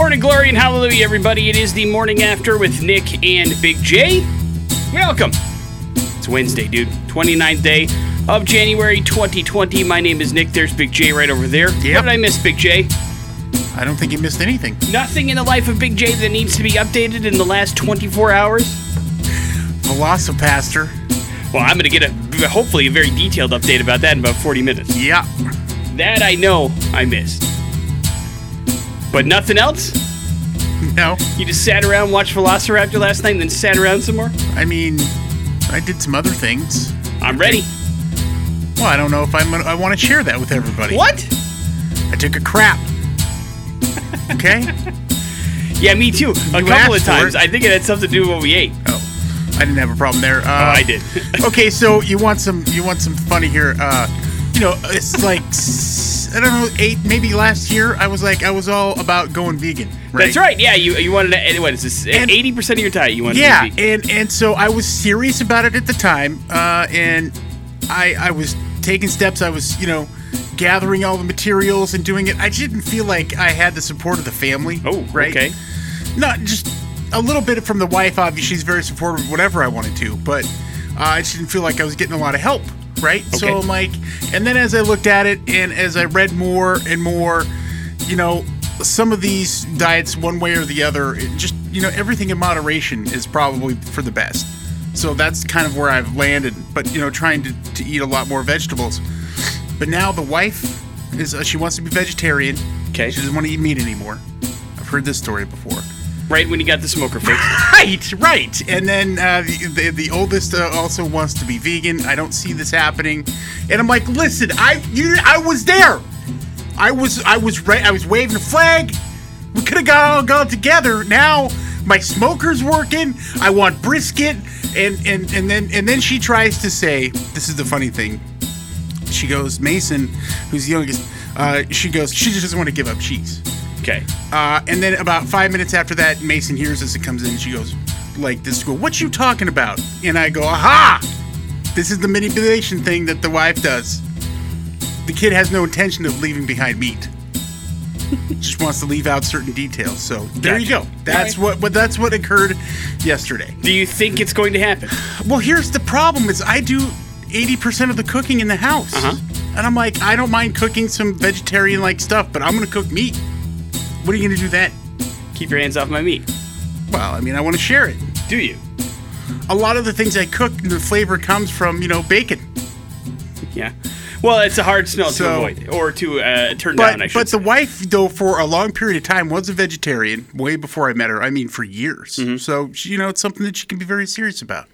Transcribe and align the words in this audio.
Morning 0.00 0.18
glory 0.18 0.48
and 0.48 0.56
hallelujah, 0.56 1.04
everybody. 1.04 1.50
It 1.50 1.56
is 1.56 1.74
the 1.74 1.84
morning 1.84 2.22
after 2.22 2.56
with 2.56 2.82
Nick 2.82 3.22
and 3.22 3.54
Big 3.60 3.76
J. 3.82 4.20
Welcome. 4.94 5.30
It's 5.94 6.26
Wednesday, 6.26 6.66
dude. 6.66 6.88
29th 7.08 7.62
day 7.62 7.86
of 8.26 8.46
January 8.46 9.02
2020. 9.02 9.84
My 9.84 10.00
name 10.00 10.22
is 10.22 10.32
Nick. 10.32 10.52
There's 10.52 10.72
Big 10.72 10.90
J 10.90 11.12
right 11.12 11.28
over 11.28 11.46
there. 11.46 11.68
Yep. 11.68 11.96
What 11.96 12.02
did 12.02 12.08
I 12.12 12.16
miss, 12.16 12.42
Big 12.42 12.56
J? 12.56 12.88
I 13.76 13.84
don't 13.84 13.94
think 13.94 14.10
you 14.10 14.18
missed 14.18 14.40
anything. 14.40 14.74
Nothing 14.90 15.28
in 15.28 15.36
the 15.36 15.44
life 15.44 15.68
of 15.68 15.78
Big 15.78 15.96
J 15.96 16.14
that 16.14 16.30
needs 16.30 16.56
to 16.56 16.62
be 16.62 16.70
updated 16.70 17.26
in 17.26 17.36
the 17.36 17.44
last 17.44 17.76
24 17.76 18.32
hours? 18.32 18.62
VelociPastor. 19.82 21.52
Well, 21.52 21.62
I'm 21.62 21.76
going 21.76 21.90
to 21.90 21.90
get 21.90 22.04
a 22.04 22.48
hopefully 22.48 22.86
a 22.86 22.90
very 22.90 23.10
detailed 23.10 23.50
update 23.50 23.82
about 23.82 24.00
that 24.00 24.16
in 24.16 24.20
about 24.20 24.36
40 24.36 24.62
minutes. 24.62 24.96
Yeah. 24.96 25.26
That 25.96 26.22
I 26.22 26.36
know 26.36 26.72
I 26.94 27.04
missed. 27.04 27.59
But 29.12 29.26
nothing 29.26 29.58
else? 29.58 29.92
No. 30.94 31.14
You 31.36 31.44
just 31.44 31.62
sat 31.64 31.84
around, 31.84 32.10
watched 32.10 32.34
Velociraptor 32.34 32.98
last 32.98 33.22
night, 33.22 33.32
and 33.32 33.40
then 33.42 33.50
sat 33.50 33.76
around 33.76 34.00
some 34.02 34.16
more? 34.16 34.30
I 34.54 34.64
mean, 34.64 34.96
I 35.70 35.78
did 35.84 36.00
some 36.00 36.14
other 36.14 36.30
things. 36.30 36.92
I'm 37.20 37.36
ready. 37.38 37.60
Well, 38.76 38.86
I 38.86 38.96
don't 38.96 39.10
know 39.10 39.22
if 39.22 39.34
I'm. 39.34 39.50
Gonna, 39.50 39.64
I 39.64 39.74
want 39.74 39.92
to 39.98 40.06
share 40.06 40.24
that 40.24 40.40
with 40.40 40.52
everybody. 40.52 40.96
What? 40.96 41.22
I 42.10 42.16
took 42.16 42.34
a 42.34 42.40
crap. 42.40 42.78
Okay. 44.32 44.64
Yeah, 45.80 45.94
me 45.94 46.10
too. 46.10 46.32
A 46.52 46.60
You 46.60 46.66
couple 46.66 46.94
of 46.94 47.02
times. 47.04 47.34
I 47.34 47.46
think 47.46 47.64
it 47.64 47.70
had 47.70 47.82
something 47.82 48.06
to 48.06 48.12
do 48.14 48.20
with 48.20 48.28
what 48.30 48.42
we 48.42 48.54
ate. 48.54 48.72
oh, 48.88 49.54
I 49.56 49.60
didn't 49.60 49.76
have 49.76 49.88
a 49.90 49.96
problem 49.96 50.20
there. 50.20 50.40
Uh, 50.40 50.44
Oh, 50.44 50.72
I 50.76 50.82
did. 50.82 51.00
okay, 51.44 51.70
so 51.70 52.02
you 52.02 52.18
want 52.18 52.38
some? 52.38 52.64
You 52.68 52.84
want 52.84 53.00
some 53.00 53.14
funny 53.14 53.48
here? 53.48 53.74
Uh, 53.80 54.06
you 54.52 54.60
know, 54.60 54.74
it's 54.86 55.22
like 55.24 55.40
I 56.34 56.40
don't 56.40 56.42
know, 56.52 56.68
eight 56.78 56.98
maybe 57.04 57.34
last 57.34 57.70
year. 57.70 57.96
I 57.96 58.06
was 58.06 58.22
like, 58.22 58.42
I 58.44 58.50
was 58.50 58.68
all 58.68 58.98
about 59.00 59.32
going 59.32 59.58
vegan. 59.58 59.88
Right? 60.12 60.24
That's 60.26 60.36
right. 60.36 60.58
Yeah, 60.58 60.74
you 60.74 60.94
you 60.96 61.10
wanted 61.12 61.32
to. 61.32 61.58
What 61.60 61.74
is 61.74 61.82
this? 61.82 62.06
Eighty 62.06 62.52
percent 62.52 62.78
of 62.78 62.82
your 62.82 62.90
diet 62.90 63.14
you 63.14 63.24
wanted 63.24 63.38
Yeah, 63.38 63.68
to 63.68 63.74
be. 63.74 63.90
and 63.92 64.10
and 64.10 64.32
so 64.32 64.52
I 64.54 64.68
was 64.68 64.86
serious 64.86 65.40
about 65.40 65.64
it 65.64 65.74
at 65.74 65.86
the 65.86 65.92
time, 65.92 66.38
uh, 66.50 66.86
and 66.90 67.32
I 67.88 68.14
I 68.18 68.30
was 68.30 68.54
taking 68.82 69.08
steps. 69.08 69.42
I 69.42 69.50
was 69.50 69.80
you 69.80 69.86
know 69.86 70.06
gathering 70.56 71.04
all 71.04 71.16
the 71.16 71.24
materials 71.24 71.94
and 71.94 72.04
doing 72.04 72.26
it. 72.28 72.36
I 72.38 72.48
didn't 72.48 72.82
feel 72.82 73.04
like 73.04 73.36
I 73.36 73.50
had 73.50 73.74
the 73.74 73.80
support 73.82 74.18
of 74.18 74.24
the 74.24 74.30
family. 74.30 74.78
Oh, 74.84 75.00
right. 75.12 75.30
okay. 75.34 75.52
Not 76.16 76.38
just 76.40 76.68
a 77.12 77.20
little 77.20 77.42
bit 77.42 77.62
from 77.64 77.78
the 77.78 77.86
wife. 77.86 78.18
Obviously, 78.18 78.54
she's 78.56 78.62
very 78.62 78.82
supportive 78.82 79.24
of 79.24 79.30
whatever 79.30 79.62
I 79.62 79.68
wanted 79.68 79.96
to, 79.96 80.16
but 80.16 80.44
uh, 80.98 81.02
I 81.02 81.20
just 81.22 81.34
didn't 81.36 81.48
feel 81.48 81.62
like 81.62 81.80
I 81.80 81.84
was 81.84 81.96
getting 81.96 82.14
a 82.14 82.18
lot 82.18 82.34
of 82.34 82.40
help. 82.40 82.62
Right. 83.00 83.24
So 83.36 83.58
I'm 83.58 83.66
like, 83.66 83.90
and 84.32 84.46
then 84.46 84.56
as 84.56 84.74
I 84.74 84.80
looked 84.80 85.06
at 85.06 85.26
it 85.26 85.38
and 85.48 85.72
as 85.72 85.96
I 85.96 86.04
read 86.04 86.32
more 86.32 86.78
and 86.86 87.02
more, 87.02 87.44
you 88.06 88.16
know, 88.16 88.44
some 88.82 89.12
of 89.12 89.20
these 89.20 89.64
diets, 89.76 90.16
one 90.16 90.38
way 90.38 90.54
or 90.54 90.64
the 90.64 90.82
other, 90.82 91.14
it 91.14 91.30
just 91.36 91.54
you 91.70 91.80
know, 91.80 91.90
everything 91.90 92.30
in 92.30 92.38
moderation 92.38 93.06
is 93.06 93.26
probably 93.26 93.74
for 93.74 94.02
the 94.02 94.10
best. 94.10 94.46
So 94.96 95.14
that's 95.14 95.44
kind 95.44 95.66
of 95.66 95.76
where 95.76 95.88
I've 95.88 96.16
landed. 96.16 96.54
But 96.74 96.92
you 96.92 97.00
know, 97.00 97.10
trying 97.10 97.42
to, 97.44 97.52
to 97.74 97.84
eat 97.84 98.00
a 98.00 98.06
lot 98.06 98.28
more 98.28 98.42
vegetables. 98.42 99.00
But 99.78 99.88
now 99.88 100.12
the 100.12 100.22
wife 100.22 100.84
is 101.18 101.34
uh, 101.34 101.42
she 101.42 101.56
wants 101.56 101.76
to 101.76 101.82
be 101.82 101.90
vegetarian. 101.90 102.56
Okay. 102.90 103.10
She 103.10 103.20
doesn't 103.20 103.34
want 103.34 103.46
to 103.46 103.52
eat 103.52 103.60
meat 103.60 103.80
anymore. 103.80 104.18
I've 104.78 104.88
heard 104.88 105.04
this 105.04 105.18
story 105.18 105.44
before. 105.44 105.80
Right 106.30 106.48
when 106.48 106.60
you 106.60 106.66
got 106.66 106.80
the 106.80 106.88
smoker 106.88 107.18
fixed. 107.18 107.42
Right, 107.80 108.12
right. 108.18 108.68
And 108.68 108.86
then 108.88 109.18
uh, 109.18 109.42
the, 109.42 109.66
the 109.66 109.90
the 109.90 110.10
oldest 110.10 110.54
uh, 110.54 110.70
also 110.74 111.04
wants 111.04 111.34
to 111.34 111.44
be 111.44 111.58
vegan. 111.58 112.02
I 112.02 112.14
don't 112.14 112.32
see 112.32 112.52
this 112.52 112.70
happening. 112.70 113.24
And 113.70 113.80
I'm 113.80 113.86
like, 113.86 114.06
listen, 114.06 114.50
I 114.52 114.82
you 114.92 115.16
I 115.24 115.38
was 115.38 115.64
there. 115.64 115.98
I 116.78 116.90
was 116.92 117.22
I 117.24 117.36
was 117.36 117.66
right. 117.66 117.82
I 117.84 117.90
was 117.90 118.06
waving 118.06 118.36
a 118.36 118.40
flag. 118.40 118.94
We 119.54 119.62
could 119.62 119.78
have 119.78 119.86
got 119.86 120.10
all 120.10 120.22
gone 120.22 120.46
together. 120.48 121.04
Now 121.04 121.48
my 121.84 121.98
smoker's 121.98 122.62
working. 122.62 123.14
I 123.40 123.50
want 123.50 123.82
brisket. 123.82 124.36
And 124.76 124.98
and 125.06 125.32
and 125.32 125.50
then 125.50 125.68
and 125.72 125.88
then 125.88 126.00
she 126.00 126.18
tries 126.18 126.58
to 126.62 126.70
say, 126.70 127.08
this 127.08 127.48
is 127.48 127.56
the 127.56 127.64
funny 127.64 127.88
thing. 127.88 128.20
She 129.06 129.26
goes, 129.26 129.58
Mason, 129.58 130.06
who's 130.50 130.66
the 130.66 130.72
youngest. 130.72 131.02
Uh, 131.36 131.64
she 131.70 131.88
goes, 131.90 132.14
she 132.14 132.30
just 132.30 132.42
doesn't 132.42 132.58
want 132.58 132.68
to 132.68 132.74
give 132.74 132.86
up 132.86 132.98
cheese. 133.00 133.42
Okay. 133.90 134.04
Uh, 134.32 134.60
and 134.68 134.82
then 134.82 134.94
about 135.00 135.24
five 135.24 135.50
minutes 135.52 135.74
after 135.74 135.94
that, 135.96 136.22
Mason 136.22 136.56
hears 136.56 136.82
us 136.82 136.94
and 136.94 137.04
comes 137.04 137.22
in. 137.22 137.30
And 137.30 137.40
She 137.40 137.52
goes, 137.52 137.74
like 138.18 138.42
this, 138.42 138.62
go, 138.62 138.72
what 138.74 139.00
you 139.00 139.08
talking 139.10 139.48
about? 139.48 139.80
And 140.04 140.18
I 140.18 140.30
go, 140.30 140.42
aha! 140.42 141.00
This 141.74 141.90
is 141.90 141.98
the 141.98 142.08
manipulation 142.08 142.82
thing 142.82 143.06
that 143.06 143.22
the 143.22 143.30
wife 143.30 143.62
does. 143.62 144.00
The 145.06 145.12
kid 145.12 145.32
has 145.32 145.50
no 145.50 145.64
intention 145.64 146.06
of 146.06 146.20
leaving 146.20 146.46
behind 146.46 146.78
meat. 146.78 147.08
Just 148.40 148.60
wants 148.60 148.80
to 148.80 148.86
leave 148.86 149.06
out 149.06 149.24
certain 149.24 149.52
details. 149.52 149.98
So 150.00 150.20
there 150.36 150.58
you 150.58 150.68
go. 150.68 150.86
That's 151.04 151.36
Alright. 151.38 151.54
what. 151.56 151.60
But 151.60 151.72
that's 151.72 151.98
what 151.98 152.12
occurred 152.12 152.56
yesterday. 153.04 153.54
Do 153.62 153.72
you 153.72 153.86
think 153.86 154.20
it's 154.20 154.32
going 154.32 154.52
to 154.52 154.58
happen? 154.60 154.88
Well, 155.28 155.38
here's 155.38 155.70
the 155.70 155.80
problem: 155.80 156.28
is 156.28 156.42
I 156.42 156.60
do 156.60 156.88
eighty 157.32 157.56
percent 157.56 157.90
of 157.90 157.96
the 157.96 158.02
cooking 158.04 158.40
in 158.40 158.48
the 158.48 158.56
house, 158.56 158.92
Uh-huh. 158.94 159.16
and 159.56 159.64
I'm 159.66 159.74
like, 159.76 160.00
I 160.02 160.16
don't 160.16 160.30
mind 160.30 160.56
cooking 160.56 160.88
some 160.88 161.14
vegetarian-like 161.14 162.00
stuff, 162.00 162.28
but 162.32 162.42
I'm 162.42 162.54
gonna 162.54 162.66
cook 162.66 162.90
meat. 162.90 163.18
What 164.04 164.14
are 164.14 164.18
you 164.18 164.28
gonna 164.28 164.40
do 164.40 164.48
then? 164.48 164.72
Keep 165.34 165.50
your 165.50 165.60
hands 165.60 165.76
off 165.76 165.88
my 165.88 166.02
meat. 166.02 166.22
Well, 166.90 167.14
I 167.14 167.20
mean, 167.20 167.34
I 167.34 167.40
want 167.40 167.54
to 167.56 167.62
share 167.62 167.88
it. 167.88 167.96
Do 168.28 168.38
you? 168.38 168.56
A 169.48 169.54
lot 169.54 169.76
of 169.76 169.84
the 169.84 169.92
things 169.92 170.16
I 170.16 170.26
cook, 170.26 170.52
the 170.62 170.80
flavor 170.80 171.18
comes 171.18 171.50
from, 171.50 171.82
you 171.82 171.88
know, 171.88 172.02
bacon. 172.02 172.40
Yeah. 173.52 173.72
Well, 174.22 174.40
it's 174.40 174.58
a 174.58 174.62
hard 174.62 174.86
smell 174.88 175.10
to 175.12 175.32
avoid 175.32 175.68
or 175.70 175.92
to 175.92 176.20
uh, 176.20 176.54
turn 176.54 176.76
But 176.76 176.90
down. 176.90 177.02
I 177.02 177.06
should 177.06 177.18
but 177.18 177.28
the 177.28 177.38
wife, 177.38 177.80
though, 177.80 178.08
for 178.08 178.38
a 178.38 178.44
long 178.44 178.70
period 178.72 178.98
of 178.98 179.02
time, 179.02 179.30
was 179.30 179.48
a 179.48 179.52
vegetarian. 179.54 180.26
Way 180.34 180.56
before 180.56 180.90
I 180.90 180.92
met 180.92 181.08
her, 181.08 181.22
I 181.22 181.30
mean, 181.30 181.48
for 181.48 181.64
years. 181.64 182.16
Mm-hmm. 182.16 182.36
So 182.36 182.70
you 182.84 182.98
know, 182.98 183.08
it's 183.08 183.20
something 183.20 183.44
that 183.44 183.56
she 183.56 183.66
can 183.66 183.78
be 183.78 183.84
very 183.86 184.06
serious 184.06 184.42
about. 184.42 184.68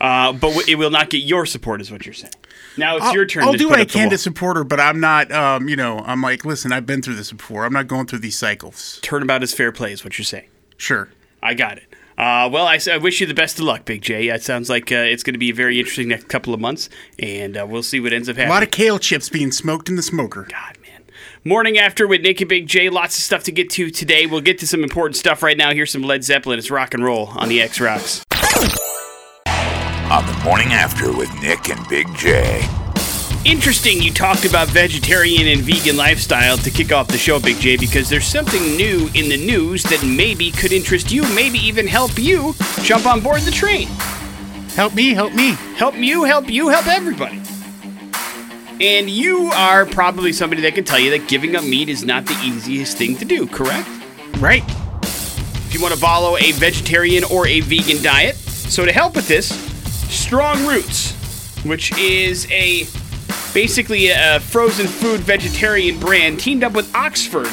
Uh, 0.00 0.32
but 0.32 0.48
w- 0.48 0.64
it 0.68 0.74
will 0.76 0.90
not 0.90 1.08
get 1.10 1.18
your 1.18 1.46
support, 1.46 1.80
is 1.80 1.90
what 1.90 2.04
you're 2.04 2.12
saying. 2.14 2.34
Now 2.76 2.96
it's 2.96 3.06
I'll, 3.06 3.14
your 3.14 3.26
turn. 3.26 3.44
I'll 3.44 3.52
to 3.52 3.58
do 3.58 3.68
what 3.68 3.80
I 3.80 3.84
can 3.84 4.10
to 4.10 4.18
support 4.18 4.56
her, 4.56 4.64
but 4.64 4.80
I'm 4.80 5.00
not. 5.00 5.30
Um, 5.32 5.68
you 5.68 5.76
know, 5.76 5.98
I'm 5.98 6.22
like, 6.22 6.44
listen, 6.44 6.72
I've 6.72 6.86
been 6.86 7.02
through 7.02 7.16
this 7.16 7.32
before. 7.32 7.64
I'm 7.64 7.72
not 7.72 7.88
going 7.88 8.06
through 8.06 8.20
these 8.20 8.38
cycles. 8.38 8.98
Turnabout 9.02 9.42
is 9.42 9.52
fair 9.52 9.72
play, 9.72 9.92
is 9.92 10.04
what 10.04 10.18
you're 10.18 10.24
saying. 10.24 10.48
Sure. 10.76 11.08
I 11.42 11.54
got 11.54 11.78
it. 11.78 11.84
Uh, 12.18 12.48
well, 12.52 12.66
I 12.66 12.78
wish 12.98 13.20
you 13.20 13.26
the 13.26 13.32
best 13.32 13.58
of 13.58 13.64
luck, 13.64 13.86
Big 13.86 14.02
J. 14.02 14.28
It 14.28 14.42
sounds 14.42 14.68
like 14.68 14.92
uh, 14.92 14.96
it's 14.96 15.22
going 15.22 15.32
to 15.32 15.38
be 15.38 15.48
a 15.48 15.54
very 15.54 15.78
interesting 15.78 16.08
next 16.08 16.28
couple 16.28 16.52
of 16.52 16.60
months, 16.60 16.90
and 17.18 17.56
uh, 17.56 17.66
we'll 17.66 17.82
see 17.82 17.98
what 17.98 18.12
ends 18.12 18.28
up 18.28 18.36
happening. 18.36 18.50
A 18.50 18.54
lot 18.54 18.62
of 18.62 18.70
kale 18.70 18.98
chips 18.98 19.30
being 19.30 19.50
smoked 19.50 19.88
in 19.88 19.96
the 19.96 20.02
smoker. 20.02 20.46
God, 20.50 20.76
man. 20.82 21.02
Morning 21.44 21.78
after 21.78 22.06
with 22.06 22.20
Nick 22.20 22.42
and 22.42 22.48
Big 22.50 22.66
J. 22.66 22.90
Lots 22.90 23.16
of 23.16 23.24
stuff 23.24 23.44
to 23.44 23.52
get 23.52 23.70
to 23.70 23.90
today. 23.90 24.26
We'll 24.26 24.42
get 24.42 24.58
to 24.58 24.66
some 24.66 24.82
important 24.82 25.16
stuff 25.16 25.42
right 25.42 25.56
now. 25.56 25.72
Here's 25.72 25.90
some 25.90 26.02
Led 26.02 26.22
Zeppelin. 26.22 26.58
It's 26.58 26.70
rock 26.70 26.92
and 26.92 27.02
roll 27.02 27.28
on 27.28 27.48
the 27.48 27.62
X 27.62 27.80
Rocks. 27.80 28.22
On 30.10 30.26
the 30.26 30.32
morning 30.42 30.72
after 30.72 31.12
with 31.16 31.32
Nick 31.40 31.68
and 31.68 31.88
Big 31.88 32.12
J. 32.16 32.68
Interesting 33.44 34.02
you 34.02 34.12
talked 34.12 34.44
about 34.44 34.66
vegetarian 34.66 35.46
and 35.46 35.60
vegan 35.60 35.96
lifestyle 35.96 36.56
to 36.58 36.70
kick 36.70 36.90
off 36.90 37.06
the 37.06 37.16
show, 37.16 37.38
Big 37.38 37.58
J, 37.58 37.76
because 37.76 38.08
there's 38.08 38.26
something 38.26 38.76
new 38.76 39.08
in 39.14 39.28
the 39.28 39.36
news 39.36 39.84
that 39.84 40.04
maybe 40.04 40.50
could 40.50 40.72
interest 40.72 41.12
you, 41.12 41.22
maybe 41.32 41.58
even 41.58 41.86
help 41.86 42.18
you 42.18 42.54
jump 42.82 43.06
on 43.06 43.20
board 43.20 43.42
the 43.42 43.52
train. 43.52 43.86
Help 44.74 44.94
me, 44.94 45.14
help 45.14 45.32
me. 45.32 45.52
help 45.76 45.94
you, 45.94 46.24
help 46.24 46.50
you, 46.50 46.68
help 46.70 46.88
everybody. 46.88 47.40
And 48.84 49.08
you 49.08 49.46
are 49.54 49.86
probably 49.86 50.32
somebody 50.32 50.62
that 50.62 50.74
can 50.74 50.82
tell 50.82 50.98
you 50.98 51.10
that 51.16 51.28
giving 51.28 51.54
up 51.54 51.62
meat 51.62 51.88
is 51.88 52.04
not 52.04 52.26
the 52.26 52.38
easiest 52.42 52.96
thing 52.96 53.16
to 53.18 53.24
do, 53.24 53.46
correct? 53.46 53.88
Right. 54.38 54.64
If 55.04 55.70
you 55.72 55.80
want 55.80 55.94
to 55.94 56.00
follow 56.00 56.36
a 56.36 56.50
vegetarian 56.52 57.22
or 57.22 57.46
a 57.46 57.60
vegan 57.60 58.02
diet. 58.02 58.34
So 58.34 58.84
to 58.84 58.92
help 58.92 59.14
with 59.14 59.28
this, 59.28 59.70
Strong 60.10 60.66
Roots, 60.66 61.12
which 61.64 61.96
is 61.98 62.46
a 62.50 62.84
basically 63.54 64.08
a 64.10 64.40
frozen 64.40 64.86
food 64.86 65.20
vegetarian 65.20 65.98
brand, 65.98 66.40
teamed 66.40 66.64
up 66.64 66.72
with 66.72 66.92
Oxford 66.94 67.48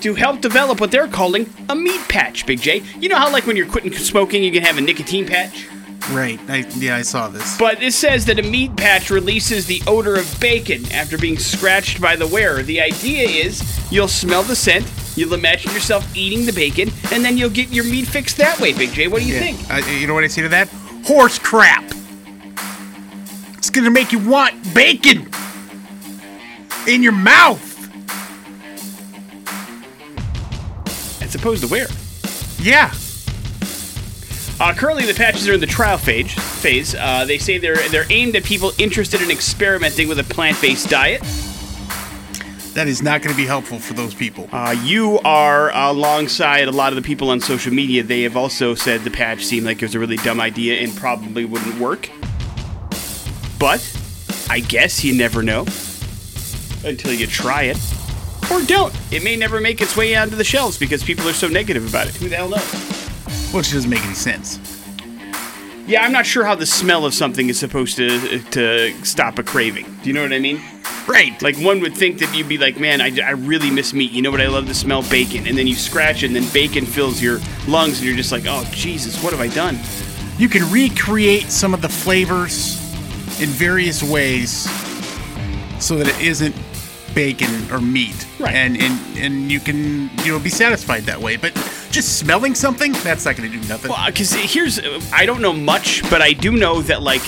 to 0.00 0.14
help 0.14 0.40
develop 0.40 0.80
what 0.80 0.90
they're 0.90 1.08
calling 1.08 1.52
a 1.68 1.74
meat 1.74 2.00
patch, 2.08 2.46
Big 2.46 2.60
J. 2.60 2.82
You 3.00 3.08
know 3.08 3.16
how 3.16 3.30
like 3.32 3.46
when 3.46 3.56
you're 3.56 3.66
quitting 3.68 3.92
smoking, 3.92 4.42
you 4.44 4.52
can 4.52 4.62
have 4.62 4.78
a 4.78 4.80
nicotine 4.80 5.26
patch? 5.26 5.68
Right. 6.10 6.40
I, 6.48 6.58
yeah, 6.76 6.96
I 6.96 7.02
saw 7.02 7.28
this. 7.28 7.58
But 7.58 7.82
it 7.82 7.92
says 7.92 8.24
that 8.26 8.38
a 8.38 8.42
meat 8.42 8.74
patch 8.76 9.10
releases 9.10 9.66
the 9.66 9.82
odor 9.86 10.14
of 10.16 10.40
bacon 10.40 10.90
after 10.92 11.18
being 11.18 11.38
scratched 11.38 12.00
by 12.00 12.16
the 12.16 12.26
wearer. 12.26 12.62
The 12.62 12.80
idea 12.80 13.28
is 13.28 13.62
you'll 13.92 14.08
smell 14.08 14.42
the 14.42 14.56
scent, 14.56 14.90
you'll 15.16 15.34
imagine 15.34 15.72
yourself 15.72 16.16
eating 16.16 16.46
the 16.46 16.52
bacon, 16.52 16.90
and 17.12 17.24
then 17.24 17.36
you'll 17.36 17.50
get 17.50 17.68
your 17.70 17.84
meat 17.84 18.06
fixed 18.06 18.36
that 18.38 18.58
way, 18.60 18.72
Big 18.72 18.92
J. 18.92 19.08
What 19.08 19.20
do 19.22 19.28
you 19.28 19.34
Yeah. 19.34 19.40
think? 19.40 19.70
Uh, 19.70 19.90
you 19.90 20.06
know 20.06 20.14
what 20.14 20.24
I 20.24 20.28
say 20.28 20.42
to 20.42 20.48
that? 20.50 20.68
Horse 21.08 21.38
crap. 21.38 21.84
It's 23.56 23.70
gonna 23.70 23.90
make 23.90 24.12
you 24.12 24.18
want 24.18 24.74
bacon 24.74 25.26
in 26.86 27.02
your 27.02 27.12
mouth. 27.12 27.64
As 31.22 31.34
opposed 31.34 31.62
to 31.62 31.68
where? 31.68 31.86
Yeah. 32.60 32.92
Uh, 34.60 34.74
currently, 34.74 35.06
the 35.06 35.14
patches 35.14 35.48
are 35.48 35.54
in 35.54 35.60
the 35.60 35.66
trial 35.66 35.96
phase. 35.96 36.30
Phase. 36.60 36.94
Uh, 36.94 37.24
they 37.24 37.38
say 37.38 37.56
they're 37.56 37.88
they're 37.88 38.04
aimed 38.10 38.36
at 38.36 38.44
people 38.44 38.72
interested 38.76 39.22
in 39.22 39.30
experimenting 39.30 40.08
with 40.08 40.18
a 40.18 40.24
plant-based 40.24 40.90
diet. 40.90 41.22
That 42.78 42.86
is 42.86 43.02
not 43.02 43.22
going 43.22 43.34
to 43.34 43.36
be 43.36 43.44
helpful 43.44 43.80
for 43.80 43.94
those 43.94 44.14
people. 44.14 44.48
Uh, 44.52 44.72
you 44.84 45.18
are 45.24 45.72
alongside 45.74 46.68
a 46.68 46.70
lot 46.70 46.92
of 46.92 46.94
the 46.94 47.02
people 47.02 47.30
on 47.30 47.40
social 47.40 47.74
media. 47.74 48.04
They 48.04 48.22
have 48.22 48.36
also 48.36 48.76
said 48.76 49.02
the 49.02 49.10
patch 49.10 49.44
seemed 49.44 49.66
like 49.66 49.78
it 49.78 49.86
was 49.86 49.96
a 49.96 49.98
really 49.98 50.16
dumb 50.18 50.40
idea 50.40 50.80
and 50.80 50.94
probably 50.94 51.44
wouldn't 51.44 51.76
work. 51.80 52.08
But 53.58 53.82
I 54.48 54.60
guess 54.60 55.02
you 55.02 55.12
never 55.12 55.42
know 55.42 55.62
until 56.84 57.12
you 57.12 57.26
try 57.26 57.62
it. 57.64 57.78
Or 58.48 58.62
don't. 58.62 58.94
It 59.10 59.24
may 59.24 59.34
never 59.34 59.60
make 59.60 59.80
its 59.80 59.96
way 59.96 60.14
onto 60.14 60.36
the 60.36 60.44
shelves 60.44 60.78
because 60.78 61.02
people 61.02 61.28
are 61.28 61.32
so 61.32 61.48
negative 61.48 61.88
about 61.88 62.06
it. 62.06 62.14
Who 62.14 62.28
the 62.28 62.36
hell 62.36 62.48
knows? 62.48 62.72
Which 63.52 63.72
doesn't 63.72 63.90
make 63.90 64.04
any 64.04 64.14
sense. 64.14 64.60
Yeah, 65.88 66.04
I'm 66.04 66.12
not 66.12 66.26
sure 66.26 66.44
how 66.44 66.54
the 66.54 66.64
smell 66.64 67.04
of 67.04 67.12
something 67.12 67.48
is 67.48 67.58
supposed 67.58 67.96
to 67.96 68.38
to 68.38 69.04
stop 69.04 69.40
a 69.40 69.42
craving. 69.42 69.86
Do 70.04 70.10
you 70.10 70.12
know 70.12 70.22
what 70.22 70.32
I 70.32 70.38
mean? 70.38 70.62
Right. 71.08 71.40
Like 71.42 71.56
one 71.56 71.80
would 71.80 71.96
think 71.96 72.18
that 72.18 72.36
you'd 72.36 72.48
be 72.48 72.58
like, 72.58 72.78
man, 72.78 73.00
I, 73.00 73.10
I 73.24 73.30
really 73.30 73.70
miss 73.70 73.92
meat. 73.92 74.12
You 74.12 74.22
know 74.22 74.30
what? 74.30 74.40
I 74.40 74.48
love 74.48 74.66
to 74.66 74.74
smell 74.74 75.02
bacon. 75.02 75.46
And 75.46 75.56
then 75.56 75.66
you 75.66 75.74
scratch 75.74 76.22
it, 76.22 76.26
and 76.26 76.36
then 76.36 76.46
bacon 76.52 76.86
fills 76.86 77.20
your 77.22 77.40
lungs, 77.66 77.98
and 77.98 78.06
you're 78.06 78.16
just 78.16 78.30
like, 78.30 78.44
oh 78.46 78.64
Jesus, 78.70 79.22
what 79.22 79.32
have 79.32 79.40
I 79.40 79.48
done? 79.48 79.78
you 80.38 80.48
can 80.48 80.70
recreate 80.70 81.50
some 81.50 81.74
of 81.74 81.82
the 81.82 81.88
flavors 81.88 82.80
in 83.42 83.48
various 83.48 84.02
ways 84.02 84.70
so 85.84 85.96
that 85.96 86.06
it 86.08 86.20
isn't 86.20 86.54
bacon 87.14 87.50
or 87.72 87.80
meat. 87.80 88.26
Right. 88.38 88.54
And 88.54 88.76
and 88.80 89.18
and 89.18 89.52
you 89.52 89.58
can 89.58 90.08
you 90.24 90.32
know 90.32 90.38
be 90.38 90.48
satisfied 90.48 91.02
that 91.04 91.20
way. 91.20 91.36
But 91.36 91.54
just 91.90 92.18
smelling 92.18 92.54
something, 92.54 92.92
that's 92.92 93.24
not 93.24 93.36
going 93.36 93.50
to 93.50 93.58
do 93.58 93.68
nothing. 93.68 93.90
Well, 93.90 94.06
because 94.06 94.32
here's, 94.32 94.78
I 95.12 95.26
don't 95.26 95.40
know 95.40 95.52
much, 95.52 96.08
but 96.08 96.22
I 96.22 96.32
do 96.32 96.52
know 96.52 96.82
that 96.82 97.02
like 97.02 97.22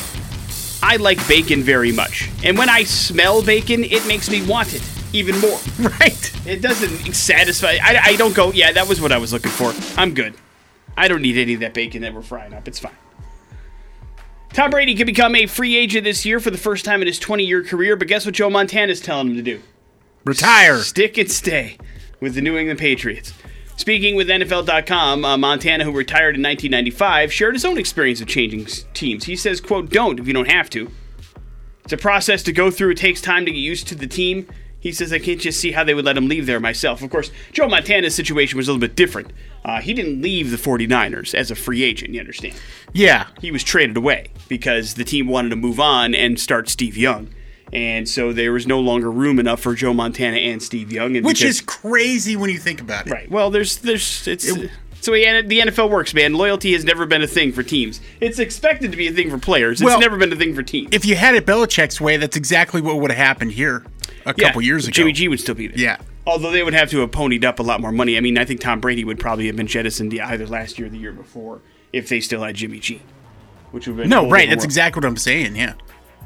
I 0.82 0.96
like 0.96 1.26
bacon 1.28 1.62
very 1.62 1.92
much, 1.92 2.30
and 2.42 2.56
when 2.56 2.68
I 2.68 2.84
smell 2.84 3.42
bacon, 3.42 3.84
it 3.84 4.06
makes 4.06 4.30
me 4.30 4.46
want 4.46 4.74
it 4.74 4.82
even 5.12 5.38
more. 5.40 5.58
right. 6.00 6.46
It 6.46 6.62
doesn't 6.62 7.14
satisfy. 7.14 7.78
I, 7.82 8.00
I 8.02 8.16
don't 8.16 8.34
go. 8.34 8.52
Yeah, 8.52 8.72
that 8.72 8.88
was 8.88 9.00
what 9.00 9.12
I 9.12 9.18
was 9.18 9.32
looking 9.32 9.50
for. 9.50 9.74
I'm 9.98 10.14
good. 10.14 10.34
I 10.96 11.08
don't 11.08 11.22
need 11.22 11.36
any 11.36 11.54
of 11.54 11.60
that 11.60 11.74
bacon 11.74 12.02
that 12.02 12.14
we're 12.14 12.22
frying 12.22 12.54
up. 12.54 12.66
It's 12.68 12.78
fine. 12.78 12.96
Tom 14.52 14.70
Brady 14.70 14.94
could 14.96 15.06
become 15.06 15.36
a 15.36 15.46
free 15.46 15.76
agent 15.76 16.04
this 16.04 16.26
year 16.26 16.40
for 16.40 16.50
the 16.50 16.58
first 16.58 16.84
time 16.84 17.00
in 17.00 17.06
his 17.06 17.18
20 17.18 17.44
year 17.44 17.62
career, 17.62 17.96
but 17.96 18.08
guess 18.08 18.26
what 18.26 18.34
Joe 18.34 18.50
Montana's 18.50 19.00
telling 19.00 19.28
him 19.28 19.36
to 19.36 19.42
do? 19.42 19.62
Retire. 20.24 20.78
Stick 20.78 21.18
and 21.18 21.30
stay 21.30 21.78
with 22.20 22.34
the 22.34 22.40
New 22.40 22.56
England 22.56 22.78
Patriots. 22.78 23.32
Speaking 23.80 24.14
with 24.14 24.28
NFL.com, 24.28 25.24
uh, 25.24 25.38
Montana, 25.38 25.84
who 25.84 25.92
retired 25.92 26.36
in 26.36 26.42
1995, 26.42 27.32
shared 27.32 27.54
his 27.54 27.64
own 27.64 27.78
experience 27.78 28.20
of 28.20 28.28
changing 28.28 28.66
teams. 28.92 29.24
He 29.24 29.34
says, 29.34 29.58
quote, 29.58 29.88
don't 29.88 30.20
if 30.20 30.26
you 30.26 30.34
don't 30.34 30.50
have 30.50 30.68
to. 30.68 30.90
It's 31.84 31.94
a 31.94 31.96
process 31.96 32.42
to 32.42 32.52
go 32.52 32.70
through. 32.70 32.90
It 32.90 32.98
takes 32.98 33.22
time 33.22 33.46
to 33.46 33.50
get 33.50 33.56
used 33.56 33.88
to 33.88 33.94
the 33.94 34.06
team. 34.06 34.46
He 34.78 34.92
says, 34.92 35.14
I 35.14 35.18
can't 35.18 35.40
just 35.40 35.58
see 35.58 35.72
how 35.72 35.82
they 35.82 35.94
would 35.94 36.04
let 36.04 36.18
him 36.18 36.28
leave 36.28 36.44
there 36.44 36.60
myself. 36.60 37.00
Of 37.00 37.08
course, 37.08 37.30
Joe 37.52 37.68
Montana's 37.68 38.14
situation 38.14 38.58
was 38.58 38.68
a 38.68 38.72
little 38.72 38.86
bit 38.86 38.96
different. 38.96 39.32
Uh, 39.64 39.80
he 39.80 39.94
didn't 39.94 40.20
leave 40.20 40.50
the 40.50 40.58
49ers 40.58 41.34
as 41.34 41.50
a 41.50 41.54
free 41.54 41.82
agent, 41.82 42.12
you 42.12 42.20
understand? 42.20 42.60
Yeah. 42.92 43.28
he 43.40 43.50
was 43.50 43.64
traded 43.64 43.96
away 43.96 44.26
because 44.46 44.92
the 44.92 45.04
team 45.04 45.26
wanted 45.26 45.48
to 45.48 45.56
move 45.56 45.80
on 45.80 46.14
and 46.14 46.38
start 46.38 46.68
Steve 46.68 46.98
Young. 46.98 47.30
And 47.72 48.08
so 48.08 48.32
there 48.32 48.52
was 48.52 48.66
no 48.66 48.80
longer 48.80 49.10
room 49.10 49.38
enough 49.38 49.60
for 49.60 49.74
Joe 49.74 49.94
Montana 49.94 50.36
and 50.38 50.60
Steve 50.62 50.90
Young. 50.92 51.16
And 51.16 51.24
Which 51.24 51.38
because- 51.40 51.56
is 51.56 51.60
crazy 51.60 52.34
when 52.36 52.50
you 52.50 52.58
think 52.58 52.80
about 52.80 53.06
it. 53.06 53.12
right. 53.12 53.30
Well, 53.30 53.50
there's 53.50 53.76
there's 53.78 54.26
it's 54.26 54.44
the 55.02 55.10
way 55.12 55.42
the 55.42 55.60
NFL 55.60 55.88
works, 55.88 56.12
man. 56.12 56.34
Loyalty 56.34 56.72
has 56.72 56.84
never 56.84 57.06
been 57.06 57.22
a 57.22 57.26
thing 57.26 57.52
for 57.52 57.62
teams. 57.62 58.00
It's 58.20 58.38
expected 58.38 58.90
to 58.90 58.96
be 58.96 59.06
a 59.08 59.12
thing 59.12 59.30
for 59.30 59.38
players. 59.38 59.80
It's 59.80 59.86
Well, 59.86 60.00
never 60.00 60.16
been 60.18 60.32
a 60.32 60.36
thing 60.36 60.54
for 60.54 60.62
teams. 60.62 60.88
If 60.92 61.04
you 61.06 61.14
had 61.16 61.34
it 61.36 61.46
Belichick's 61.46 62.00
way, 62.00 62.16
that's 62.16 62.36
exactly 62.36 62.80
what 62.80 63.00
would 63.00 63.10
have 63.10 63.18
happened 63.18 63.52
here 63.52 63.84
a 64.26 64.34
Yeah, 64.36 64.48
couple 64.48 64.62
years 64.62 64.86
ago. 64.86 64.92
Jimmy 64.92 65.12
G 65.12 65.28
would 65.28 65.40
still 65.40 65.54
be 65.54 65.68
there. 65.68 65.78
Yeah. 65.78 65.96
Although 66.26 66.50
they 66.50 66.62
would 66.62 66.74
have 66.74 66.90
to 66.90 66.98
have 67.00 67.10
ponied 67.12 67.44
up 67.44 67.60
a 67.60 67.62
lot 67.62 67.80
more 67.80 67.92
money. 67.92 68.16
I 68.18 68.20
mean, 68.20 68.36
I 68.36 68.44
think 68.44 68.60
Tom 68.60 68.78
Brady 68.80 69.04
would 69.04 69.18
probably 69.18 69.46
have 69.46 69.56
been 69.56 69.66
jettisoned 69.66 70.12
either 70.12 70.46
last 70.46 70.78
year 70.78 70.86
or 70.88 70.90
the 70.90 70.98
year 70.98 71.12
before 71.12 71.60
if 71.94 72.08
they 72.10 72.20
still 72.20 72.42
had 72.42 72.56
Jimmy 72.56 72.78
G. 72.78 73.00
Which 73.70 73.86
would 73.86 73.92
have 73.92 74.02
been 74.02 74.10
No, 74.10 74.28
right. 74.28 74.48
That's 74.48 74.58
world. 74.58 74.64
exactly 74.64 75.00
what 75.00 75.06
I'm 75.08 75.16
saying. 75.16 75.56
Yeah. 75.56 75.74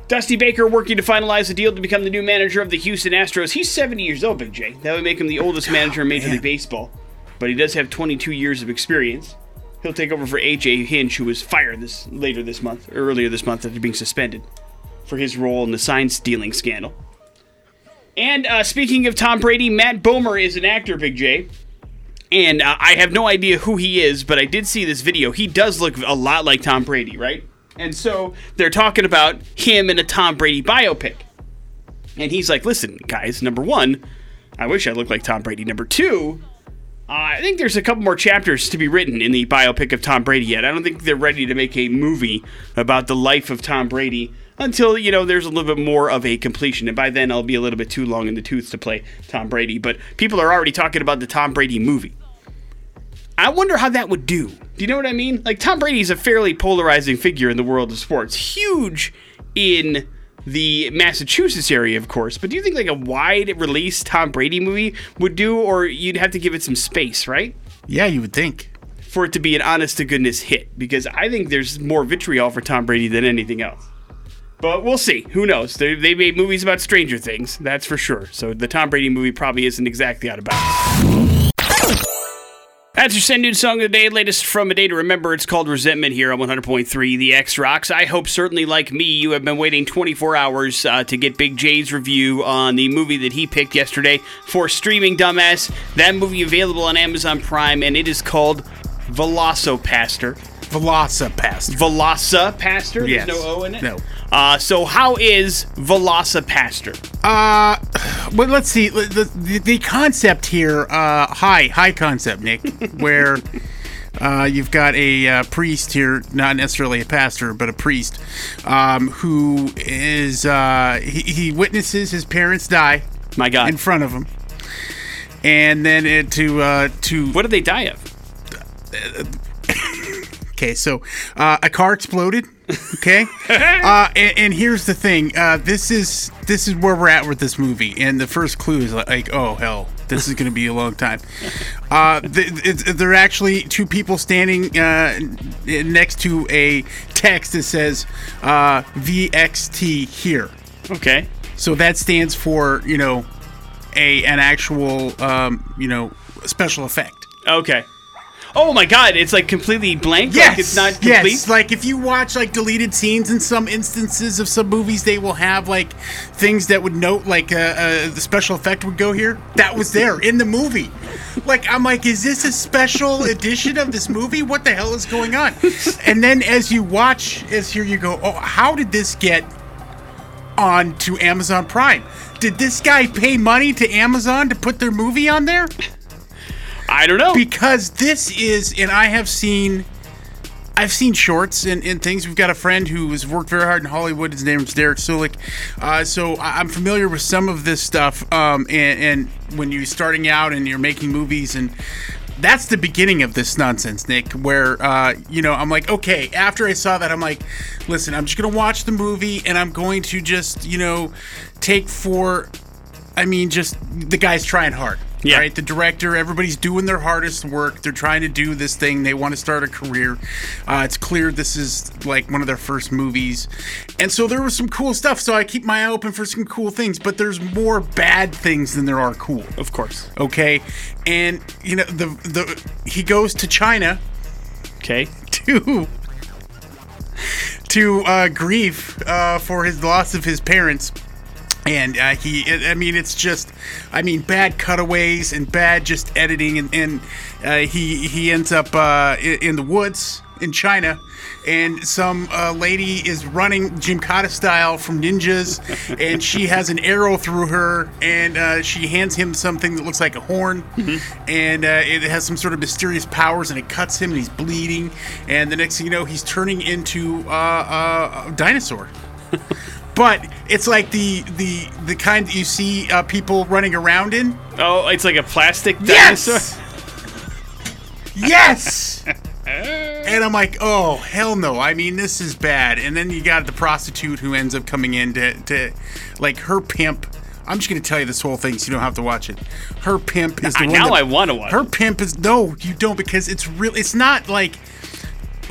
Dusty 0.06 0.36
Baker 0.36 0.66
working 0.66 0.96
to 0.98 1.02
finalize 1.02 1.50
a 1.50 1.54
deal 1.54 1.74
to 1.74 1.80
become 1.80 2.04
the 2.04 2.10
new 2.10 2.22
manager 2.22 2.60
of 2.60 2.70
the 2.70 2.76
Houston 2.76 3.12
Astros. 3.12 3.52
He's 3.52 3.70
70 3.70 4.02
years 4.02 4.22
old, 4.22 4.38
Big 4.38 4.52
J. 4.52 4.74
That 4.82 4.94
would 4.94 5.04
make 5.04 5.20
him 5.20 5.28
the 5.28 5.40
oldest 5.40 5.70
manager 5.70 6.02
in 6.02 6.08
Major. 6.08 6.28
League 6.28 6.42
Baseball. 6.42 6.90
But 7.38 7.48
he 7.48 7.54
does 7.54 7.74
have 7.74 7.88
22 7.90 8.32
years 8.32 8.62
of 8.62 8.68
experience. 8.68 9.36
He'll 9.82 9.92
take 9.92 10.12
over 10.12 10.26
for 10.26 10.38
AJ 10.38 10.86
Hinch, 10.86 11.16
who 11.16 11.24
was 11.24 11.42
fired 11.42 11.80
this 11.80 12.06
later 12.08 12.42
this 12.42 12.62
month, 12.62 12.90
or 12.92 13.10
earlier 13.10 13.28
this 13.28 13.46
month 13.46 13.64
after 13.64 13.80
being 13.80 13.94
suspended 13.94 14.42
for 15.06 15.16
his 15.16 15.36
role 15.36 15.64
in 15.64 15.70
the 15.70 15.78
sign 15.78 16.08
stealing 16.08 16.52
scandal. 16.52 16.94
And 18.16 18.46
uh, 18.46 18.62
speaking 18.62 19.06
of 19.06 19.14
Tom 19.14 19.40
Brady, 19.40 19.70
Matt 19.70 20.02
Bomer 20.02 20.42
is 20.42 20.56
an 20.56 20.64
actor, 20.64 20.96
Big 20.96 21.16
J. 21.16 21.48
And 22.30 22.62
uh, 22.62 22.76
I 22.78 22.94
have 22.94 23.12
no 23.12 23.26
idea 23.26 23.58
who 23.58 23.76
he 23.76 24.02
is, 24.02 24.24
but 24.24 24.38
I 24.38 24.44
did 24.44 24.66
see 24.66 24.84
this 24.84 25.00
video. 25.00 25.32
He 25.32 25.46
does 25.46 25.80
look 25.80 25.96
a 25.98 26.14
lot 26.14 26.44
like 26.44 26.62
Tom 26.62 26.84
Brady, 26.84 27.16
right? 27.16 27.44
And 27.78 27.94
so 27.94 28.34
they're 28.56 28.70
talking 28.70 29.04
about 29.04 29.42
him 29.54 29.90
in 29.90 29.98
a 29.98 30.04
Tom 30.04 30.36
Brady 30.36 30.62
biopic. 30.62 31.16
And 32.16 32.30
he's 32.30 32.48
like, 32.48 32.64
listen, 32.64 32.98
guys, 33.08 33.42
number 33.42 33.62
one, 33.62 34.02
I 34.58 34.66
wish 34.66 34.86
I 34.86 34.92
looked 34.92 35.10
like 35.10 35.22
Tom 35.22 35.42
Brady. 35.42 35.64
Number 35.64 35.84
two, 35.84 36.40
uh, 37.08 37.12
I 37.12 37.40
think 37.40 37.58
there's 37.58 37.76
a 37.76 37.82
couple 37.82 38.02
more 38.02 38.16
chapters 38.16 38.68
to 38.68 38.78
be 38.78 38.88
written 38.88 39.20
in 39.20 39.32
the 39.32 39.46
biopic 39.46 39.92
of 39.92 40.00
Tom 40.00 40.22
Brady 40.22 40.46
yet. 40.46 40.64
I 40.64 40.70
don't 40.70 40.84
think 40.84 41.02
they're 41.02 41.16
ready 41.16 41.44
to 41.46 41.54
make 41.54 41.76
a 41.76 41.88
movie 41.88 42.44
about 42.76 43.08
the 43.08 43.16
life 43.16 43.50
of 43.50 43.60
Tom 43.60 43.88
Brady 43.88 44.32
until, 44.58 44.96
you 44.96 45.10
know, 45.10 45.24
there's 45.24 45.44
a 45.44 45.50
little 45.50 45.74
bit 45.74 45.84
more 45.84 46.08
of 46.08 46.24
a 46.24 46.38
completion. 46.38 46.86
And 46.86 46.96
by 46.96 47.10
then, 47.10 47.32
I'll 47.32 47.42
be 47.42 47.56
a 47.56 47.60
little 47.60 47.76
bit 47.76 47.90
too 47.90 48.06
long 48.06 48.28
in 48.28 48.34
the 48.34 48.42
tooth 48.42 48.70
to 48.70 48.78
play 48.78 49.02
Tom 49.26 49.48
Brady. 49.48 49.78
But 49.78 49.98
people 50.16 50.40
are 50.40 50.52
already 50.52 50.72
talking 50.72 51.02
about 51.02 51.20
the 51.20 51.26
Tom 51.26 51.52
Brady 51.52 51.78
movie. 51.78 52.14
I 53.36 53.50
wonder 53.50 53.76
how 53.76 53.88
that 53.90 54.08
would 54.08 54.26
do. 54.26 54.48
Do 54.48 54.58
you 54.78 54.86
know 54.86 54.96
what 54.96 55.06
I 55.06 55.12
mean? 55.12 55.42
Like 55.44 55.58
Tom 55.58 55.78
Brady's 55.78 56.10
a 56.10 56.16
fairly 56.16 56.54
polarizing 56.54 57.16
figure 57.16 57.50
in 57.50 57.56
the 57.56 57.62
world 57.62 57.90
of 57.90 57.98
sports. 57.98 58.34
Huge 58.34 59.12
in 59.54 60.08
the 60.46 60.90
Massachusetts 60.90 61.70
area, 61.70 61.96
of 61.96 62.08
course. 62.08 62.38
But 62.38 62.50
do 62.50 62.56
you 62.56 62.62
think 62.62 62.76
like 62.76 62.86
a 62.86 62.94
wide 62.94 63.58
release 63.60 64.04
Tom 64.04 64.30
Brady 64.30 64.60
movie 64.60 64.94
would 65.18 65.36
do, 65.36 65.58
or 65.58 65.86
you'd 65.86 66.16
have 66.16 66.30
to 66.32 66.38
give 66.38 66.54
it 66.54 66.62
some 66.62 66.76
space, 66.76 67.26
right? 67.26 67.56
Yeah, 67.86 68.06
you 68.06 68.20
would 68.20 68.32
think. 68.32 68.70
For 69.00 69.24
it 69.24 69.32
to 69.34 69.40
be 69.40 69.54
an 69.54 69.62
honest 69.62 69.96
to 69.98 70.04
goodness 70.04 70.40
hit. 70.40 70.76
Because 70.78 71.06
I 71.06 71.28
think 71.28 71.48
there's 71.48 71.78
more 71.80 72.04
vitriol 72.04 72.50
for 72.50 72.60
Tom 72.60 72.86
Brady 72.86 73.08
than 73.08 73.24
anything 73.24 73.62
else. 73.62 73.84
But 74.58 74.82
we'll 74.82 74.98
see. 74.98 75.26
Who 75.32 75.46
knows? 75.46 75.74
They, 75.74 75.94
they 75.94 76.14
made 76.14 76.36
movies 76.36 76.62
about 76.62 76.80
Stranger 76.80 77.18
Things, 77.18 77.58
that's 77.58 77.84
for 77.84 77.96
sure. 77.96 78.26
So 78.32 78.54
the 78.54 78.68
Tom 78.68 78.90
Brady 78.90 79.10
movie 79.10 79.32
probably 79.32 79.66
isn't 79.66 79.86
exactly 79.86 80.30
out 80.30 80.38
of 80.38 80.44
bounds. 80.44 81.23
That's 82.94 83.12
your 83.12 83.22
send 83.22 83.42
dude 83.42 83.56
song 83.56 83.80
of 83.80 83.80
the 83.80 83.88
day, 83.88 84.08
latest 84.08 84.46
from 84.46 84.70
a 84.70 84.74
day 84.74 84.86
to 84.86 84.94
remember. 84.94 85.34
It's 85.34 85.46
called 85.46 85.66
Resentment 85.66 86.14
here 86.14 86.32
on 86.32 86.38
100.3 86.38 87.18
The 87.18 87.34
X 87.34 87.58
Rocks. 87.58 87.90
I 87.90 88.04
hope, 88.04 88.28
certainly 88.28 88.66
like 88.66 88.92
me, 88.92 89.02
you 89.02 89.32
have 89.32 89.44
been 89.44 89.56
waiting 89.56 89.84
24 89.84 90.36
hours 90.36 90.86
uh, 90.86 91.02
to 91.02 91.16
get 91.16 91.36
Big 91.36 91.56
J's 91.56 91.92
review 91.92 92.44
on 92.44 92.76
the 92.76 92.88
movie 92.88 93.16
that 93.16 93.32
he 93.32 93.48
picked 93.48 93.74
yesterday 93.74 94.18
for 94.46 94.68
streaming 94.68 95.16
Dumbass. 95.16 95.74
That 95.96 96.14
movie 96.14 96.42
available 96.42 96.84
on 96.84 96.96
Amazon 96.96 97.40
Prime, 97.40 97.82
and 97.82 97.96
it 97.96 98.06
is 98.06 98.22
called 98.22 98.62
VelociPastor. 99.08 100.38
VelociPastor. 100.68 101.74
VelociPastor? 101.74 103.08
There's 103.08 103.26
no 103.26 103.42
O 103.44 103.64
in 103.64 103.74
it? 103.74 103.82
No. 103.82 103.96
Uh, 104.34 104.58
so, 104.58 104.84
how 104.84 105.14
is 105.14 105.64
VelociPastor? 105.76 106.98
Uh, 107.22 107.78
well, 108.34 108.48
let's 108.48 108.68
see. 108.68 108.88
The, 108.88 109.30
the, 109.32 109.60
the 109.60 109.78
concept 109.78 110.46
here, 110.46 110.88
uh, 110.90 111.32
high, 111.32 111.68
high 111.68 111.92
concept, 111.92 112.42
Nick, 112.42 112.68
where 112.98 113.38
uh, 114.20 114.42
you've 114.42 114.72
got 114.72 114.96
a 114.96 115.28
uh, 115.28 115.44
priest 115.44 115.92
here, 115.92 116.20
not 116.32 116.56
necessarily 116.56 117.00
a 117.00 117.04
pastor, 117.04 117.54
but 117.54 117.68
a 117.68 117.72
priest, 117.72 118.20
um, 118.64 119.10
who 119.10 119.70
is, 119.76 120.44
uh, 120.44 120.98
he, 121.00 121.20
he 121.20 121.52
witnesses 121.52 122.10
his 122.10 122.24
parents 122.24 122.66
die 122.66 123.04
My 123.36 123.48
God. 123.48 123.68
in 123.68 123.76
front 123.76 124.02
of 124.02 124.10
him. 124.10 124.26
And 125.44 125.86
then 125.86 126.06
it, 126.06 126.32
to, 126.32 126.60
uh, 126.60 126.88
to, 127.02 127.30
what 127.30 127.42
did 127.42 127.52
they 127.52 127.60
die 127.60 127.82
of? 127.82 128.02
Okay, 130.54 130.74
so 130.74 131.02
uh, 131.36 131.58
a 131.62 131.70
car 131.70 131.92
exploded. 131.92 132.46
Okay, 132.94 133.26
uh, 133.48 134.08
and, 134.14 134.38
and 134.38 134.54
here's 134.54 134.86
the 134.86 134.94
thing: 134.94 135.36
uh, 135.36 135.58
this 135.58 135.90
is 135.90 136.30
this 136.46 136.68
is 136.68 136.76
where 136.76 136.94
we're 136.94 137.08
at 137.08 137.26
with 137.26 137.40
this 137.40 137.58
movie, 137.58 137.94
and 137.98 138.20
the 138.20 138.26
first 138.26 138.58
clue 138.58 138.78
is 138.78 138.94
like, 138.94 139.32
oh 139.32 139.56
hell, 139.56 139.88
this 140.08 140.28
is 140.28 140.34
going 140.34 140.48
to 140.48 140.54
be 140.54 140.66
a 140.66 140.72
long 140.72 140.94
time. 140.94 141.20
Uh, 141.90 142.20
th- 142.20 142.52
it's, 142.64 142.92
they're 142.94 143.14
actually 143.14 143.62
two 143.62 143.84
people 143.84 144.16
standing 144.16 144.78
uh, 144.78 145.18
next 145.66 146.20
to 146.20 146.46
a 146.50 146.82
text 147.14 147.52
that 147.52 147.64
says 147.64 148.06
uh, 148.42 148.82
VXT 148.94 150.08
here. 150.08 150.50
Okay. 150.90 151.28
So 151.56 151.74
that 151.76 151.96
stands 151.96 152.34
for 152.34 152.80
you 152.86 152.98
know 152.98 153.26
a 153.96 154.24
an 154.24 154.38
actual 154.38 155.20
um, 155.22 155.74
you 155.78 155.88
know 155.88 156.12
special 156.46 156.84
effect. 156.84 157.14
Okay. 157.46 157.84
Oh 158.56 158.72
my 158.72 158.84
god, 158.84 159.16
it's 159.16 159.32
like 159.32 159.48
completely 159.48 159.96
blank. 159.96 160.34
Yes, 160.34 160.48
like 160.50 160.58
it's 160.58 160.76
not 160.76 160.92
complete. 160.92 161.10
yes. 161.32 161.48
Like 161.48 161.72
if 161.72 161.84
you 161.84 161.98
watch 161.98 162.36
like 162.36 162.52
deleted 162.52 162.94
scenes 162.94 163.30
in 163.30 163.40
some 163.40 163.66
instances 163.66 164.38
of 164.38 164.48
some 164.48 164.68
movies, 164.68 165.02
they 165.02 165.18
will 165.18 165.32
have 165.32 165.68
like 165.68 165.92
things 166.34 166.68
that 166.68 166.80
would 166.80 166.94
note 166.94 167.26
like 167.26 167.50
uh, 167.50 167.56
uh, 167.56 168.08
the 168.10 168.20
special 168.20 168.54
effect 168.54 168.84
would 168.84 168.96
go 168.96 169.10
here. 169.12 169.40
That 169.56 169.76
was 169.76 169.92
there 169.92 170.20
in 170.20 170.38
the 170.38 170.44
movie. 170.44 170.90
Like 171.46 171.68
I'm 171.68 171.82
like, 171.82 172.06
is 172.06 172.22
this 172.22 172.44
a 172.44 172.52
special 172.52 173.24
edition 173.24 173.76
of 173.76 173.90
this 173.90 174.08
movie? 174.08 174.42
What 174.42 174.62
the 174.64 174.72
hell 174.72 174.94
is 174.94 175.04
going 175.04 175.34
on? 175.34 175.52
And 176.06 176.22
then 176.22 176.42
as 176.42 176.70
you 176.70 176.84
watch, 176.84 177.44
as 177.50 177.72
here 177.72 177.84
you 177.84 177.98
go, 177.98 178.20
oh, 178.22 178.32
how 178.32 178.76
did 178.76 178.92
this 178.92 179.16
get 179.16 179.44
on 180.56 180.96
to 180.98 181.18
Amazon 181.18 181.66
Prime? 181.66 182.04
Did 182.38 182.58
this 182.58 182.80
guy 182.80 183.08
pay 183.08 183.36
money 183.36 183.72
to 183.72 183.90
Amazon 183.90 184.48
to 184.48 184.54
put 184.54 184.78
their 184.78 184.92
movie 184.92 185.28
on 185.28 185.44
there? 185.44 185.66
I 186.94 187.06
don't 187.06 187.18
know. 187.18 187.34
because 187.34 187.90
this 187.90 188.30
is 188.38 188.74
and 188.78 188.90
i 188.90 189.06
have 189.06 189.28
seen 189.28 189.84
i've 190.76 190.92
seen 190.92 191.12
shorts 191.12 191.64
and, 191.66 191.84
and 191.84 192.00
things 192.00 192.26
we've 192.26 192.36
got 192.36 192.50
a 192.50 192.54
friend 192.54 192.86
who 192.86 193.10
has 193.10 193.26
worked 193.26 193.50
very 193.50 193.64
hard 193.64 193.82
in 193.82 193.90
hollywood 193.90 194.32
his 194.32 194.44
name 194.44 194.60
is 194.60 194.72
derek 194.72 194.98
sulik 194.98 195.34
uh, 195.80 196.04
so 196.04 196.36
i'm 196.38 196.68
familiar 196.68 197.08
with 197.08 197.20
some 197.20 197.48
of 197.48 197.64
this 197.64 197.82
stuff 197.82 198.22
um, 198.32 198.66
and, 198.70 199.00
and 199.00 199.58
when 199.58 199.72
you're 199.72 199.84
starting 199.84 200.28
out 200.28 200.52
and 200.52 200.68
you're 200.68 200.78
making 200.78 201.10
movies 201.10 201.56
and 201.56 201.70
that's 202.40 202.66
the 202.66 202.76
beginning 202.76 203.22
of 203.22 203.34
this 203.34 203.58
nonsense 203.58 204.08
nick 204.08 204.32
where 204.32 204.80
uh, 204.82 205.14
you 205.28 205.42
know 205.42 205.52
i'm 205.52 205.68
like 205.68 205.90
okay 205.90 206.30
after 206.30 206.66
i 206.66 206.72
saw 206.72 206.96
that 206.96 207.10
i'm 207.10 207.20
like 207.20 207.42
listen 207.88 208.14
i'm 208.14 208.24
just 208.24 208.40
gonna 208.40 208.56
watch 208.56 208.84
the 208.84 208.92
movie 208.92 209.42
and 209.46 209.58
i'm 209.58 209.72
going 209.72 210.00
to 210.00 210.20
just 210.20 210.64
you 210.64 210.78
know 210.78 211.12
take 211.60 211.88
for 211.88 212.48
I 213.16 213.26
mean, 213.26 213.50
just 213.50 213.76
the 214.10 214.16
guy's 214.16 214.44
trying 214.44 214.72
hard. 214.72 214.98
Yeah. 215.24 215.38
Right? 215.38 215.54
The 215.54 215.62
director, 215.62 216.16
everybody's 216.16 216.56
doing 216.56 216.86
their 216.86 217.00
hardest 217.00 217.44
work. 217.44 217.82
They're 217.82 217.92
trying 217.92 218.20
to 218.20 218.28
do 218.28 218.54
this 218.54 218.76
thing. 218.76 219.02
They 219.02 219.14
want 219.14 219.32
to 219.32 219.36
start 219.36 219.64
a 219.64 219.68
career. 219.68 220.18
Uh, 220.68 220.82
it's 220.84 220.96
clear 220.96 221.32
this 221.32 221.56
is 221.56 221.90
like 222.06 222.30
one 222.30 222.40
of 222.40 222.46
their 222.46 222.56
first 222.56 222.92
movies. 222.92 223.48
And 223.98 224.12
so 224.12 224.26
there 224.26 224.42
was 224.42 224.56
some 224.56 224.68
cool 224.68 224.94
stuff. 224.94 225.18
So 225.18 225.34
I 225.34 225.44
keep 225.44 225.64
my 225.64 225.84
eye 225.84 225.90
open 225.90 226.12
for 226.12 226.24
some 226.24 226.44
cool 226.44 226.70
things, 226.70 226.98
but 226.98 227.18
there's 227.18 227.40
more 227.40 227.80
bad 227.80 228.34
things 228.34 228.74
than 228.76 228.84
there 228.84 229.00
are 229.00 229.14
cool. 229.14 229.44
of 229.58 229.72
course. 229.72 230.10
Okay. 230.20 230.60
And, 231.06 231.40
you 231.64 231.76
know, 231.76 231.84
the, 231.84 232.06
the, 232.06 232.62
he 232.86 233.02
goes 233.02 233.34
to 233.34 233.48
China 233.48 233.98
Okay. 234.84 235.06
to 235.30 235.86
to 237.68 238.02
uh, 238.02 238.28
grieve 238.28 239.02
uh, 239.06 239.38
for 239.38 239.64
his 239.64 239.82
loss 239.82 240.14
of 240.14 240.26
his 240.26 240.40
parents. 240.40 240.92
And 241.66 241.96
uh, 241.96 242.14
he, 242.16 242.44
I 242.66 242.74
mean, 242.74 242.94
it's 242.94 243.14
just, 243.14 243.50
I 243.90 244.02
mean, 244.02 244.20
bad 244.20 244.58
cutaways 244.58 245.32
and 245.32 245.50
bad 245.50 245.86
just 245.86 246.14
editing, 246.16 246.58
and, 246.58 246.74
and 246.74 247.00
uh, 247.42 247.58
he 247.58 248.06
he 248.06 248.30
ends 248.30 248.52
up 248.52 248.74
uh, 248.74 249.16
in, 249.20 249.56
the 249.56 249.62
woods 249.62 250.20
in 250.42 250.52
China, 250.52 251.00
and 251.46 251.86
some 251.86 252.28
uh, 252.30 252.52
lady 252.52 252.96
is 253.08 253.24
running 253.24 253.78
Jim 253.78 253.98
Jimkata 253.98 254.28
style 254.28 254.76
from 254.76 255.00
ninjas, 255.00 255.58
and 255.98 256.22
she 256.22 256.46
has 256.48 256.68
an 256.68 256.80
arrow 256.80 257.16
through 257.16 257.46
her, 257.46 257.90
and 258.02 258.36
uh, 258.36 258.60
she 258.60 258.86
hands 258.86 259.14
him 259.14 259.32
something 259.32 259.76
that 259.76 259.84
looks 259.84 260.00
like 260.00 260.16
a 260.16 260.20
horn, 260.20 260.62
and 261.28 261.64
uh, 261.64 261.80
it 261.82 262.02
has 262.02 262.24
some 262.24 262.36
sort 262.36 262.52
of 262.52 262.60
mysterious 262.60 263.06
powers, 263.06 263.48
and 263.48 263.58
it 263.58 263.70
cuts 263.70 263.98
him, 263.98 264.10
and 264.10 264.18
he's 264.18 264.28
bleeding, 264.28 264.90
and 265.28 265.50
the 265.50 265.56
next 265.56 265.78
thing 265.78 265.86
you 265.86 265.90
know, 265.90 266.04
he's 266.04 266.22
turning 266.24 266.60
into 266.60 267.26
uh, 267.28 268.26
a 268.28 268.32
dinosaur. 268.32 268.88
But 269.94 270.26
it's 270.48 270.66
like 270.66 270.90
the 270.90 271.22
the 271.36 271.68
the 271.86 271.94
kind 271.94 272.26
that 272.26 272.34
you 272.34 272.44
see 272.44 272.90
uh, 272.90 273.02
people 273.04 273.44
running 273.46 273.74
around 273.74 274.12
in. 274.14 274.36
Oh, 274.58 274.88
it's 274.88 275.04
like 275.04 275.16
a 275.16 275.22
plastic 275.22 275.78
dinosaur. 275.80 276.38
Yes. 278.16 279.02
Yes. 279.04 279.04
and 279.46 280.22
I'm 280.22 280.32
like, 280.32 280.56
oh 280.60 280.96
hell 280.98 281.34
no! 281.36 281.58
I 281.58 281.74
mean, 281.74 281.96
this 281.96 282.20
is 282.20 282.34
bad. 282.34 282.78
And 282.78 282.96
then 282.96 283.10
you 283.10 283.22
got 283.22 283.46
the 283.46 283.52
prostitute 283.52 284.20
who 284.20 284.34
ends 284.34 284.54
up 284.54 284.66
coming 284.66 284.94
in 284.94 285.14
to, 285.14 285.34
to 285.44 285.72
like 286.20 286.38
her 286.38 286.60
pimp. 286.60 287.06
I'm 287.46 287.58
just 287.58 287.68
gonna 287.68 287.80
tell 287.80 287.98
you 288.00 288.06
this 288.06 288.22
whole 288.22 288.36
thing 288.36 288.56
so 288.56 288.68
you 288.68 288.72
don't 288.72 288.82
have 288.82 288.94
to 288.94 289.02
watch 289.02 289.28
it. 289.28 289.38
Her 289.80 289.98
pimp 289.98 290.44
is 290.44 290.54
the 290.54 290.66
Now 290.66 290.84
one. 290.84 290.90
that- 290.92 290.98
I 290.98 291.02
wanna 291.02 291.34
watch 291.34 291.50
Her 291.52 291.64
pimp 291.64 292.00
is 292.00 292.18
no, 292.18 292.54
you 292.60 292.72
don't 292.74 292.96
because 292.96 293.28
it's 293.28 293.48
real. 293.48 293.74
It's 293.74 293.94
not 293.94 294.28
like 294.28 294.58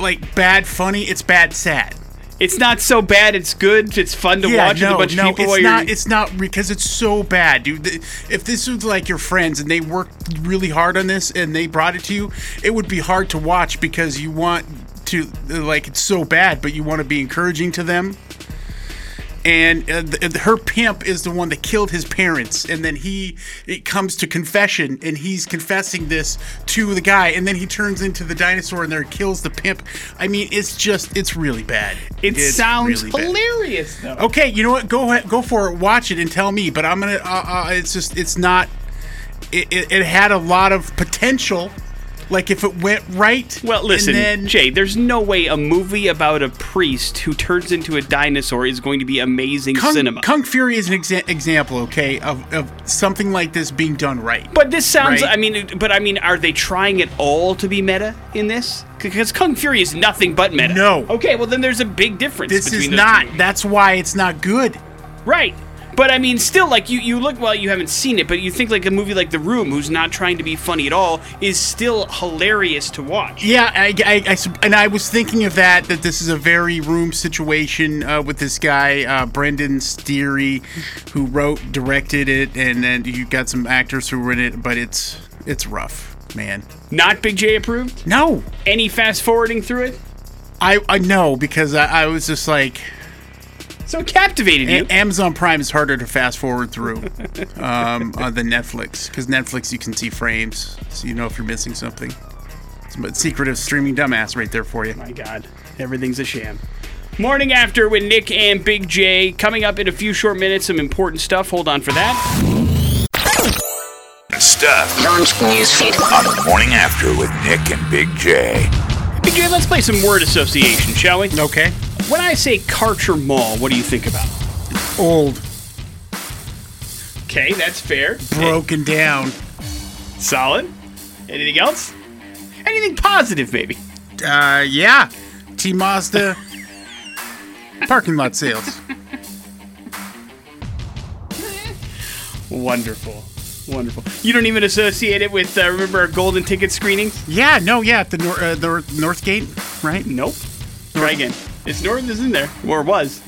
like 0.00 0.34
bad 0.34 0.66
funny. 0.66 1.02
It's 1.02 1.22
bad 1.22 1.52
sad. 1.52 1.94
It's 2.40 2.58
not 2.58 2.80
so 2.80 3.00
bad. 3.00 3.34
It's 3.34 3.54
good. 3.54 3.96
It's 3.96 4.14
fun 4.14 4.42
to 4.42 4.56
watch 4.56 4.80
with 4.80 4.90
a 4.90 4.94
bunch 4.94 5.16
of 5.16 5.36
people 5.36 5.54
it's 5.54 5.62
not. 5.62 5.88
It's 5.88 6.08
not 6.08 6.36
because 6.36 6.70
it's 6.70 6.88
so 6.88 7.22
bad, 7.22 7.62
dude. 7.62 7.86
If 7.86 8.44
this 8.44 8.68
was 8.68 8.84
like 8.84 9.08
your 9.08 9.18
friends 9.18 9.60
and 9.60 9.70
they 9.70 9.80
worked 9.80 10.38
really 10.40 10.70
hard 10.70 10.96
on 10.96 11.06
this 11.06 11.30
and 11.30 11.54
they 11.54 11.66
brought 11.66 11.94
it 11.94 12.04
to 12.04 12.14
you, 12.14 12.32
it 12.62 12.74
would 12.74 12.88
be 12.88 12.98
hard 12.98 13.30
to 13.30 13.38
watch 13.38 13.80
because 13.80 14.20
you 14.20 14.30
want 14.30 14.66
to 15.06 15.24
like 15.48 15.86
it's 15.86 16.00
so 16.00 16.24
bad, 16.24 16.60
but 16.60 16.74
you 16.74 16.82
want 16.82 17.00
to 17.00 17.04
be 17.04 17.20
encouraging 17.20 17.70
to 17.72 17.82
them. 17.82 18.16
And 19.44 19.90
uh, 19.90 20.02
her 20.40 20.56
pimp 20.56 21.06
is 21.06 21.22
the 21.22 21.30
one 21.30 21.50
that 21.50 21.62
killed 21.62 21.90
his 21.90 22.04
parents, 22.06 22.64
and 22.64 22.82
then 22.82 22.96
he 22.96 23.36
it 23.66 23.84
comes 23.84 24.16
to 24.16 24.26
confession, 24.26 24.98
and 25.02 25.18
he's 25.18 25.44
confessing 25.44 26.08
this 26.08 26.38
to 26.66 26.94
the 26.94 27.02
guy, 27.02 27.28
and 27.28 27.46
then 27.46 27.54
he 27.56 27.66
turns 27.66 28.00
into 28.00 28.24
the 28.24 28.34
dinosaur 28.34 28.84
and 28.84 28.90
there 28.92 29.04
kills 29.04 29.42
the 29.42 29.50
pimp. 29.50 29.82
I 30.18 30.28
mean, 30.28 30.48
it's 30.50 30.76
just 30.78 31.14
it's 31.16 31.36
really 31.36 31.62
bad. 31.62 31.98
it 32.22 32.38
It's 32.38 32.54
sounds 32.54 33.04
really 33.04 33.12
bad. 33.12 33.26
hilarious 33.36 34.00
though. 34.00 34.14
Okay, 34.14 34.48
you 34.48 34.62
know 34.62 34.70
what? 34.70 34.88
Go 34.88 35.12
ahead, 35.12 35.28
go 35.28 35.42
for 35.42 35.68
it. 35.70 35.76
Watch 35.78 36.10
it 36.10 36.18
and 36.18 36.32
tell 36.32 36.50
me. 36.50 36.70
But 36.70 36.86
I'm 36.86 37.00
gonna. 37.00 37.16
Uh, 37.22 37.44
uh, 37.46 37.68
it's 37.72 37.92
just. 37.92 38.16
It's 38.16 38.38
not. 38.38 38.68
It, 39.52 39.70
it, 39.70 39.92
it 39.92 40.06
had 40.06 40.32
a 40.32 40.38
lot 40.38 40.72
of 40.72 40.96
potential. 40.96 41.70
Like 42.30 42.50
if 42.50 42.64
it 42.64 42.76
went 42.82 43.02
right. 43.10 43.60
Well, 43.62 43.84
listen, 43.84 44.14
then, 44.14 44.46
Jay. 44.46 44.70
There's 44.70 44.96
no 44.96 45.20
way 45.20 45.46
a 45.46 45.56
movie 45.56 46.08
about 46.08 46.42
a 46.42 46.48
priest 46.48 47.18
who 47.18 47.34
turns 47.34 47.72
into 47.72 47.96
a 47.96 48.02
dinosaur 48.02 48.66
is 48.66 48.80
going 48.80 48.98
to 49.00 49.04
be 49.04 49.18
amazing 49.20 49.76
Kung, 49.76 49.92
cinema. 49.92 50.22
Kung 50.22 50.42
Fury 50.42 50.76
is 50.76 50.88
an 50.88 51.00
exa- 51.00 51.28
example, 51.28 51.78
okay, 51.80 52.20
of, 52.20 52.52
of 52.52 52.70
something 52.88 53.32
like 53.32 53.52
this 53.52 53.70
being 53.70 53.94
done 53.94 54.20
right. 54.20 54.52
But 54.54 54.70
this 54.70 54.86
sounds. 54.86 55.22
Right. 55.22 55.30
I 55.30 55.36
mean, 55.36 55.78
but 55.78 55.92
I 55.92 55.98
mean, 55.98 56.18
are 56.18 56.38
they 56.38 56.52
trying 56.52 57.02
at 57.02 57.08
all 57.18 57.54
to 57.56 57.68
be 57.68 57.82
meta 57.82 58.14
in 58.34 58.46
this? 58.46 58.84
Because 59.00 59.32
Kung 59.32 59.54
Fury 59.54 59.82
is 59.82 59.94
nothing 59.94 60.34
but 60.34 60.52
meta. 60.54 60.72
No. 60.72 61.06
Okay, 61.08 61.36
well 61.36 61.46
then 61.46 61.60
there's 61.60 61.80
a 61.80 61.84
big 61.84 62.16
difference. 62.18 62.50
this 62.50 62.72
is 62.72 62.88
not. 62.88 63.26
That's 63.36 63.64
why 63.64 63.94
it's 63.94 64.14
not 64.14 64.40
good. 64.40 64.80
right. 65.26 65.54
But 65.96 66.10
I 66.10 66.18
mean, 66.18 66.38
still, 66.38 66.68
like 66.68 66.90
you, 66.90 66.98
you 67.00 67.20
look. 67.20 67.38
Well, 67.40 67.54
you 67.54 67.70
haven't 67.70 67.88
seen 67.88 68.18
it, 68.18 68.26
but 68.28 68.40
you 68.40 68.50
think 68.50 68.70
like 68.70 68.84
a 68.86 68.90
movie 68.90 69.14
like 69.14 69.30
The 69.30 69.38
Room, 69.38 69.70
who's 69.70 69.90
not 69.90 70.10
trying 70.12 70.38
to 70.38 70.42
be 70.44 70.56
funny 70.56 70.86
at 70.86 70.92
all, 70.92 71.20
is 71.40 71.58
still 71.58 72.06
hilarious 72.06 72.90
to 72.90 73.02
watch. 73.02 73.44
Yeah, 73.44 73.70
I, 73.74 73.94
I- 74.04 74.24
I 74.34 74.36
and 74.62 74.74
I 74.74 74.86
was 74.88 75.08
thinking 75.08 75.44
of 75.44 75.54
that. 75.54 75.84
That 75.84 76.02
this 76.02 76.20
is 76.20 76.28
a 76.28 76.36
very 76.36 76.80
room 76.80 77.12
situation 77.12 78.02
uh, 78.02 78.22
with 78.22 78.38
this 78.38 78.58
guy 78.58 79.04
uh, 79.04 79.26
Brendan 79.26 79.80
Steere, 79.80 80.60
who 81.12 81.26
wrote, 81.26 81.60
directed 81.72 82.28
it, 82.28 82.56
and 82.56 82.82
then 82.82 83.04
you 83.04 83.24
got 83.26 83.48
some 83.48 83.66
actors 83.66 84.08
who 84.08 84.18
were 84.20 84.32
in 84.32 84.38
it. 84.40 84.62
But 84.62 84.76
it's 84.78 85.18
it's 85.46 85.66
rough, 85.66 86.16
man. 86.34 86.62
Not 86.90 87.22
Big 87.22 87.36
J 87.36 87.56
approved. 87.56 88.06
No, 88.06 88.42
Any 88.66 88.88
fast 88.88 89.22
forwarding 89.22 89.62
through 89.62 89.82
it? 89.84 90.00
I 90.60 90.78
I 90.88 90.98
know 90.98 91.36
because 91.36 91.74
I, 91.74 92.02
I 92.04 92.06
was 92.06 92.26
just 92.26 92.48
like 92.48 92.80
So 93.94 94.00
it 94.00 94.08
captivated 94.08 94.68
you. 94.68 94.86
A- 94.90 94.92
Amazon 94.92 95.34
Prime 95.34 95.60
is 95.60 95.70
harder 95.70 95.96
to 95.96 96.04
fast 96.04 96.38
forward 96.38 96.72
through 96.72 96.96
um, 97.58 98.12
uh, 98.18 98.28
than 98.28 98.48
Netflix 98.48 99.08
because 99.08 99.28
Netflix 99.28 99.70
you 99.70 99.78
can 99.78 99.92
see 99.92 100.10
frames, 100.10 100.76
so 100.88 101.06
you 101.06 101.14
know 101.14 101.26
if 101.26 101.38
you're 101.38 101.46
missing 101.46 101.74
something. 101.74 102.12
But 102.98 103.16
secret 103.16 103.46
of 103.46 103.56
streaming 103.56 103.94
dumbass 103.94 104.34
right 104.34 104.50
there 104.50 104.64
for 104.64 104.84
you. 104.84 104.94
My 104.94 105.12
God, 105.12 105.46
everything's 105.78 106.18
a 106.18 106.24
sham. 106.24 106.58
Morning 107.20 107.52
after 107.52 107.88
with 107.88 108.02
Nick 108.02 108.32
and 108.32 108.64
Big 108.64 108.88
J. 108.88 109.30
Coming 109.30 109.62
up 109.62 109.78
in 109.78 109.86
a 109.86 109.92
few 109.92 110.12
short 110.12 110.40
minutes, 110.40 110.66
some 110.66 110.80
important 110.80 111.20
stuff. 111.20 111.50
Hold 111.50 111.68
on 111.68 111.80
for 111.80 111.92
that. 111.92 112.16
Stuff 114.40 114.88
newsfeed. 114.98 115.94
on 116.12 116.24
the 116.24 116.42
morning 116.48 116.70
after 116.70 117.16
with 117.16 117.30
Nick 117.44 117.70
and 117.70 117.90
Big 117.92 118.08
J. 118.16 118.68
Big 119.22 119.34
J, 119.34 119.48
let's 119.48 119.66
play 119.66 119.80
some 119.80 120.02
word 120.02 120.22
association, 120.22 120.94
shall 120.94 121.20
we? 121.20 121.30
Okay. 121.38 121.72
When 122.08 122.20
I 122.20 122.34
say 122.34 122.58
Karcher 122.58 123.20
Mall, 123.22 123.56
what 123.58 123.70
do 123.70 123.76
you 123.78 123.82
think 123.82 124.06
about? 124.06 124.26
Old, 124.98 125.40
Okay, 127.24 127.52
that's 127.54 127.80
fair. 127.80 128.18
broken 128.30 128.84
down. 128.84 129.30
Solid. 130.18 130.70
Anything 131.28 131.58
else? 131.58 131.92
Anything 132.66 132.94
positive, 132.96 133.52
maybe? 133.52 133.76
Uh, 134.24 134.64
yeah. 134.68 135.08
T 135.56 135.72
Mazda 135.72 136.36
parking 137.88 138.16
lot 138.16 138.36
sales. 138.36 138.80
Wonderful. 142.50 143.24
Wonderful. 143.74 144.04
You 144.22 144.32
don't 144.32 144.46
even 144.46 144.62
associate 144.62 145.22
it 145.22 145.32
with, 145.32 145.56
uh, 145.58 145.68
remember 145.70 145.98
our 146.00 146.06
golden 146.06 146.44
ticket 146.44 146.70
screenings? 146.70 147.26
Yeah, 147.26 147.58
no, 147.62 147.80
yeah, 147.80 148.00
at 148.00 148.10
the 148.10 148.18
nor- 148.18 148.38
uh, 148.40 148.54
North 148.56 148.86
Northgate, 148.92 149.82
right? 149.82 150.04
Nope. 150.06 150.34
Try 150.92 151.12
again. 151.12 151.32
It's 151.66 151.82
Northern 151.82 152.10
is 152.10 152.20
in 152.20 152.30
there, 152.30 152.50
or 152.66 152.82
was. 152.82 153.22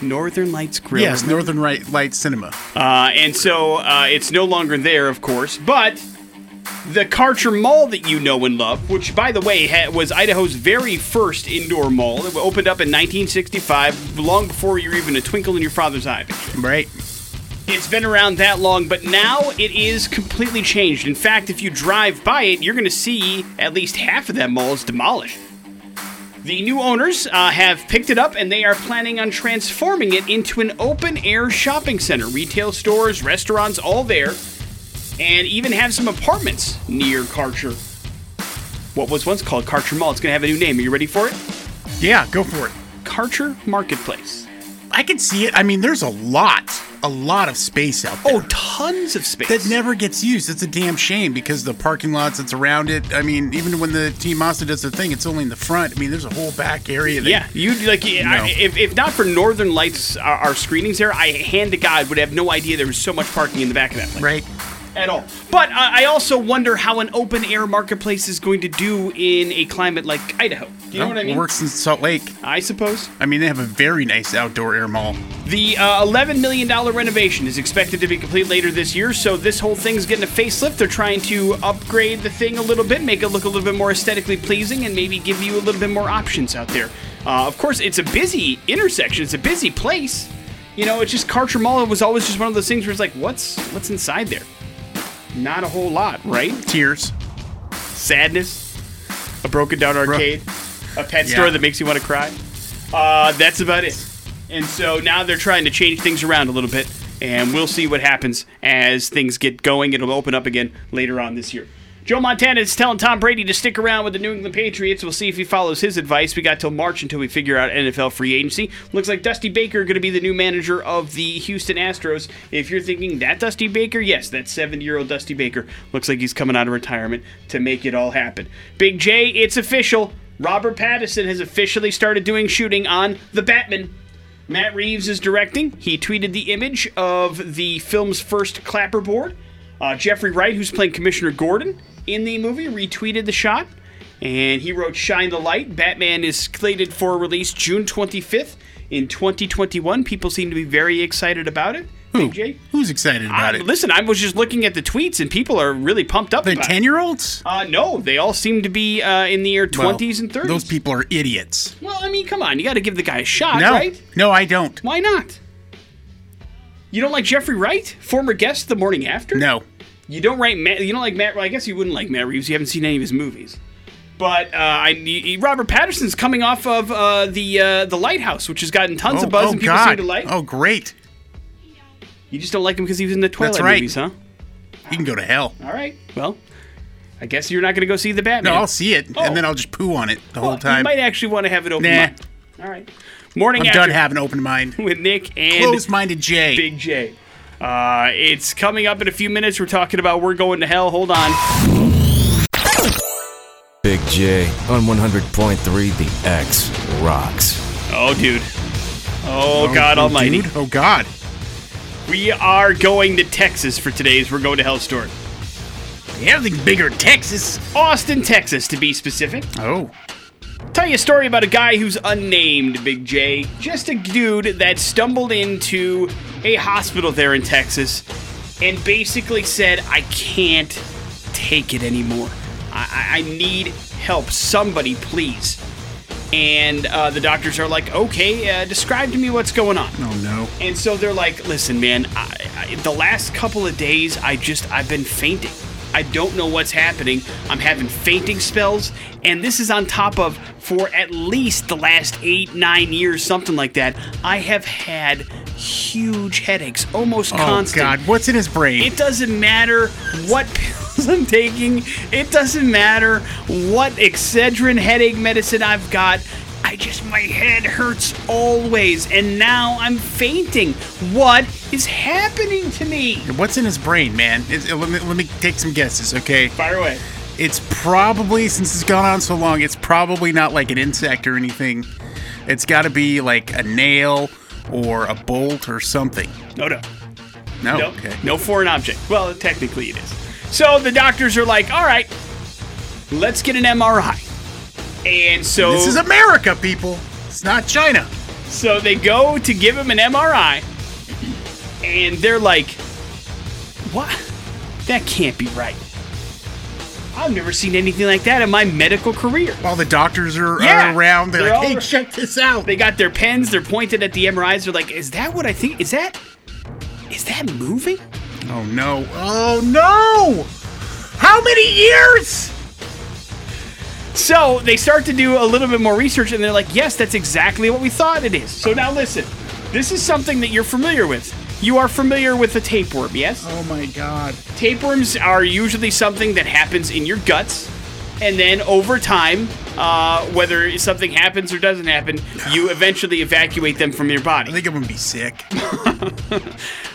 Northern 0.00 0.52
Lights 0.52 0.78
Grill. 0.78 1.02
Yes, 1.02 1.22
remember? 1.22 1.36
Northern 1.42 1.60
Right 1.60 1.88
Light 1.90 2.14
Cinema. 2.14 2.52
Uh, 2.74 3.10
and 3.14 3.36
so 3.36 3.76
uh, 3.76 4.06
it's 4.08 4.30
no 4.30 4.44
longer 4.44 4.78
there, 4.78 5.08
of 5.08 5.20
course, 5.20 5.58
but 5.58 5.96
The 6.92 7.04
Karcher 7.04 7.60
Mall 7.60 7.88
that 7.88 8.08
you 8.08 8.20
know 8.20 8.44
and 8.44 8.56
love, 8.58 8.88
which, 8.88 9.14
by 9.14 9.32
the 9.32 9.40
way, 9.40 9.66
ha- 9.66 9.90
was 9.90 10.12
Idaho's 10.12 10.54
very 10.54 10.96
first 10.96 11.48
indoor 11.48 11.90
mall. 11.90 12.24
It 12.26 12.36
opened 12.36 12.68
up 12.68 12.80
in 12.80 12.88
1965, 12.88 14.18
long 14.18 14.46
before 14.46 14.78
you 14.78 14.90
were 14.90 14.96
even 14.96 15.16
a 15.16 15.20
twinkle 15.20 15.56
in 15.56 15.62
your 15.62 15.70
father's 15.72 16.06
eye. 16.06 16.26
Right. 16.58 16.88
It's 17.70 17.86
been 17.88 18.04
around 18.04 18.38
that 18.38 18.60
long, 18.60 18.88
but 18.88 19.04
now 19.04 19.50
it 19.58 19.72
is 19.72 20.08
completely 20.08 20.62
changed. 20.62 21.06
In 21.06 21.14
fact, 21.14 21.50
if 21.50 21.60
you 21.60 21.68
drive 21.70 22.24
by 22.24 22.44
it, 22.44 22.62
you're 22.62 22.72
going 22.74 22.84
to 22.84 22.90
see 22.90 23.44
at 23.58 23.74
least 23.74 23.96
half 23.96 24.30
of 24.30 24.36
that 24.36 24.50
mall 24.50 24.72
is 24.72 24.84
demolished. 24.84 25.38
The 26.48 26.62
new 26.62 26.80
owners 26.80 27.26
uh, 27.26 27.50
have 27.50 27.86
picked 27.88 28.08
it 28.08 28.16
up 28.16 28.34
and 28.34 28.50
they 28.50 28.64
are 28.64 28.74
planning 28.74 29.20
on 29.20 29.30
transforming 29.30 30.14
it 30.14 30.30
into 30.30 30.62
an 30.62 30.72
open 30.78 31.18
air 31.18 31.50
shopping 31.50 31.98
center. 31.98 32.26
Retail 32.26 32.72
stores, 32.72 33.22
restaurants, 33.22 33.78
all 33.78 34.02
there, 34.02 34.30
and 35.20 35.46
even 35.46 35.72
have 35.72 35.92
some 35.92 36.08
apartments 36.08 36.78
near 36.88 37.24
Karcher. 37.24 37.74
What 38.96 39.10
was 39.10 39.26
once 39.26 39.42
called 39.42 39.66
Karcher 39.66 39.98
Mall. 39.98 40.10
It's 40.10 40.20
going 40.20 40.30
to 40.30 40.32
have 40.32 40.42
a 40.42 40.46
new 40.46 40.58
name. 40.58 40.78
Are 40.78 40.80
you 40.80 40.90
ready 40.90 41.04
for 41.04 41.28
it? 41.28 41.34
Yeah, 42.00 42.26
go 42.30 42.42
for 42.42 42.68
it. 42.68 42.72
Karcher 43.04 43.54
Marketplace. 43.66 44.46
I 44.90 45.02
can 45.02 45.18
see 45.18 45.44
it. 45.44 45.54
I 45.54 45.62
mean, 45.62 45.82
there's 45.82 46.00
a 46.00 46.08
lot, 46.08 46.64
a 47.02 47.08
lot 47.08 47.48
of 47.48 47.56
space 47.56 48.04
out 48.04 48.22
there. 48.24 48.36
Oh, 48.36 48.40
tons 48.48 49.16
of 49.16 49.24
space. 49.24 49.48
that 49.48 49.68
never 49.68 49.94
gets 49.94 50.22
used. 50.24 50.50
It's 50.50 50.62
a 50.62 50.66
damn 50.66 50.96
shame 50.96 51.32
because 51.32 51.64
the 51.64 51.74
parking 51.74 52.12
lots 52.12 52.38
that's 52.38 52.52
around 52.52 52.90
it. 52.90 53.12
I 53.14 53.22
mean, 53.22 53.54
even 53.54 53.78
when 53.80 53.92
the 53.92 54.10
Team 54.12 54.38
Mazda 54.38 54.66
does 54.66 54.82
the 54.82 54.90
thing, 54.90 55.12
it's 55.12 55.26
only 55.26 55.42
in 55.42 55.48
the 55.48 55.56
front. 55.56 55.96
I 55.96 56.00
mean, 56.00 56.10
there's 56.10 56.24
a 56.24 56.34
whole 56.34 56.52
back 56.52 56.88
area. 56.88 57.20
That, 57.20 57.28
Yeah, 57.28 57.46
you 57.52 57.74
like 57.86 58.04
I, 58.04 58.48
if, 58.58 58.76
if 58.76 58.96
not 58.96 59.12
for 59.12 59.24
Northern 59.24 59.74
Lights, 59.74 60.16
our, 60.16 60.36
our 60.38 60.54
screenings 60.54 60.98
there, 60.98 61.12
I 61.12 61.28
hand 61.32 61.72
to 61.72 61.76
God 61.76 62.08
would 62.08 62.18
have 62.18 62.32
no 62.32 62.50
idea 62.50 62.76
there 62.76 62.86
was 62.86 62.98
so 62.98 63.12
much 63.12 63.26
parking 63.32 63.60
in 63.60 63.68
the 63.68 63.74
back 63.74 63.92
of 63.92 63.98
that 63.98 64.08
place 64.08 64.22
Right. 64.22 64.44
At 64.98 65.08
all. 65.08 65.24
But 65.50 65.70
uh, 65.70 65.74
I 65.76 66.04
also 66.04 66.38
wonder 66.38 66.76
how 66.76 67.00
an 67.00 67.10
open 67.12 67.44
air 67.44 67.66
marketplace 67.66 68.28
is 68.28 68.40
going 68.40 68.60
to 68.62 68.68
do 68.68 69.10
in 69.14 69.52
a 69.52 69.64
climate 69.66 70.04
like 70.04 70.20
Idaho. 70.40 70.66
Do 70.90 70.96
you 70.96 71.00
know 71.00 71.08
what 71.08 71.18
I 71.18 71.24
mean? 71.24 71.34
It 71.34 71.38
works 71.38 71.60
in 71.60 71.68
Salt 71.68 72.00
Lake. 72.00 72.22
I 72.42 72.60
suppose 72.60 73.08
I 73.20 73.26
mean, 73.26 73.40
they 73.40 73.46
have 73.46 73.58
a 73.58 73.64
very 73.64 74.04
nice 74.04 74.34
outdoor 74.34 74.74
air 74.74 74.88
mall. 74.88 75.14
the 75.46 75.76
uh, 75.76 76.04
$11 76.04 76.40
million 76.40 76.68
renovation 76.68 77.46
is 77.46 77.58
expected 77.58 78.00
to 78.00 78.08
be 78.08 78.16
complete 78.16 78.48
later 78.48 78.70
this 78.70 78.94
year. 78.94 79.12
So 79.12 79.36
this 79.36 79.60
whole 79.60 79.74
thing's 79.74 80.06
getting 80.06 80.24
a 80.24 80.26
facelift. 80.26 80.76
They're 80.78 80.88
trying 80.88 81.20
to 81.22 81.54
upgrade 81.62 82.20
the 82.20 82.30
thing 82.30 82.58
a 82.58 82.62
little 82.62 82.84
bit, 82.84 83.02
make 83.02 83.22
it 83.22 83.28
look 83.28 83.44
a 83.44 83.48
little 83.48 83.62
bit 83.64 83.74
more 83.74 83.90
aesthetically 83.90 84.36
pleasing, 84.36 84.84
and 84.86 84.94
maybe 84.94 85.18
give 85.18 85.42
you 85.42 85.54
a 85.56 85.62
little 85.62 85.80
bit 85.80 85.90
more 85.90 86.08
options 86.08 86.56
out 86.56 86.68
there. 86.68 86.90
Uh, 87.26 87.46
of 87.46 87.58
course, 87.58 87.80
it's 87.80 87.98
a 87.98 88.02
busy 88.04 88.58
intersection. 88.68 89.22
It's 89.24 89.34
a 89.34 89.38
busy 89.38 89.70
place. 89.70 90.30
You 90.76 90.86
know, 90.86 91.00
it's 91.00 91.10
just 91.10 91.26
Karcher 91.28 91.60
Mall 91.60 91.84
was 91.86 92.02
always 92.02 92.24
just 92.26 92.38
one 92.38 92.48
of 92.48 92.54
those 92.54 92.68
things 92.68 92.86
where 92.86 92.92
it's 92.92 93.00
like, 93.00 93.12
what's 93.12 93.58
what's 93.72 93.90
inside 93.90 94.28
there? 94.28 94.42
Not 95.34 95.64
a 95.64 95.68
whole 95.68 95.90
lot, 95.90 96.20
right? 96.24 96.52
Tears. 96.62 97.12
Sadness, 97.72 98.76
a 99.44 99.48
broken 99.48 99.78
down 99.78 99.96
arcade, 99.96 100.40
a 100.96 101.04
pet 101.04 101.26
Yeah. 101.26 101.34
store 101.34 101.50
that 101.50 101.60
makes 101.60 101.78
you 101.80 101.86
want 101.86 101.98
to 101.98 102.04
cry. 102.04 102.30
Uh, 102.92 103.32
that's 103.32 103.60
about 103.60 103.84
it. 103.84 103.96
And 104.50 104.64
so 104.64 104.98
now 104.98 105.24
they're 105.24 105.36
trying 105.36 105.64
to 105.64 105.70
change 105.70 106.00
things 106.00 106.22
around 106.22 106.48
a 106.48 106.52
little 106.52 106.70
bit, 106.70 106.86
and 107.20 107.52
we'll 107.52 107.66
see 107.66 107.86
what 107.86 108.00
happens 108.00 108.46
as 108.62 109.08
things 109.08 109.36
get 109.36 109.62
going. 109.62 109.92
It'll 109.92 110.12
open 110.12 110.34
up 110.34 110.46
again 110.46 110.72
later 110.92 111.20
on 111.20 111.34
this 111.34 111.52
year. 111.52 111.66
Joe 112.08 112.20
Montana 112.20 112.62
is 112.62 112.74
telling 112.74 112.96
Tom 112.96 113.20
Brady 113.20 113.44
to 113.44 113.52
stick 113.52 113.78
around 113.78 114.04
with 114.04 114.14
the 114.14 114.18
New 114.18 114.32
England 114.32 114.54
Patriots. 114.54 115.02
We'll 115.02 115.12
see 115.12 115.28
if 115.28 115.36
he 115.36 115.44
follows 115.44 115.82
his 115.82 115.98
advice. 115.98 116.34
We 116.34 116.40
got 116.40 116.58
till 116.58 116.70
March 116.70 117.02
until 117.02 117.18
we 117.18 117.28
figure 117.28 117.58
out 117.58 117.70
NFL 117.70 118.12
free 118.12 118.32
agency. 118.32 118.70
Looks 118.94 119.08
like 119.08 119.20
Dusty 119.20 119.50
Baker 119.50 119.80
is 119.80 119.84
going 119.84 119.96
to 119.96 120.00
be 120.00 120.08
the 120.08 120.22
new 120.22 120.32
manager 120.32 120.82
of 120.82 121.12
the 121.12 121.38
Houston 121.40 121.76
Astros. 121.76 122.26
If 122.50 122.70
you're 122.70 122.80
thinking 122.80 123.18
that 123.18 123.40
Dusty 123.40 123.68
Baker, 123.68 124.00
yes, 124.00 124.30
that 124.30 124.46
70-year-old 124.46 125.06
Dusty 125.06 125.34
Baker 125.34 125.66
looks 125.92 126.08
like 126.08 126.18
he's 126.18 126.32
coming 126.32 126.56
out 126.56 126.66
of 126.66 126.72
retirement 126.72 127.24
to 127.48 127.60
make 127.60 127.84
it 127.84 127.94
all 127.94 128.12
happen. 128.12 128.48
Big 128.78 128.98
J, 128.98 129.26
it's 129.28 129.58
official. 129.58 130.14
Robert 130.40 130.78
Pattinson 130.78 131.26
has 131.26 131.40
officially 131.40 131.90
started 131.90 132.24
doing 132.24 132.46
shooting 132.46 132.86
on 132.86 133.18
The 133.34 133.42
Batman. 133.42 133.92
Matt 134.48 134.74
Reeves 134.74 135.10
is 135.10 135.20
directing. 135.20 135.72
He 135.72 135.98
tweeted 135.98 136.32
the 136.32 136.52
image 136.54 136.90
of 136.96 137.54
the 137.54 137.80
film's 137.80 138.18
first 138.18 138.64
clapperboard. 138.64 139.36
Uh, 139.78 139.94
Jeffrey 139.94 140.30
Wright, 140.30 140.54
who's 140.54 140.70
playing 140.70 140.92
Commissioner 140.92 141.32
Gordon 141.32 141.78
in 142.08 142.24
the 142.24 142.38
movie, 142.38 142.66
retweeted 142.66 143.26
the 143.26 143.32
shot. 143.32 143.66
And 144.20 144.60
he 144.62 144.72
wrote 144.72 144.96
Shine 144.96 145.30
the 145.30 145.38
Light. 145.38 145.76
Batman 145.76 146.24
is 146.24 146.36
slated 146.36 146.92
for 146.92 147.16
release 147.16 147.52
June 147.52 147.84
25th 147.84 148.56
in 148.90 149.06
2021. 149.06 150.02
People 150.02 150.30
seem 150.30 150.48
to 150.50 150.56
be 150.56 150.64
very 150.64 151.00
excited 151.02 151.46
about 151.46 151.76
it. 151.76 151.86
Who? 152.14 152.30
Who's 152.72 152.90
excited 152.90 153.26
about 153.26 153.54
I- 153.54 153.58
it? 153.58 153.66
Listen, 153.66 153.92
I 153.92 154.00
was 154.00 154.18
just 154.18 154.34
looking 154.34 154.64
at 154.64 154.74
the 154.74 154.82
tweets 154.82 155.20
and 155.20 155.30
people 155.30 155.60
are 155.60 155.72
really 155.72 156.02
pumped 156.02 156.34
up 156.34 156.44
The 156.44 156.56
ten-year-olds. 156.56 157.42
Uh, 157.46 157.64
no, 157.68 157.98
they 157.98 158.18
all 158.18 158.32
seem 158.32 158.62
to 158.62 158.68
be 158.68 159.02
uh, 159.02 159.26
in 159.26 159.42
their 159.44 159.68
20s 159.68 160.18
and 160.18 160.32
30s. 160.32 160.46
Those 160.48 160.64
people 160.64 160.92
are 160.94 161.04
idiots. 161.10 161.76
Well, 161.80 161.98
I 162.00 162.08
mean, 162.10 162.26
come 162.26 162.42
on. 162.42 162.58
You 162.58 162.64
got 162.64 162.74
to 162.74 162.80
give 162.80 162.96
the 162.96 163.02
guy 163.04 163.18
a 163.18 163.24
shot, 163.24 163.60
No, 163.60 163.70
right? 163.72 164.02
no, 164.16 164.32
I 164.32 164.46
don't. 164.46 164.82
Why 164.82 164.98
not? 165.00 165.38
You 166.90 167.02
don't 167.02 167.12
like 167.12 167.24
Jeffrey 167.26 167.54
Wright, 167.54 167.86
former 168.00 168.32
guest 168.32 168.68
the 168.68 168.74
morning 168.76 169.06
after? 169.06 169.36
No. 169.36 169.62
You 170.08 170.20
don't 170.20 170.38
write 170.38 170.56
Matt. 170.56 170.80
You 170.80 170.92
don't 170.92 171.00
like 171.02 171.14
Matt. 171.14 171.34
Well, 171.36 171.44
I 171.44 171.48
guess 171.48 171.66
you 171.68 171.76
wouldn't 171.76 171.94
like 171.94 172.08
Matt 172.10 172.26
Reeves. 172.26 172.48
You 172.48 172.54
haven't 172.54 172.66
seen 172.66 172.84
any 172.84 172.96
of 172.96 173.00
his 173.02 173.12
movies. 173.12 173.58
But 174.16 174.52
uh, 174.52 174.56
I, 174.58 175.36
Robert 175.38 175.68
Pattinson's 175.68 176.14
coming 176.16 176.42
off 176.42 176.66
of 176.66 176.90
uh, 176.90 177.26
the 177.26 177.60
uh, 177.60 177.84
the 177.84 177.96
Lighthouse, 177.96 178.48
which 178.48 178.62
has 178.62 178.70
gotten 178.70 178.96
tons 178.96 179.22
Oh, 179.22 179.26
of 179.26 179.30
buzz 179.30 179.46
oh 179.48 179.52
and 179.52 179.60
people 179.60 179.76
God. 179.76 179.88
seem 179.88 179.96
to 179.98 180.02
like. 180.02 180.26
Oh, 180.28 180.42
great. 180.42 180.94
You 182.30 182.38
just 182.38 182.52
don't 182.52 182.64
like 182.64 182.78
him 182.78 182.84
because 182.84 182.98
he 182.98 183.06
was 183.06 183.14
in 183.14 183.20
the 183.20 183.28
Twilight 183.28 183.60
right. 183.60 183.74
movies, 183.76 183.94
huh? 183.94 184.10
He 184.90 184.96
can 184.96 185.04
go 185.04 185.14
to 185.14 185.22
hell. 185.22 185.54
All 185.62 185.72
right. 185.72 185.94
Well, 186.16 186.36
I 187.20 187.26
guess 187.26 187.50
you're 187.50 187.62
not 187.62 187.74
going 187.74 187.80
to 187.82 187.86
go 187.86 187.96
see 187.96 188.12
the 188.12 188.22
Batman. 188.22 188.52
No, 188.52 188.58
I'll 188.58 188.66
see 188.66 188.94
it, 188.94 189.06
Oh. 189.16 189.22
and 189.22 189.36
then 189.36 189.44
I'll 189.44 189.54
just 189.54 189.70
poo 189.70 189.94
on 189.94 190.10
it 190.10 190.18
the 190.32 190.40
Well, 190.40 190.50
whole 190.50 190.58
time. 190.58 190.78
You 190.78 190.84
might 190.84 190.98
actually 190.98 191.32
want 191.32 191.44
to 191.44 191.50
have 191.50 191.64
it 191.66 191.72
open. 191.72 191.90
Nah. 191.90 191.96
mind. 191.96 192.20
All 192.62 192.68
right. 192.68 192.90
Morning 193.36 193.62
I'm 193.62 193.66
after 193.68 193.78
done 193.80 193.90
having 193.90 194.16
an 194.18 194.22
open 194.22 194.42
mind. 194.42 194.74
with 194.78 194.98
Nick 194.98 195.36
and 195.38 195.64
Closed-minded 195.64 196.20
Jay. 196.20 196.56
Big 196.56 196.78
J. 196.78 197.14
Uh, 197.60 198.10
it's 198.12 198.54
coming 198.54 198.86
up 198.86 199.00
in 199.00 199.08
a 199.08 199.12
few 199.12 199.28
minutes. 199.30 199.58
We're 199.58 199.66
talking 199.66 199.98
about 199.98 200.22
We're 200.22 200.34
Going 200.34 200.60
to 200.60 200.66
Hell. 200.66 200.90
Hold 200.90 201.10
on. 201.10 201.30
Big 203.82 204.00
J 204.08 204.46
on 204.68 204.82
100.3 204.82 205.62
The 205.98 206.28
X 206.28 206.70
rocks. 207.00 207.58
Oh, 207.92 208.14
dude. 208.14 208.42
Oh, 209.24 209.70
God 209.74 209.98
oh, 209.98 210.02
Almighty. 210.02 210.42
dude. 210.42 210.52
Oh 210.56 210.66
God. 210.66 211.06
We 212.08 212.32
are 212.32 212.74
going 212.74 213.16
to 213.18 213.24
Texas 213.24 213.78
for 213.78 213.90
today's 213.90 214.30
We're 214.30 214.40
Going 214.40 214.58
to 214.58 214.64
Hell 214.64 214.78
story. 214.78 215.10
Everything 216.20 216.64
bigger 216.64 216.86
in 216.88 216.94
Texas. 216.94 217.58
Austin, 217.74 218.22
Texas, 218.22 218.66
to 218.68 218.76
be 218.76 218.92
specific. 218.92 219.44
Oh. 219.58 219.90
Tell 220.72 220.86
you 220.86 220.94
a 220.94 220.98
story 220.98 221.26
about 221.26 221.44
a 221.44 221.48
guy 221.48 221.76
who's 221.76 221.96
unnamed, 222.04 222.82
Big 222.84 223.04
J. 223.04 223.44
Just 223.60 223.88
a 223.88 223.94
dude 223.94 224.58
that 224.58 224.78
stumbled 224.78 225.32
into 225.32 226.08
a 226.44 226.56
hospital 226.56 227.12
there 227.12 227.34
in 227.34 227.42
Texas 227.42 228.02
and 228.60 228.82
basically 228.84 229.42
said, 229.42 229.80
I 229.88 230.02
can't 230.02 230.70
take 231.32 231.74
it 231.74 231.82
anymore. 231.82 232.28
I, 232.72 233.18
I 233.18 233.22
need 233.22 233.68
help. 233.68 234.30
Somebody, 234.30 234.94
please. 234.96 235.62
And 236.32 236.84
uh, 236.86 237.10
the 237.10 237.20
doctors 237.20 237.58
are 237.58 237.68
like, 237.68 237.94
okay, 237.94 238.50
uh, 238.50 238.64
describe 238.66 239.12
to 239.12 239.18
me 239.18 239.30
what's 239.30 239.52
going 239.52 239.78
on. 239.78 239.90
Oh 239.98 240.20
no. 240.22 240.48
And 240.64 240.76
so 240.76 240.96
they're 240.96 241.14
like, 241.14 241.46
listen, 241.48 241.80
man, 241.80 242.06
I, 242.14 242.36
I, 242.56 242.74
the 242.76 242.90
last 242.90 243.34
couple 243.34 243.66
of 243.66 243.78
days, 243.78 244.18
I 244.18 244.36
just, 244.36 244.70
I've 244.70 244.88
been 244.88 245.04
fainting. 245.04 245.50
I 245.94 246.02
don't 246.02 246.36
know 246.36 246.46
what's 246.46 246.70
happening. 246.70 247.22
I'm 247.48 247.58
having 247.58 247.88
fainting 247.88 248.40
spells. 248.40 248.92
And 249.24 249.42
this 249.42 249.60
is 249.60 249.70
on 249.70 249.86
top 249.86 250.18
of, 250.18 250.38
for 250.58 250.88
at 250.90 251.10
least 251.10 251.68
the 251.68 251.76
last 251.76 252.18
eight, 252.22 252.54
nine 252.54 252.92
years, 252.92 253.24
something 253.24 253.56
like 253.56 253.74
that, 253.74 253.96
I 254.22 254.38
have 254.38 254.64
had 254.64 255.22
huge 255.56 256.40
headaches, 256.40 256.86
almost 256.94 257.32
oh, 257.32 257.36
constant. 257.36 257.48
Oh 257.48 257.54
constant. 257.54 257.82
God. 257.82 258.00
What's 258.08 258.28
in 258.28 258.34
his 258.34 258.48
brain? 258.48 258.82
It 258.82 258.96
doesn't 258.96 259.40
matter 259.40 259.88
what 260.28 260.46
pills 260.54 261.08
I'm 261.08 261.26
taking. 261.26 261.82
It 262.12 262.30
doesn't 262.30 262.70
matter 262.70 263.20
what 263.70 263.92
Excedrin 263.92 264.78
headache 264.78 265.16
medicine 265.16 265.62
I've 265.62 265.90
got. 265.90 266.20
I 266.64 266.76
just, 266.76 267.04
my 267.06 267.20
head 267.20 267.64
hurts 267.64 268.14
always. 268.28 269.10
And 269.10 269.38
now 269.38 269.76
I'm 269.80 269.96
fainting. 269.96 270.74
What 271.14 271.44
is 271.72 271.86
happening 271.86 272.70
to 272.72 272.84
me? 272.84 273.16
What's 273.36 273.56
in 273.56 273.64
his 273.64 273.78
brain, 273.78 274.14
man? 274.16 274.42
It's- 274.50 274.70
let, 274.70 274.88
me, 274.90 274.98
let 275.00 275.16
me 275.16 275.24
take 275.40 275.54
some 275.58 275.72
guesses, 275.72 276.14
okay? 276.14 276.48
Fire 276.48 276.76
away. 276.76 276.98
It's 277.38 277.60
probably, 277.70 278.48
since 278.48 278.74
it's 278.74 278.84
gone 278.84 279.04
on 279.04 279.20
so 279.20 279.36
long, 279.36 279.60
it's 279.62 279.76
probably 279.76 280.32
not 280.32 280.52
like 280.52 280.70
an 280.70 280.78
insect 280.78 281.26
or 281.26 281.36
anything. 281.36 281.84
It's 282.48 282.66
got 282.66 282.82
to 282.82 282.90
be 282.90 283.20
like 283.20 283.52
a 283.56 283.62
nail 283.62 284.28
or 284.72 285.04
a 285.06 285.14
bolt 285.14 285.68
or 285.68 285.78
something. 285.80 286.28
No, 286.56 286.66
no. 286.68 286.80
No? 287.62 287.78
No, 287.78 287.86
Okay. 287.88 288.16
no 288.24 288.36
foreign 288.36 288.68
object. 288.68 288.98
Well, 289.08 289.34
technically 289.34 289.90
it 289.90 289.96
is. 289.98 290.10
So 290.54 290.78
the 290.78 290.92
doctors 290.92 291.36
are 291.36 291.44
like, 291.44 291.72
all 291.72 291.84
right, 291.84 292.06
let's 293.12 293.42
get 293.42 293.54
an 293.56 293.64
MRI. 293.64 294.24
And 295.08 295.44
so 295.44 295.72
This 295.72 295.86
is 295.86 295.96
America, 295.96 296.54
people. 296.56 296.98
It's 297.26 297.42
not 297.42 297.66
China. 297.66 298.06
So 298.46 298.78
they 298.80 298.94
go 298.94 299.38
to 299.38 299.54
give 299.54 299.76
him 299.76 299.90
an 299.90 299.98
MRI, 299.98 300.62
and 301.84 302.16
they're 302.18 302.38
like, 302.38 302.70
"What? 303.92 304.08
That 304.86 305.04
can't 305.06 305.36
be 305.36 305.46
right. 305.48 305.76
I've 307.16 307.34
never 307.34 307.52
seen 307.52 307.74
anything 307.74 308.06
like 308.06 308.22
that 308.22 308.42
in 308.42 308.50
my 308.50 308.64
medical 308.64 309.12
career. 309.12 309.52
While 309.56 309.76
the 309.76 309.84
doctors 309.84 310.38
are, 310.38 310.62
Yeah, 310.62 310.92
are 310.92 310.96
around. 310.96 311.32
They're, 311.32 311.42
they're 311.44 311.58
like, 311.58 311.68
hey, 311.68 311.80
check 311.80 312.12
this 312.12 312.38
out. 312.38 312.64
They 312.64 312.76
got 312.76 312.96
their 312.96 313.10
pens, 313.10 313.50
they're 313.50 313.60
pointed 313.60 314.02
at 314.04 314.12
the 314.12 314.26
MRIs, 314.26 314.64
they're 314.64 314.72
like, 314.72 314.92
is 314.92 315.10
that 315.10 315.34
what 315.34 315.44
I 315.44 315.52
think? 315.52 315.80
Is 315.80 315.90
that 315.90 316.18
is 317.10 317.24
that 317.24 317.52
moving? 317.54 317.98
oh, 318.50 318.64
no. 318.64 319.06
Oh, 319.14 319.60
no. 319.64 320.44
How 321.18 321.42
many 321.42 321.74
years? 321.74 322.52
So 324.18 324.58
they 324.58 324.76
start 324.76 325.04
to 325.06 325.12
do 325.12 325.38
a 325.38 325.46
little 325.46 325.68
bit 325.68 325.80
more 325.80 325.96
research 325.96 326.32
and 326.32 326.42
they're 326.42 326.52
like, 326.52 326.74
yes, 326.74 326.96
that's 326.96 327.14
exactly 327.14 327.70
what 327.70 327.80
we 327.80 327.88
thought 327.88 328.24
it 328.24 328.34
is. 328.34 328.50
So 328.50 328.72
now 328.72 328.92
listen, 328.92 329.24
this 329.72 329.92
is 329.92 330.02
something 330.02 330.40
that 330.40 330.48
you're 330.48 330.64
familiar 330.64 331.06
with. 331.06 331.32
You 331.62 331.78
are 331.78 331.88
familiar 331.88 332.36
with 332.36 332.54
a 332.56 332.60
tapeworm, 332.60 333.14
yes? 333.14 333.44
Oh, 333.46 333.62
my 333.64 333.86
God. 333.86 334.34
Tapeworms 334.56 335.16
are 335.16 335.44
usually 335.44 335.90
something 335.90 336.34
that 336.34 336.46
happens 336.46 336.90
in 336.90 337.06
your 337.06 337.18
guts, 337.18 337.70
and 338.20 338.38
then 338.38 338.60
over 338.62 338.98
time, 338.98 339.48
uh, 339.76 340.24
whether 340.26 340.76
something 340.78 341.12
happens 341.12 341.52
or 341.52 341.58
doesn't 341.58 341.86
happen, 341.86 342.18
you 342.50 342.70
eventually 342.70 343.22
evacuate 343.22 343.78
them 343.78 343.92
from 343.92 344.10
your 344.10 344.20
body. 344.20 344.50
I 344.50 344.54
think 344.54 344.66
I'm 344.66 344.72
going 344.72 344.82
to 344.84 344.88
be 344.88 344.94
sick. 344.94 345.44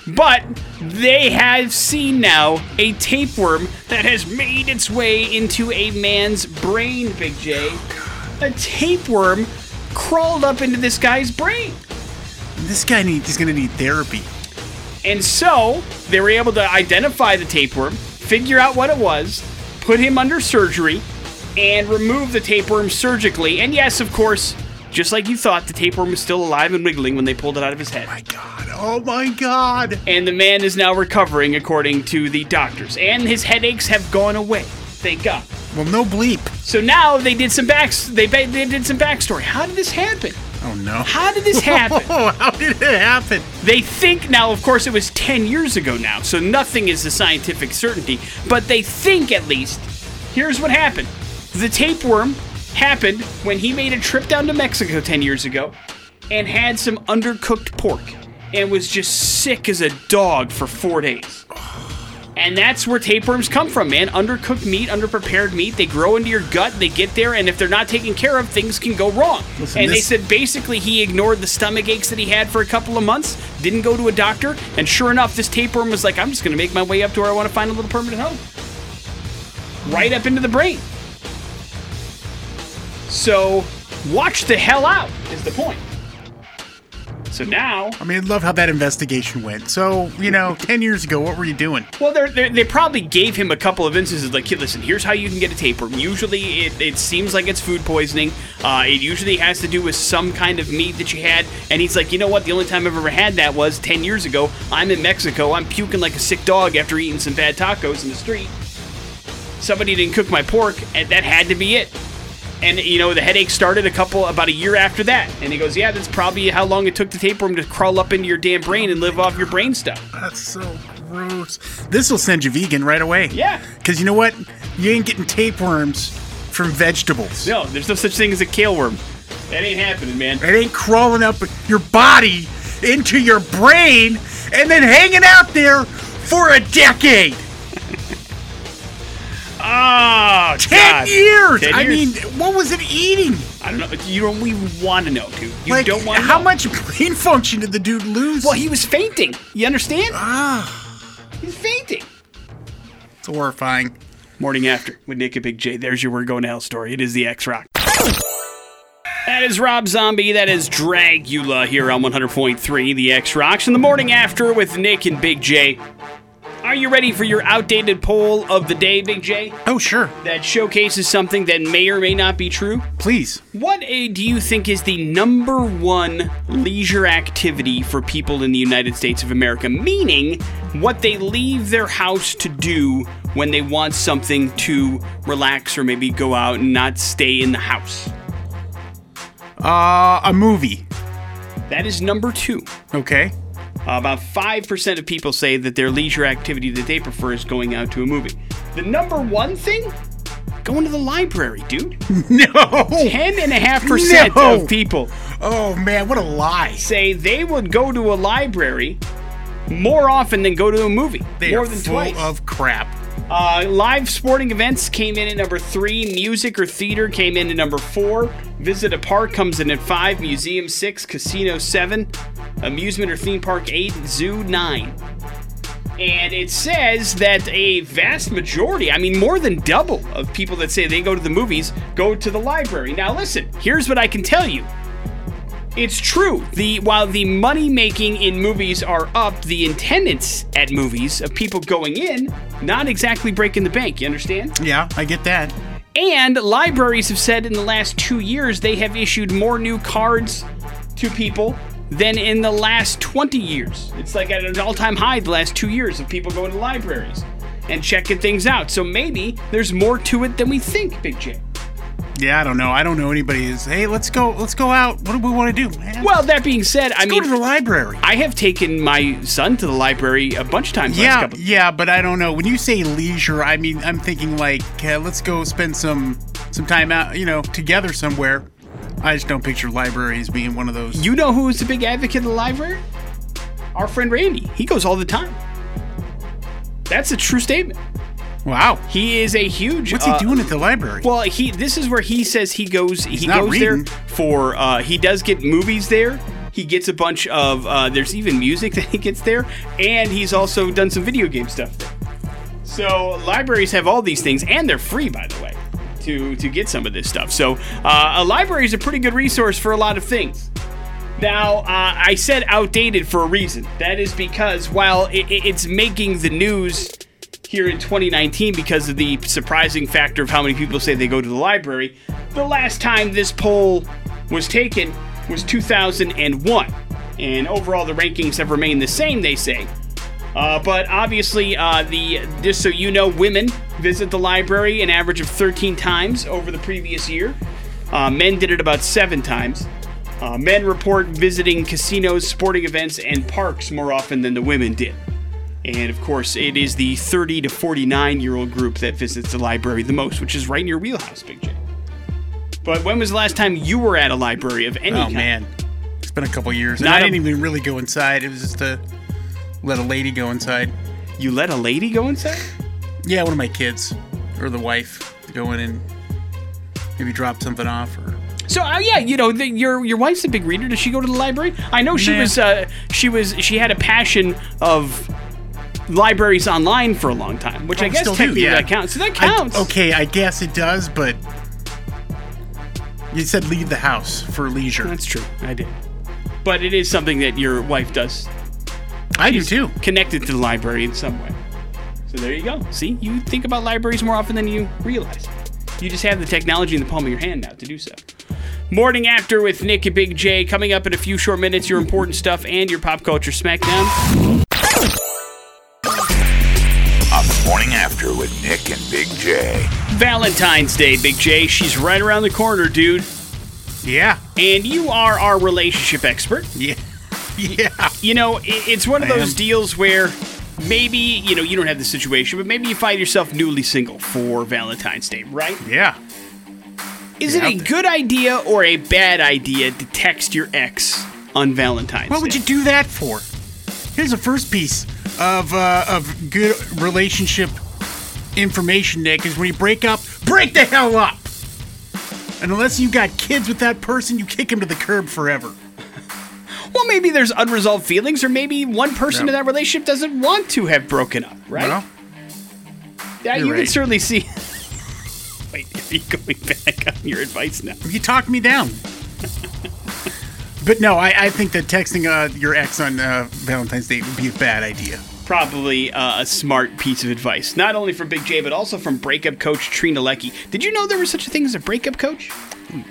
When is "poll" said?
168.02-168.52, 323.32-323.86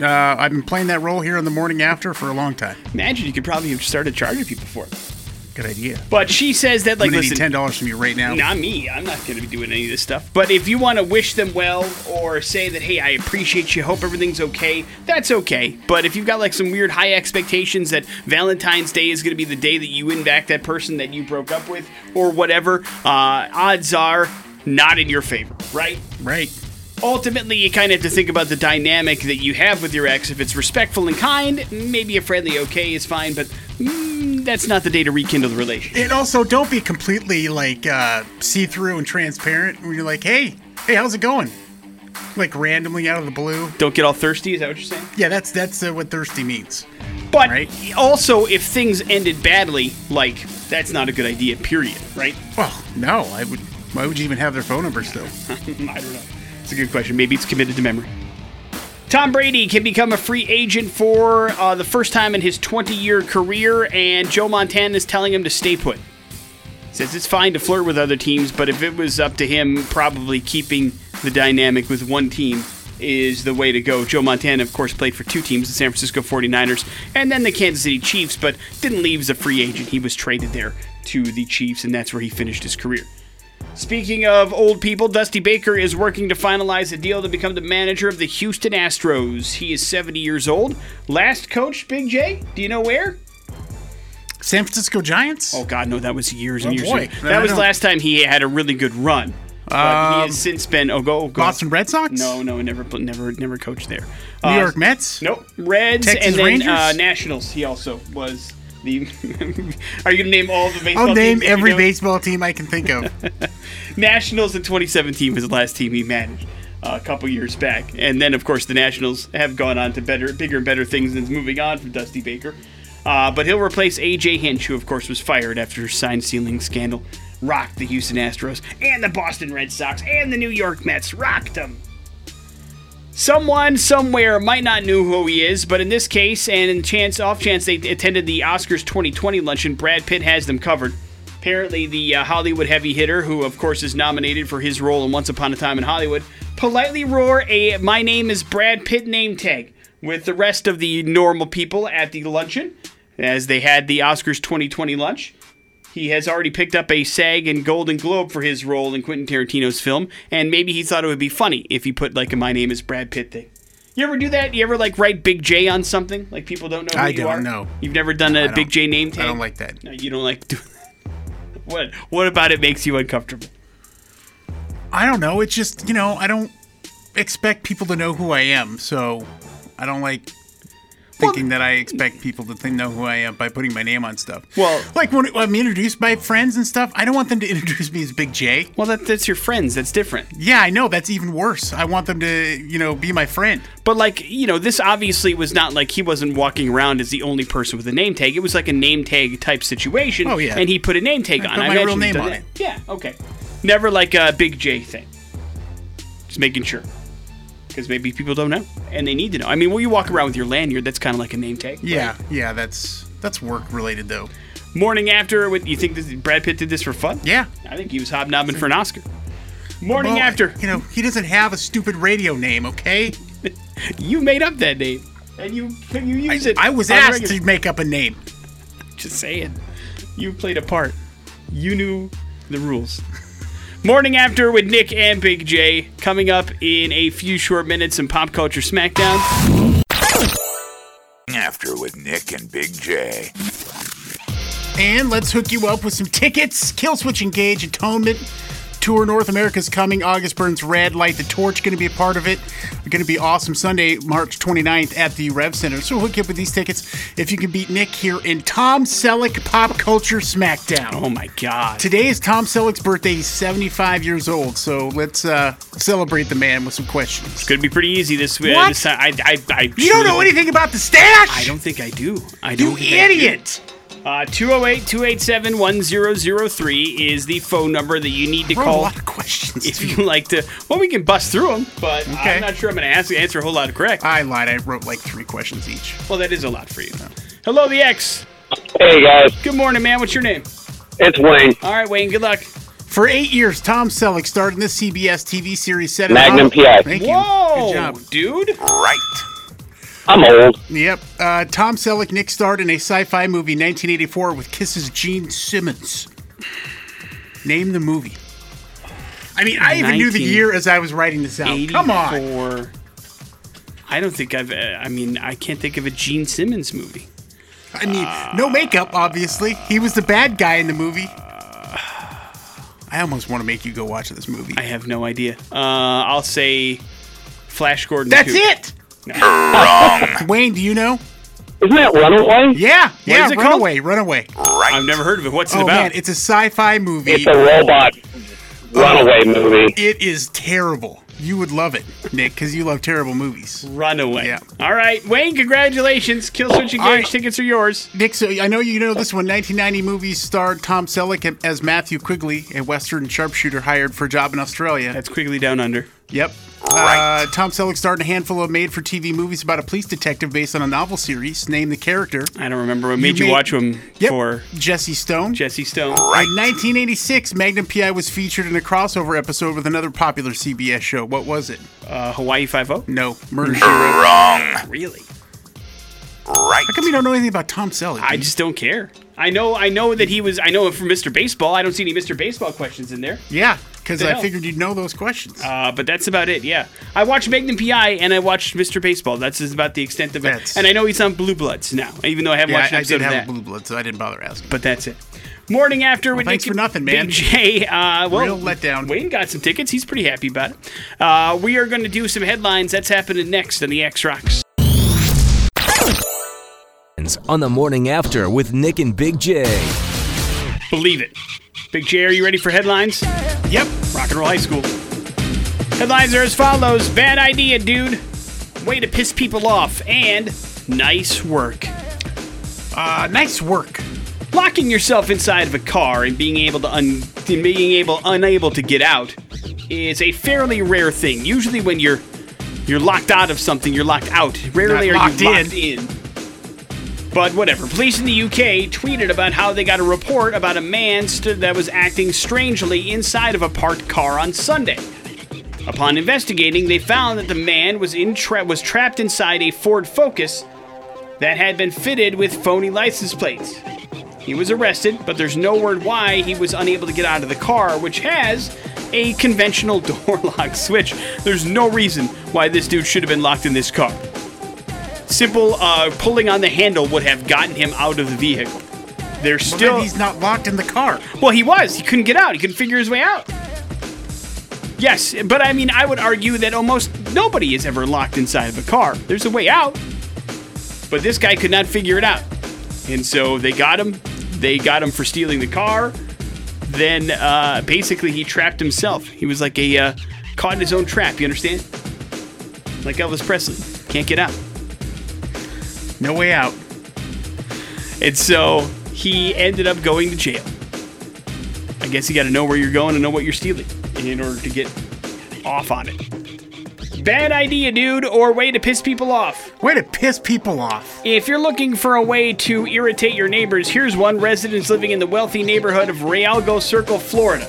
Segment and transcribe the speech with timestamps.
[0.00, 0.06] Uh,
[0.38, 2.76] I've been playing that role here on the morning after for a long time.
[2.94, 5.11] Imagine you could probably have started charging people for it.
[5.54, 6.00] Good idea.
[6.08, 8.34] But she says that, like, I'm gonna need listen, ten dollars from you right now.
[8.34, 8.88] Not me.
[8.88, 10.30] I'm not going to be doing any of this stuff.
[10.32, 13.82] But if you want to wish them well or say that, hey, I appreciate you,
[13.82, 15.76] hope everything's okay, that's okay.
[15.86, 19.36] But if you've got like some weird high expectations that Valentine's Day is going to
[19.36, 22.30] be the day that you win back that person that you broke up with or
[22.30, 24.28] whatever, uh, odds are
[24.64, 25.98] not in your favor, right?
[26.22, 26.50] Right.
[27.02, 30.06] Ultimately, you kind of have to think about the dynamic that you have with your
[30.06, 30.30] ex.
[30.30, 33.46] If it's respectful and kind, maybe a friendly okay is fine, but
[33.78, 36.04] mm, that's not the day to rekindle the relationship.
[36.04, 40.54] And also, don't be completely like uh, see-through and transparent when you're like, "Hey,
[40.86, 41.50] hey, how's it going?"
[42.36, 43.70] Like randomly out of the blue.
[43.78, 45.06] Don't get all thirsty, is that what you're saying?
[45.16, 46.86] Yeah, that's that's uh, what thirsty means.
[47.32, 47.70] But Right.
[47.96, 51.56] also, if things ended badly, like that's not a good idea.
[51.56, 51.98] Period.
[52.14, 52.34] Right?
[52.56, 53.58] Well, no, I would.
[53.94, 55.26] Why would you even have their phone number still?
[55.50, 55.54] I
[56.00, 56.20] don't know.
[56.72, 57.16] A good question.
[57.16, 58.08] Maybe it's committed to memory.
[59.10, 63.22] Tom Brady can become a free agent for uh, the first time in his 20-year
[63.22, 65.98] career, and Joe Montana is telling him to stay put.
[66.92, 69.84] Says it's fine to flirt with other teams, but if it was up to him,
[69.90, 72.64] probably keeping the dynamic with one team
[73.00, 74.06] is the way to go.
[74.06, 77.52] Joe Montana, of course, played for two teams, the San Francisco 49ers and then the
[77.52, 79.88] Kansas City Chiefs, but didn't leave as a free agent.
[79.88, 80.72] He was traded there
[81.06, 83.04] to the Chiefs, and that's where he finished his career.
[83.74, 87.60] Speaking of old people, Dusty Baker is working to finalize a deal to become the
[87.62, 89.54] manager of the Houston Astros.
[89.54, 90.76] He is 70 years old.
[91.08, 93.16] Last coach, Big J, do you know where?
[94.40, 95.54] San Francisco Giants.
[95.54, 97.02] Oh God, no, that was years and Oh, years boy.
[97.04, 97.12] ago.
[97.22, 99.32] I That was don't- last time he had a really good run.
[99.68, 102.12] But he has since been oh go, go Boston Red Sox.
[102.20, 104.04] No, no, never, never, never coached there.
[104.44, 105.22] New Uh, York Mets.
[105.22, 105.46] Nope.
[105.56, 106.68] Reds Texas and then Rangers?
[106.68, 107.52] uh, Nationals.
[107.52, 109.06] He also was the.
[110.04, 111.08] Are you gonna name all the baseball?
[111.08, 111.76] I'll name that you every know?
[111.76, 113.10] baseball team I can think of.
[113.96, 116.46] Nationals in 2017 was the last team he managed
[116.82, 120.00] uh, a couple years back, and then of course the Nationals have gone on to
[120.00, 122.54] better, bigger and better things, and is moving on from Dusty Baker.
[123.04, 127.02] Uh, but he'll replace AJ Hinch, who of course was fired after sign stealing scandal,
[127.40, 131.54] rocked the Houston Astros and the Boston Red Sox and the New York Mets, rocked
[131.54, 131.76] them.
[133.14, 137.20] Someone somewhere might not know who he is, but in this case, and in chance
[137.20, 140.94] off chance they attended the Oscars 2020 luncheon, Brad Pitt has them covered.
[141.38, 145.12] Apparently, the uh, Hollywood heavy hitter, who of course is nominated for his role in
[145.12, 146.22] Once Upon a Time in Hollywood,
[146.56, 151.02] politely roar a "My name is Brad Pitt" name tag with the rest of the
[151.02, 152.74] normal people at the luncheon,
[153.18, 155.34] as they had the Oscars 2020 lunch.
[155.92, 159.26] He has already picked up a SAG and Golden Globe for his role in Quentin
[159.26, 162.36] Tarantino's film, and maybe he thought it would be funny if he put like a
[162.36, 163.50] "My name is Brad Pitt" thing.
[163.94, 164.54] You ever do that?
[164.54, 167.18] You ever like write Big J on something like people don't know who I you
[167.18, 167.40] don't are?
[167.42, 167.66] know.
[167.82, 169.24] You've never done a Big J name tag.
[169.24, 169.84] I don't like that.
[169.84, 170.62] No, you don't like doing.
[171.66, 171.94] what?
[172.08, 173.48] What about it makes you uncomfortable?
[174.92, 175.40] I don't know.
[175.40, 176.50] It's just you know I don't
[177.16, 179.26] expect people to know who I am, so
[179.78, 180.30] I don't like
[181.22, 184.04] thinking that I expect people to think, know who I am by putting my name
[184.04, 184.44] on stuff.
[184.56, 187.90] Well- like when I'm introduced by friends and stuff, I don't want them to introduce
[187.92, 188.68] me as Big J.
[188.76, 189.74] Well, that, that's your friends.
[189.74, 190.28] That's different.
[190.36, 191.72] Yeah, I know that's even worse.
[191.72, 193.62] I want them to you know be my friend.
[193.84, 197.22] But like you know, this obviously was not like he wasn't walking around as the
[197.22, 198.36] only person with a name tag.
[198.36, 200.26] It was like a name tag type situation.
[200.28, 200.58] Oh, yeah.
[200.58, 201.50] And he put a name tag I on.
[201.50, 202.40] put my imagine real name on that.
[202.40, 202.60] it.
[202.60, 202.78] Yeah.
[202.88, 203.14] Okay.
[203.62, 205.06] Never like a Big J thing.
[206.26, 206.82] Just making sure.
[207.72, 209.46] Because maybe people don't know and they need to know.
[209.46, 211.56] I mean, when you walk around with your lanyard, that's kind of like a name
[211.56, 211.78] tag.
[211.82, 214.28] Yeah, yeah, that's that's work related though.
[214.74, 217.20] Morning after, with you think this, Brad Pitt did this for fun?
[217.24, 217.46] Yeah.
[217.68, 219.02] I think he was hobnobbing for an Oscar.
[219.82, 223.12] Morning Well, after, you know, he doesn't have a stupid radio name, okay?
[223.98, 225.04] you made up that name,
[225.38, 226.56] and you you use it.
[226.58, 228.16] I was asked regular- to make up a name.
[228.96, 229.54] Just saying.
[230.16, 230.92] You played a part.
[231.50, 232.10] You knew
[232.48, 233.00] the rules.
[233.84, 238.06] Morning after with Nick and Big J coming up in a few short minutes in
[238.06, 239.18] Pop Culture Smackdown.
[241.28, 243.32] After with Nick and Big J.
[244.78, 246.70] And let's hook you up with some tickets.
[246.70, 248.18] Killswitch Engage Atonement
[248.82, 250.02] Tour North America's coming.
[250.02, 252.40] August Burns Red Light the Torch going to be a part of it.
[252.90, 255.80] Going to be awesome Sunday, March 29th at the Rev Center.
[255.80, 258.84] So hook you up with these tickets if you can beat Nick here in Tom
[258.84, 260.94] Selleck Pop Culture Smackdown.
[260.94, 261.78] Oh my god.
[261.78, 263.14] Today is Tom Selleck's birthday.
[263.14, 264.58] He's 75 years old.
[264.58, 267.44] So let's uh, celebrate the man with some questions.
[267.44, 268.68] Gonna be pretty easy this uh, What?
[268.70, 268.84] this.
[268.84, 271.28] I, I, I You don't know anything about the stash?
[271.30, 272.18] I don't think I do.
[272.42, 272.84] I don't do.
[272.84, 273.60] idiot!
[274.04, 278.82] Uh, 208 287 1003 is the phone number that you need to Wrote a call
[278.82, 279.64] lot of questions.
[279.64, 279.86] if too.
[279.86, 280.42] you like to.
[280.68, 282.34] Well, we can bust through them, but Okay.
[282.34, 284.04] I'm not sure I'm going to ask, answer a whole lot of correct.
[284.04, 284.48] I lied.
[284.48, 285.94] I wrote like three questions each.
[286.08, 286.90] Well, that is a lot for you.
[287.44, 288.26] Hello, the X.
[288.78, 290.00] Hey guys, Good morning, man.
[290.00, 290.42] What's your name?
[290.98, 291.54] it's Wayne.
[291.62, 292.10] All right, Wayne.
[292.10, 292.40] Good luck.
[292.40, 296.66] For eight years, Tom Selleck starred in this CBS TV series set in Magnum Hollywood.
[296.66, 296.82] PI.
[296.82, 297.08] Thank you.
[297.14, 298.00] Whoa, Good job.
[298.10, 298.58] dude.
[298.60, 298.98] Right.
[300.08, 300.60] I'm old.
[300.68, 301.00] Yep.
[301.18, 306.08] Uh, Tom Selleck, Nick starred in a sci-fi movie 1984 with KISS's Gene Simmons.
[307.44, 308.14] Name the movie.
[309.36, 311.68] I mean, I even knew the year as I was writing this out.
[311.68, 312.14] Come on.
[312.14, 312.72] 84.
[313.88, 314.50] I don't think I've.
[314.50, 317.06] Uh, I mean, I can't think of a Gene Simmons movie.
[317.74, 319.54] I mean, no makeup, obviously.
[319.68, 321.08] He was the bad guy in the movie.
[322.92, 324.54] I almost want to make you go watch this movie.
[324.58, 325.34] I have no idea.
[325.50, 326.76] Uh, I'll say
[327.48, 328.10] Flash Gordon.
[328.10, 328.34] That's 2.
[328.34, 328.72] it.
[330.28, 330.98] Wayne, do you know?
[331.60, 332.54] Isn't that Runaway?
[332.56, 333.26] Yeah, yeah.
[333.26, 333.62] is it called?
[333.62, 334.26] Runaway, Runaway.
[334.36, 335.32] I've never heard of it.
[335.32, 335.74] What's it Oh about?
[335.74, 337.12] man, it's a sci-fi movie.
[337.12, 337.94] It's a robot
[338.72, 339.74] runaway oh, movie.
[339.76, 341.02] It is terrible.
[341.18, 343.64] You would love it, Nick, because you love terrible movies.
[343.70, 344.26] Runaway.
[344.26, 344.40] Yeah.
[344.58, 345.36] All right, Wayne.
[345.36, 346.30] Congratulations.
[346.30, 346.80] Kill oh, Switch Engage.
[346.80, 347.06] All right.
[347.06, 347.88] Tickets are yours.
[347.94, 349.28] Nick, so I know you know this one.
[349.28, 354.32] 1990 movie starred Tom Selleck as Matthew Quigley, a Western sharpshooter hired for a job
[354.32, 354.92] in Australia.
[354.92, 355.86] That's Quigley down under.
[356.12, 356.32] Yep.
[356.64, 360.54] Uh, Tom Selleck starred in a handful of made-for-TV movies about a police detective based
[360.54, 361.48] on a novel series.
[361.48, 362.22] Name the character.
[362.38, 364.08] I don't remember what made you, made- watch him Yep.
[364.10, 365.34] for Jesse Stone.
[365.34, 365.90] Jesse Stone.
[365.98, 371.04] In 1986, Magnum PI was featured in a crossover episode with another popular CBS show.
[371.04, 371.58] What was it?
[371.86, 372.84] Uh, Hawaii Five O.
[372.86, 374.02] No, Murder She Wrote.
[374.02, 374.68] Wrong.
[374.70, 375.00] Really?
[376.28, 376.64] Right.
[376.66, 378.00] How come you don't know anything about Tom Selleck?
[378.02, 378.90] I just don't care.
[379.18, 379.56] I know.
[379.56, 380.38] I know that he was.
[380.42, 381.12] I know him from Mr.
[381.12, 381.54] Baseball.
[381.54, 382.16] I don't see any Mr.
[382.16, 383.18] Baseball questions in there.
[383.28, 385.42] Yeah, because I figured you'd know those questions.
[385.42, 386.44] Uh, but that's about it.
[386.44, 388.80] Yeah, I watched Magnum PI and I watched Mr.
[388.80, 389.16] Baseball.
[389.16, 390.30] That's just about the extent of it.
[390.30, 392.72] That's- And I know he's on Blue Bloods now, even though I haven't yeah, watched
[392.72, 393.28] an I, I episode did of have that.
[393.28, 394.48] a blue blood, so I didn't bother asking.
[394.50, 394.96] but that's it.
[395.50, 397.06] Morning after with thanks Nick for nothing, man.
[397.06, 397.66] Big J.
[397.66, 398.88] Uh, well, Real letdown.
[398.88, 399.70] Wayne got some tickets.
[399.70, 400.56] He's pretty happy about it.
[401.00, 402.70] Uh, we are going to do some headlines.
[402.72, 404.42] That's happening next on the X Rocks.
[407.28, 409.42] On the morning after with Nick and Big J.
[410.70, 411.12] Believe it.
[411.70, 413.02] Big J, are you ready for headlines?
[413.50, 413.66] Yep.
[413.94, 414.62] Rock and Roll High School.
[415.78, 417.98] Headlines are as follows Bad idea, dude.
[418.66, 419.82] Way to piss people off.
[419.86, 420.26] And
[420.68, 421.66] nice work.
[422.76, 423.80] Uh, nice work.
[424.32, 428.62] Locking yourself inside of a car and being able to un- being able unable to
[428.62, 429.14] get out
[429.70, 431.24] is a fairly rare thing.
[431.24, 432.00] Usually when you're
[432.66, 434.38] you're locked out of something, you're locked out.
[434.54, 435.34] Rarely Not are locked you in.
[435.44, 436.01] locked in.
[437.14, 437.66] But whatever.
[437.66, 441.40] Police in the UK tweeted about how they got a report about a man st-
[441.40, 444.78] that was acting strangely inside of a parked car on Sunday.
[445.66, 449.86] Upon investigating, they found that the man was in tra- was trapped inside a Ford
[449.86, 450.44] Focus
[451.20, 453.54] that had been fitted with phony license plates.
[454.18, 457.28] He was arrested, but there's no word why he was unable to get out of
[457.28, 458.56] the car, which has
[458.92, 460.94] a conventional door lock switch.
[461.24, 463.92] There's no reason why this dude should have been locked in this car.
[465.12, 468.60] Simple uh, pulling on the handle would have gotten him out of the vehicle.
[469.20, 471.00] There's Well, still then he's not locked in the car.
[471.20, 471.76] well, he was.
[471.76, 472.32] He couldn't get out.
[472.32, 473.28] He couldn't figure his way out.
[474.78, 478.58] Yes, but I mean, I would argue that almost nobody is ever locked inside of
[478.58, 478.96] a car.
[478.96, 479.74] There's a way out.
[480.90, 482.22] But this guy could not figure it out.
[482.88, 483.92] And so they got him.
[484.40, 485.90] They got him for stealing the car.
[486.70, 489.06] Then uh, basically he trapped himself.
[489.06, 489.94] He was like a uh,
[490.36, 491.60] caught in his own trap, you understand?
[492.84, 493.54] Like Elvis Presley.
[493.92, 494.34] Can't get out.
[496.02, 496.52] No way out.
[498.02, 500.42] And so he ended up going to jail.
[501.80, 503.66] I guess you got to know where you're going and know what you're stealing
[503.98, 504.66] in order to get
[505.46, 507.04] off on it.
[507.04, 509.62] Bad idea, dude, or way to piss people off.
[509.62, 511.00] Way to piss people off.
[511.04, 514.18] If you're looking for a way to irritate your neighbors, here's one.
[514.18, 517.48] Residents living in the wealthy neighborhood of Realgo Circle, Florida,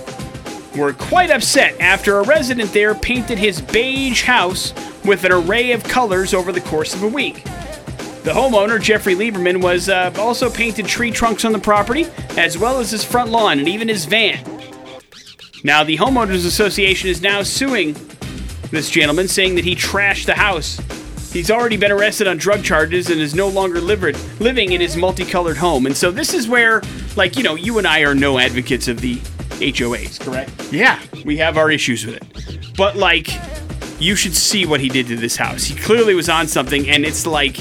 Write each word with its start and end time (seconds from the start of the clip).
were 0.77 0.93
quite 0.93 1.31
upset 1.31 1.79
after 1.79 2.19
a 2.19 2.23
resident 2.23 2.71
there 2.71 2.93
painted 2.93 3.39
his 3.39 3.61
beige 3.61 4.21
house 4.23 4.75
with 5.05 5.23
an 5.23 5.31
array 5.31 5.71
of 5.71 5.83
colors 5.83 6.35
over 6.35 6.51
the 6.51 6.61
course 6.61 6.93
of 6.93 7.01
a 7.01 7.07
week. 7.07 7.43
The 8.23 8.31
homeowner, 8.31 8.81
Jeffrey 8.81 9.15
Lieberman, 9.15 9.61
was 9.61 9.89
uh, 9.89 10.13
also 10.17 10.49
painted 10.49 10.85
tree 10.85 11.11
trunks 11.11 11.43
on 11.43 11.51
the 11.51 11.59
property, 11.59 12.07
as 12.37 12.57
well 12.57 12.79
as 12.79 12.91
his 12.91 13.03
front 13.03 13.31
lawn 13.31 13.59
and 13.59 13.67
even 13.67 13.89
his 13.89 14.05
van. 14.05 14.43
Now, 15.65 15.83
the 15.83 15.97
Homeowners 15.97 16.45
Association 16.45 17.09
is 17.09 17.21
now 17.21 17.43
suing 17.43 17.95
this 18.71 18.89
gentleman, 18.89 19.27
saying 19.27 19.55
that 19.55 19.65
he 19.65 19.75
trashed 19.75 20.25
the 20.25 20.35
house. 20.35 20.79
He's 21.33 21.51
already 21.51 21.77
been 21.77 21.91
arrested 21.91 22.27
on 22.27 22.37
drug 22.37 22.63
charges 22.63 23.09
and 23.09 23.19
is 23.19 23.35
no 23.35 23.47
longer 23.49 23.81
livered, 23.81 24.17
living 24.39 24.71
in 24.71 24.79
his 24.79 24.95
multicolored 24.95 25.57
home. 25.57 25.85
And 25.85 25.95
so, 25.95 26.09
this 26.09 26.33
is 26.33 26.47
where, 26.47 26.81
like, 27.17 27.35
you 27.35 27.43
know, 27.43 27.55
you 27.55 27.77
and 27.77 27.85
I 27.85 28.01
are 28.01 28.15
no 28.15 28.39
advocates 28.39 28.87
of 28.87 29.01
the 29.01 29.15
HOAs, 29.59 30.19
correct? 30.19 30.71
Yeah. 30.71 30.99
we 31.25 31.37
have 31.37 31.57
our 31.57 31.71
issues 31.71 32.05
with 32.05 32.15
it. 32.15 32.75
But 32.77 32.95
like, 32.95 33.27
you 33.99 34.15
should 34.15 34.35
see 34.35 34.65
what 34.65 34.79
he 34.79 34.89
did 34.89 35.07
to 35.07 35.15
this 35.15 35.35
house. 35.35 35.63
He 35.63 35.75
clearly 35.75 36.15
was 36.15 36.29
on 36.29 36.47
something, 36.47 36.89
and 36.89 37.05
it's 37.05 37.25
like, 37.25 37.57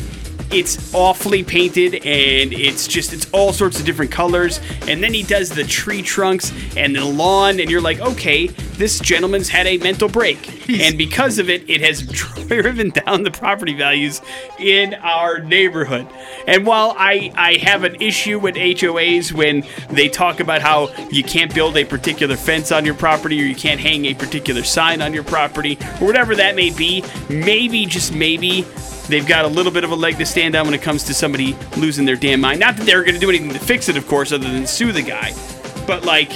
it's 0.53 0.95
awfully 0.95 1.43
painted, 1.43 1.95
and 1.95 2.53
it's 2.53 2.87
just, 2.87 3.13
it's 3.13 3.29
all 3.33 3.53
sorts 3.53 3.81
of 3.81 3.87
different 3.87 4.11
colors. 4.11 4.61
And 4.89 5.03
then 5.03 5.15
he 5.15 5.23
does 5.23 5.51
the 5.51 5.65
tree 5.65 6.03
trunks 6.03 6.53
and 6.77 6.95
the 6.95 7.05
lawn, 7.05 7.61
and 7.61 7.71
you're 7.71 7.81
like, 7.81 8.01
okay, 8.01 8.49
this 8.83 8.99
gentleman's 8.99 9.49
had 9.49 9.67
a 9.67 9.79
mental 9.79 10.09
break. 10.09 10.69
and 10.69 10.99
because 10.99 11.39
of 11.39 11.49
it, 11.49 11.69
it 11.69 11.81
has 11.81 12.03
driven 12.47 12.91
down 12.91 13.23
the 13.23 13.31
property 13.31 13.75
values 13.75 14.21
in 14.59 14.95
our 14.95 15.39
neighborhood. 15.41 16.07
And 16.47 16.67
while 16.67 16.95
I, 16.99 17.33
I 17.35 17.55
have 17.59 17.85
an 17.85 18.01
issue 18.01 18.39
with 18.39 18.57
HOAs 18.57 19.33
when 19.33 19.65
they 19.91 20.09
talk 20.09 20.41
about 20.41 20.63
how 20.63 20.93
you 21.11 21.23
can't 21.23 21.55
build 21.55 21.77
a 21.77 21.85
particular 21.85 22.37
fence 22.37 22.73
on 22.73 22.85
your 22.85 22.95
property 22.95 23.41
or 23.41 23.45
you 23.45 23.55
can't 23.55 23.81
hang 23.81 24.07
a 24.07 24.15
particular 24.15 24.63
sign 24.63 25.01
on 25.01 25.15
your 25.15 25.25
property 25.25 25.79
or 26.01 26.07
whatever 26.07 26.35
that 26.35 26.57
may 26.57 26.71
be, 26.71 27.05
maybe, 27.29 27.87
just 27.87 28.15
maybe, 28.15 28.67
they've 29.09 29.27
got 29.27 29.45
a 29.45 29.49
little 29.49 29.73
bit 29.73 29.85
of 29.85 29.91
a 29.91 29.95
leg 29.97 30.19
to 30.19 30.27
stand 30.27 30.55
on 30.55 30.67
when 30.67 30.75
it 30.75 30.83
comes 30.83 31.05
to 31.05 31.15
somebody 31.15 31.57
losing 31.77 32.05
their 32.05 32.17
damn 32.17 32.41
mind. 32.41 32.61
Not 32.61 32.77
that 32.77 32.87
they're 32.87 33.03
going 33.03 33.15
to 33.15 33.21
do 33.21 33.29
anything 33.29 33.51
to 33.51 33.59
fix 33.59 33.89
it, 33.89 33.97
of 33.97 34.07
course, 34.07 34.33
other 34.33 34.51
than 34.51 34.67
sue 34.67 34.93
the 34.93 35.03
guy. 35.03 35.33
But 35.87 36.05
like, 36.05 36.31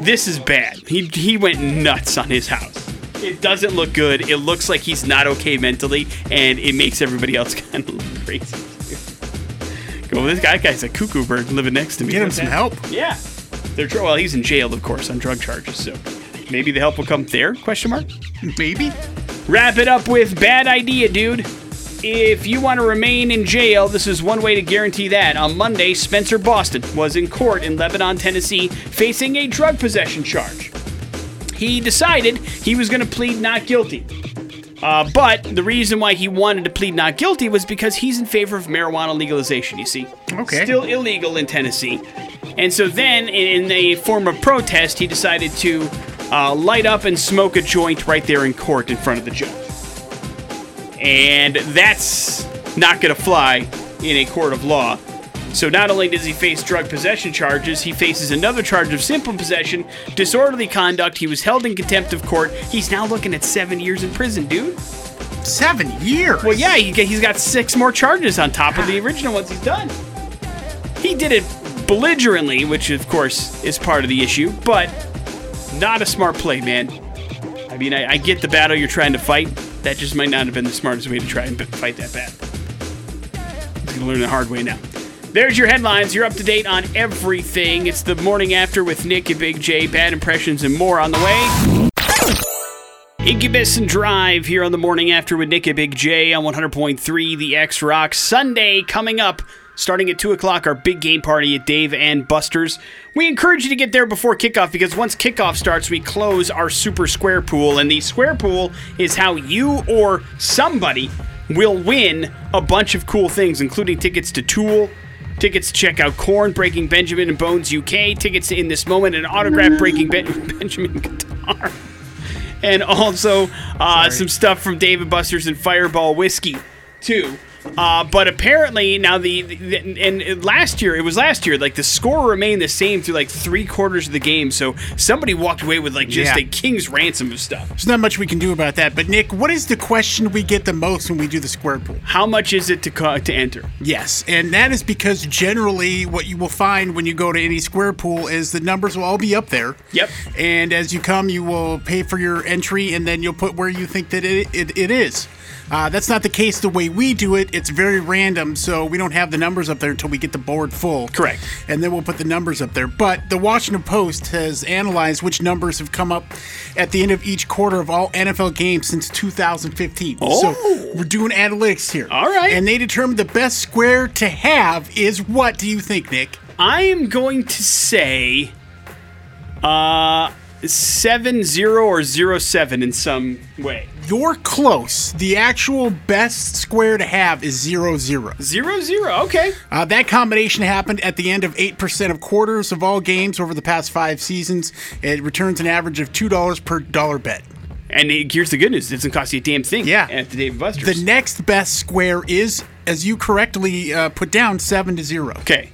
this 0.00 0.26
is 0.28 0.38
bad. 0.38 0.78
He 0.88 1.06
he 1.06 1.36
went 1.36 1.60
nuts 1.60 2.18
on 2.18 2.28
his 2.30 2.48
house. 2.48 2.80
It 3.22 3.40
doesn't 3.40 3.74
look 3.74 3.92
good. 3.94 4.28
It 4.28 4.38
looks 4.38 4.68
like 4.68 4.80
he's 4.82 5.06
not 5.06 5.26
okay 5.26 5.56
mentally, 5.56 6.06
and 6.30 6.58
it 6.58 6.74
makes 6.74 7.00
everybody 7.00 7.36
else 7.36 7.54
kind 7.70 7.88
of 7.88 7.94
look 7.94 8.24
crazy. 8.26 8.56
Go, 10.08 10.24
this 10.26 10.40
guy 10.40 10.58
guy's 10.58 10.82
a 10.82 10.88
cuckoo 10.88 11.24
bird 11.24 11.50
living 11.50 11.74
next 11.74 11.96
to 11.98 12.04
me. 12.04 12.12
Get 12.12 12.22
him 12.22 12.26
What's 12.28 12.36
some 12.36 12.46
that? 12.46 12.52
help. 12.52 12.74
Yeah, 12.90 13.16
they're 13.74 13.88
well. 14.02 14.16
He's 14.16 14.34
in 14.34 14.42
jail, 14.42 14.72
of 14.72 14.82
course, 14.82 15.10
on 15.10 15.18
drug 15.18 15.40
charges. 15.40 15.76
So 15.76 15.94
maybe 16.50 16.70
the 16.70 16.80
help 16.80 16.98
will 16.98 17.06
come 17.06 17.24
there? 17.26 17.54
Question 17.54 17.90
mark. 17.90 18.04
Maybe. 18.58 18.92
Wrap 19.48 19.78
it 19.78 19.88
up 19.88 20.06
with 20.08 20.38
bad 20.40 20.66
idea, 20.66 21.08
dude. 21.08 21.46
If 22.06 22.46
you 22.46 22.60
want 22.60 22.80
to 22.80 22.86
remain 22.86 23.30
in 23.30 23.46
jail, 23.46 23.88
this 23.88 24.06
is 24.06 24.22
one 24.22 24.42
way 24.42 24.54
to 24.56 24.60
guarantee 24.60 25.08
that. 25.08 25.38
On 25.38 25.56
Monday, 25.56 25.94
Spencer 25.94 26.36
Boston 26.36 26.82
was 26.94 27.16
in 27.16 27.28
court 27.28 27.62
in 27.62 27.78
Lebanon, 27.78 28.18
Tennessee, 28.18 28.68
facing 28.68 29.36
a 29.36 29.46
drug 29.46 29.78
possession 29.78 30.22
charge. 30.22 30.70
He 31.54 31.80
decided 31.80 32.36
he 32.36 32.74
was 32.74 32.90
going 32.90 33.00
to 33.00 33.06
plead 33.06 33.40
not 33.40 33.64
guilty. 33.64 34.04
Uh, 34.82 35.08
but 35.14 35.44
the 35.44 35.62
reason 35.62 35.98
why 35.98 36.12
he 36.12 36.28
wanted 36.28 36.64
to 36.64 36.70
plead 36.70 36.94
not 36.94 37.16
guilty 37.16 37.48
was 37.48 37.64
because 37.64 37.94
he's 37.94 38.20
in 38.20 38.26
favor 38.26 38.58
of 38.58 38.66
marijuana 38.66 39.16
legalization, 39.16 39.78
you 39.78 39.86
see. 39.86 40.06
Okay. 40.30 40.62
Still 40.64 40.82
illegal 40.82 41.38
in 41.38 41.46
Tennessee. 41.46 42.02
And 42.58 42.70
so 42.70 42.86
then, 42.86 43.30
in 43.30 43.72
a 43.72 43.94
form 43.94 44.28
of 44.28 44.38
protest, 44.42 44.98
he 44.98 45.06
decided 45.06 45.52
to 45.52 45.88
uh, 46.30 46.54
light 46.54 46.84
up 46.84 47.04
and 47.04 47.18
smoke 47.18 47.56
a 47.56 47.62
joint 47.62 48.06
right 48.06 48.24
there 48.24 48.44
in 48.44 48.52
court 48.52 48.90
in 48.90 48.98
front 48.98 49.20
of 49.20 49.24
the 49.24 49.30
judge. 49.30 49.63
And 51.04 51.56
that's 51.56 52.44
not 52.76 53.00
going 53.00 53.14
to 53.14 53.22
fly 53.22 53.68
in 54.02 54.16
a 54.16 54.24
court 54.24 54.52
of 54.52 54.64
law. 54.64 54.98
So 55.52 55.68
not 55.68 55.90
only 55.90 56.08
does 56.08 56.24
he 56.24 56.32
face 56.32 56.64
drug 56.64 56.88
possession 56.88 57.32
charges, 57.32 57.80
he 57.80 57.92
faces 57.92 58.32
another 58.32 58.62
charge 58.62 58.92
of 58.92 59.00
simple 59.00 59.32
possession, 59.34 59.84
disorderly 60.16 60.66
conduct. 60.66 61.16
He 61.16 61.28
was 61.28 61.42
held 61.42 61.64
in 61.64 61.76
contempt 61.76 62.12
of 62.12 62.24
court. 62.26 62.50
He's 62.50 62.90
now 62.90 63.06
looking 63.06 63.34
at 63.34 63.44
seven 63.44 63.78
years 63.78 64.02
in 64.02 64.10
prison, 64.12 64.46
dude. 64.46 64.78
Seven 65.46 65.92
years. 66.00 66.42
Well, 66.42 66.54
yeah, 66.54 66.74
he, 66.74 66.90
he's 66.92 67.20
got 67.20 67.36
six 67.36 67.76
more 67.76 67.92
charges 67.92 68.40
on 68.40 68.50
top 68.50 68.78
of 68.78 68.86
the 68.88 68.98
original 68.98 69.34
ones 69.34 69.50
he's 69.50 69.62
done. 69.62 69.88
He 70.98 71.14
did 71.14 71.30
it 71.30 71.44
belligerently, 71.86 72.64
which 72.64 72.90
of 72.90 73.06
course 73.08 73.62
is 73.62 73.78
part 73.78 74.04
of 74.04 74.08
the 74.08 74.22
issue, 74.22 74.50
but 74.64 74.90
not 75.74 76.02
a 76.02 76.06
smart 76.06 76.34
play, 76.36 76.60
man. 76.62 76.88
I 77.70 77.76
mean, 77.76 77.92
I, 77.92 78.12
I 78.12 78.16
get 78.16 78.40
the 78.40 78.48
battle 78.48 78.76
you're 78.76 78.88
trying 78.88 79.12
to 79.12 79.18
fight. 79.18 79.48
That 79.84 79.98
just 79.98 80.16
might 80.16 80.30
not 80.30 80.46
have 80.46 80.54
been 80.54 80.64
the 80.64 80.70
smartest 80.70 81.10
way 81.10 81.18
to 81.18 81.26
try 81.26 81.44
and 81.44 81.60
fight 81.76 81.98
that 81.98 82.12
battle. 82.12 82.48
He's 83.82 83.92
gonna 83.92 84.06
learn 84.06 84.20
the 84.20 84.28
hard 84.28 84.48
way 84.48 84.62
now. 84.62 84.78
There's 85.32 85.58
your 85.58 85.66
headlines. 85.66 86.14
You're 86.14 86.24
up 86.24 86.32
to 86.34 86.42
date 86.42 86.66
on 86.66 86.84
everything. 86.96 87.86
It's 87.86 88.02
the 88.02 88.14
morning 88.14 88.54
after 88.54 88.82
with 88.82 89.04
Nick 89.04 89.28
and 89.28 89.38
Big 89.38 89.60
J. 89.60 89.86
Bad 89.86 90.14
impressions 90.14 90.62
and 90.62 90.74
more 90.74 90.98
on 91.00 91.10
the 91.10 91.18
way. 91.18 91.90
Incubus 93.28 93.76
and 93.76 93.88
Drive 93.88 94.46
here 94.46 94.64
on 94.64 94.72
the 94.72 94.78
morning 94.78 95.10
after 95.10 95.36
with 95.36 95.48
Nick 95.48 95.66
and 95.66 95.76
Big 95.76 95.94
J 95.94 96.32
on 96.32 96.44
100.3 96.44 97.36
The 97.36 97.56
X 97.56 97.82
Rock. 97.82 98.14
Sunday 98.14 98.82
coming 98.82 99.20
up. 99.20 99.42
Starting 99.76 100.08
at 100.08 100.18
2 100.18 100.32
o'clock, 100.32 100.66
our 100.66 100.74
big 100.74 101.00
game 101.00 101.20
party 101.20 101.56
at 101.56 101.66
Dave 101.66 101.92
and 101.92 102.28
Buster's. 102.28 102.78
We 103.14 103.26
encourage 103.26 103.64
you 103.64 103.70
to 103.70 103.76
get 103.76 103.90
there 103.90 104.06
before 104.06 104.36
kickoff 104.36 104.70
because 104.70 104.96
once 104.96 105.16
kickoff 105.16 105.56
starts, 105.56 105.90
we 105.90 105.98
close 105.98 106.50
our 106.50 106.70
super 106.70 107.06
square 107.08 107.42
pool. 107.42 107.78
And 107.78 107.90
the 107.90 108.00
square 108.00 108.36
pool 108.36 108.72
is 108.98 109.16
how 109.16 109.34
you 109.34 109.82
or 109.88 110.22
somebody 110.38 111.10
will 111.50 111.76
win 111.76 112.32
a 112.52 112.60
bunch 112.60 112.94
of 112.94 113.06
cool 113.06 113.28
things, 113.28 113.60
including 113.60 113.98
tickets 113.98 114.30
to 114.32 114.42
Tool, 114.42 114.88
tickets 115.38 115.68
to 115.68 115.72
check 115.74 116.00
out 116.00 116.16
Korn, 116.16 116.52
Breaking 116.52 116.86
Benjamin 116.86 117.28
and 117.28 117.38
Bones 117.38 117.74
UK, 117.74 118.16
tickets 118.18 118.48
to 118.48 118.56
In 118.56 118.68
This 118.68 118.86
Moment, 118.86 119.14
and 119.14 119.26
autograph 119.26 119.78
Breaking 119.78 120.08
ben- 120.08 120.46
Benjamin 120.58 120.94
guitar, 120.94 121.70
and 122.62 122.82
also 122.82 123.48
uh, 123.78 124.08
some 124.10 124.28
stuff 124.28 124.62
from 124.62 124.78
David 124.78 125.10
Buster's 125.10 125.46
and 125.46 125.58
Fireball 125.58 126.14
Whiskey, 126.14 126.56
too. 127.00 127.36
Uh, 127.76 128.04
but 128.04 128.28
apparently 128.28 128.98
now 128.98 129.18
the, 129.18 129.42
the 129.42 130.00
and 130.00 130.44
last 130.44 130.80
year 130.82 130.94
it 130.94 131.00
was 131.02 131.16
last 131.16 131.46
year 131.46 131.56
like 131.58 131.74
the 131.74 131.82
score 131.82 132.28
remained 132.28 132.60
the 132.62 132.68
same 132.68 133.02
through 133.02 133.14
like 133.14 133.28
three 133.28 133.64
quarters 133.64 134.06
of 134.06 134.12
the 134.12 134.20
game 134.20 134.50
so 134.50 134.74
somebody 134.96 135.34
walked 135.34 135.62
away 135.62 135.78
with 135.78 135.94
like 135.94 136.08
just 136.08 136.36
Yeah. 136.36 136.42
a 136.44 136.46
king's 136.48 136.88
ransom 136.88 137.32
of 137.32 137.40
stuff 137.40 137.68
There's 137.70 137.86
not 137.86 138.00
much 138.00 138.18
we 138.18 138.26
can 138.26 138.38
do 138.38 138.52
about 138.52 138.74
that. 138.76 138.94
But 138.94 139.08
Nick, 139.08 139.32
what 139.32 139.50
is 139.50 139.66
the 139.66 139.76
question 139.76 140.30
we 140.30 140.42
get 140.42 140.64
the 140.66 140.72
most 140.72 141.08
when 141.10 141.18
we 141.18 141.26
do 141.26 141.40
the 141.40 141.48
square 141.48 141.78
pool? 141.78 141.96
how 142.02 142.26
much 142.26 142.52
is 142.52 142.70
it 142.70 142.82
to 142.82 142.90
co- 142.90 143.18
to 143.18 143.32
enter 143.32 143.64
Yes, 143.80 144.24
and 144.28 144.52
that 144.54 144.70
is 144.72 144.82
because 144.82 145.26
generally 145.26 146.04
what 146.06 146.26
you 146.26 146.36
will 146.36 146.48
find 146.48 146.94
when 146.94 147.06
you 147.06 147.14
go 147.14 147.32
to 147.32 147.40
any 147.40 147.58
square 147.60 147.92
pool 147.92 148.28
is 148.28 148.52
the 148.52 148.60
numbers 148.60 148.96
will 148.96 149.04
all 149.04 149.18
be 149.18 149.34
up 149.34 149.48
there. 149.48 149.76
Yep. 149.92 150.10
And 150.38 150.72
as 150.72 150.92
you 150.92 151.00
come, 151.00 151.28
you 151.28 151.42
will 151.42 151.78
pay 151.80 152.02
for 152.02 152.18
your 152.18 152.44
entry, 152.46 152.94
and 152.94 153.06
then 153.06 153.22
you'll 153.22 153.32
put 153.34 153.54
where 153.54 153.68
you 153.68 153.86
think 153.86 154.10
that 154.10 154.24
it, 154.24 154.48
it, 154.54 154.76
it 154.78 154.90
is. 154.90 155.26
Uh, 155.70 155.88
that's 155.88 156.08
not 156.08 156.22
the 156.22 156.28
case 156.28 156.60
the 156.60 156.68
way 156.68 156.88
we 156.88 157.14
do 157.14 157.34
it. 157.36 157.54
It's 157.54 157.70
very 157.70 158.00
random, 158.00 158.54
so 158.54 158.84
we 158.84 158.98
don't 158.98 159.12
have 159.12 159.30
the 159.30 159.38
numbers 159.38 159.68
up 159.68 159.78
there 159.78 159.90
until 159.90 160.10
we 160.10 160.18
get 160.18 160.32
the 160.32 160.38
board 160.38 160.72
full. 160.72 161.08
Correct. 161.08 161.42
And 161.68 161.82
then 161.82 161.92
we'll 161.92 162.02
put 162.02 162.18
the 162.18 162.24
numbers 162.24 162.60
up 162.60 162.74
there. 162.74 162.86
But 162.86 163.30
the 163.30 163.38
Washington 163.38 163.82
Post 163.82 164.28
has 164.28 164.62
analyzed 164.64 165.22
which 165.22 165.40
numbers 165.40 165.78
have 165.78 165.90
come 165.90 166.12
up 166.12 166.24
at 166.76 166.90
the 166.90 167.02
end 167.02 167.12
of 167.12 167.24
each 167.24 167.48
quarter 167.48 167.80
of 167.80 167.88
all 167.88 168.10
NFL 168.10 168.54
games 168.54 168.88
since 168.88 169.08
2015. 169.08 170.18
Oh. 170.20 170.52
So 170.52 170.92
we're 170.94 171.04
doing 171.04 171.30
analytics 171.30 171.90
here. 171.90 172.08
All 172.10 172.26
right. 172.26 172.52
And 172.52 172.66
they 172.66 172.78
determined 172.78 173.18
the 173.18 173.24
best 173.24 173.58
square 173.58 174.08
to 174.08 174.28
have 174.28 174.96
is 174.96 175.26
what 175.26 175.58
do 175.58 175.68
you 175.68 175.80
think, 175.80 176.10
Nick? 176.10 176.38
I 176.58 176.82
am 176.82 177.08
going 177.08 177.44
to 177.44 177.62
say 177.62 178.52
uh 179.62 180.30
seven 180.66 181.42
zero 181.42 181.86
or 181.86 182.02
zero 182.02 182.38
seven 182.38 182.82
in 182.82 182.92
some 182.92 183.40
way. 183.58 183.88
You're 184.06 184.34
close. 184.34 185.12
The 185.12 185.36
actual 185.38 185.90
best 185.90 186.56
square 186.56 186.98
to 186.98 187.04
have 187.04 187.42
is 187.42 187.58
zero 187.58 187.96
zero. 187.96 188.34
Zero 188.40 188.80
zero. 188.80 189.22
Okay. 189.22 189.52
Uh, 189.70 189.86
that 189.86 190.08
combination 190.08 190.62
happened 190.62 191.00
at 191.00 191.16
the 191.16 191.30
end 191.30 191.42
of 191.42 191.54
8% 191.54 192.10
of 192.10 192.20
quarters 192.20 192.70
of 192.70 192.82
all 192.82 193.00
games 193.00 193.40
over 193.40 193.54
the 193.54 193.62
past 193.62 193.90
five 193.90 194.20
seasons. 194.20 194.72
It 195.00 195.22
returns 195.22 195.58
an 195.60 195.66
average 195.66 196.00
of 196.00 196.12
$2 196.12 196.64
per 196.64 196.80
dollar 196.80 197.18
bet. 197.18 197.42
And 197.88 198.10
here's 198.10 198.50
the 198.50 198.56
good 198.58 198.72
news: 198.72 198.90
it 198.92 198.96
doesn't 198.96 199.12
cost 199.12 199.32
you 199.32 199.38
a 199.38 199.42
damn 199.42 199.62
thing. 199.62 199.86
Yeah. 199.86 200.06
At 200.10 200.28
the 200.30 200.36
Dave 200.36 200.58
Buster's. 200.58 200.96
The 200.98 201.04
next 201.04 201.46
best 201.46 201.78
square 201.78 202.22
is, 202.28 202.64
as 202.86 203.06
you 203.06 203.16
correctly 203.16 203.94
uh, 203.94 204.10
put 204.10 204.30
down, 204.30 204.58
7 204.58 204.96
to 204.96 205.02
0, 205.04 205.30
okay. 205.38 205.70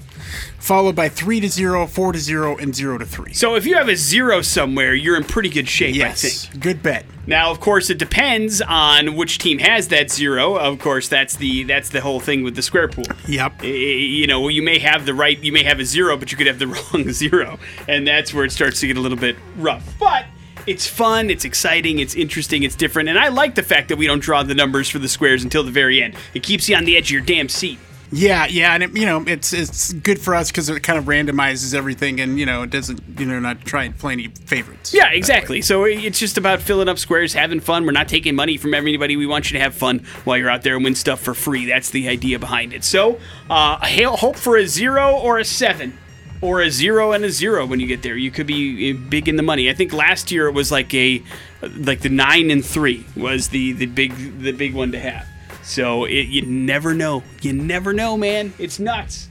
Followed 0.61 0.95
by 0.95 1.09
3 1.09 1.41
to 1.41 1.49
0, 1.49 1.87
4 1.87 2.13
to 2.13 2.19
0, 2.19 2.57
and 2.59 2.75
0 2.75 2.99
to 2.99 3.05
3. 3.05 3.33
So 3.33 3.57
if 3.57 3.67
you 3.67 3.75
have 3.77 3.89
a 3.89 3.97
zero 3.97 4.43
somewhere, 4.43 4.95
you're 4.95 5.17
in 5.17 5.25
pretty 5.25 5.49
good 5.49 5.69
shape. 5.69 5.97
I 5.97 6.13
think. 6.13 6.23
Yes, 6.23 6.49
good 6.61 6.83
bet. 6.83 7.07
Now, 7.27 7.51
of 7.51 7.61
course, 7.61 7.91
it 7.91 7.99
depends 7.99 8.61
on 8.61 9.15
which 9.17 9.39
team 9.39 9.59
has 9.59 9.89
that 9.89 10.11
zero. 10.11 10.57
Of 10.57 10.79
course, 10.79 11.09
that's 11.09 11.37
the 11.37 11.65
that's 11.65 11.89
the 11.89 12.01
whole 12.01 12.21
thing 12.21 12.43
with 12.43 12.57
the 12.57 12.63
square 12.63 12.89
pool. 12.89 13.05
Yep. 13.27 13.63
You 13.65 14.27
know, 14.27 14.49
you 14.49 14.63
may 14.63 14.79
have 14.79 15.07
the 15.07 15.15
right, 15.15 15.39
you 15.43 15.53
may 15.53 15.63
have 15.65 15.81
a 15.81 15.85
zero, 15.85 16.17
but 16.17 16.31
you 16.33 16.39
could 16.39 16.47
have 16.47 16.59
the 16.59 16.67
wrong 16.93 17.11
zero, 17.13 17.59
and 17.89 18.07
that's 18.07 18.35
where 18.35 18.45
it 18.45 18.53
starts 18.53 18.81
to 18.81 18.87
get 18.87 18.97
a 18.97 19.01
little 19.01 19.19
bit 19.19 19.37
rough. 19.57 19.95
But 19.99 20.27
it's 20.67 20.87
fun, 20.87 21.31
it's 21.31 21.45
exciting, 21.45 21.99
it's 22.01 22.15
interesting, 22.15 22.63
it's 22.63 22.77
different, 22.77 23.09
and 23.09 23.19
I 23.19 23.29
like 23.29 23.55
the 23.55 23.63
fact 23.63 23.89
that 23.89 23.97
we 23.97 24.07
don't 24.07 24.21
draw 24.21 24.43
the 24.43 24.55
numbers 24.55 24.89
for 24.91 24.99
the 24.99 25.09
squares 25.09 25.43
until 25.43 25.63
the 25.63 25.71
very 25.71 26.03
end. 26.03 26.17
It 26.35 26.43
keeps 26.43 26.69
you 26.69 26.77
on 26.77 26.85
the 26.85 26.97
edge 26.97 27.07
of 27.07 27.13
your 27.13 27.23
damn 27.23 27.49
seat. 27.49 27.79
Yeah, 28.13 28.47
yeah, 28.47 28.75
and 28.75 28.83
it, 28.83 28.97
you 28.97 29.07
know 29.07 29.25
it's 29.27 29.53
it's 29.53 29.93
good 29.93 30.21
for 30.21 30.35
us 30.35 30.51
because 30.51 30.69
it 30.69 30.81
kind 30.83 30.99
of 30.99 31.05
randomizes 31.05 31.75
everything, 31.75 32.21
and 32.21 32.41
you 32.41 32.47
know 32.47 32.63
it 32.63 32.71
doesn't 32.71 33.01
you 33.19 33.27
know 33.27 33.39
not 33.39 33.61
try 33.65 33.85
and 33.85 33.97
play 33.97 34.15
any 34.15 34.29
favorites. 34.29 34.93
Yeah, 34.93 35.11
exactly. 35.13 35.63
So 35.63 35.85
it's 35.85 36.19
just 36.19 36.37
about 36.37 36.61
filling 36.61 36.89
up 36.89 36.99
squares, 36.99 37.33
having 37.35 37.61
fun. 37.61 37.87
We're 37.87 37.93
not 37.93 38.09
taking 38.09 38.35
money 38.35 38.57
from 38.57 38.75
everybody. 38.75 39.17
We 39.17 39.27
want 39.27 39.51
you 39.51 39.59
to 39.59 39.63
have 39.63 39.75
fun 39.75 40.01
while 40.25 40.37
you're 40.37 40.51
out 40.51 40.63
there 40.63 40.75
and 40.75 40.85
win 40.85 40.97
stuff 40.97 41.21
for 41.21 41.35
free. 41.35 41.67
That's 41.67 41.91
the 41.91 42.09
idea 42.09 42.39
behind 42.41 42.73
it. 42.73 42.83
So, 42.83 43.21
uh, 43.49 43.79
hope 44.17 44.37
for 44.37 44.57
a 44.57 44.67
zero 44.67 45.13
or 45.17 45.39
a 45.39 45.45
seven. 45.45 45.97
Or 46.43 46.63
a 46.63 46.71
zero 46.71 47.13
and 47.13 47.23
a 47.23 47.31
zero 47.31 47.67
when 47.67 47.81
you 47.81 47.87
get 47.87 48.03
there. 48.03 48.17
You 48.17 48.31
could 48.31 48.47
be 48.47 48.93
uh, 48.93 48.97
big 49.11 49.29
in 49.29 49.37
the 49.37 49.43
money. 49.43 49.69
I 49.69 49.75
think 49.75 49.93
last 49.93 50.33
year 50.33 50.47
it 50.47 50.53
was 50.53 50.73
like 50.73 50.95
a, 50.95 51.23
like 51.61 52.01
the 52.01 52.09
nine 52.09 52.51
and 52.51 52.65
three 52.65 53.05
was 53.15 53.49
the 53.49 53.73
the 53.73 53.85
big 53.85 54.41
the 54.41 54.53
big 54.53 54.73
one 54.73 54.91
to 54.93 54.99
have. 54.99 55.27
So 55.71 56.05
it, 56.05 56.27
you 56.27 56.43
never 56.43 56.95
know. 56.95 57.23
You 57.43 57.53
never 57.53 57.93
know, 57.93 58.17
man. 58.17 58.53
It's 58.59 58.81
nuts. 58.81 59.29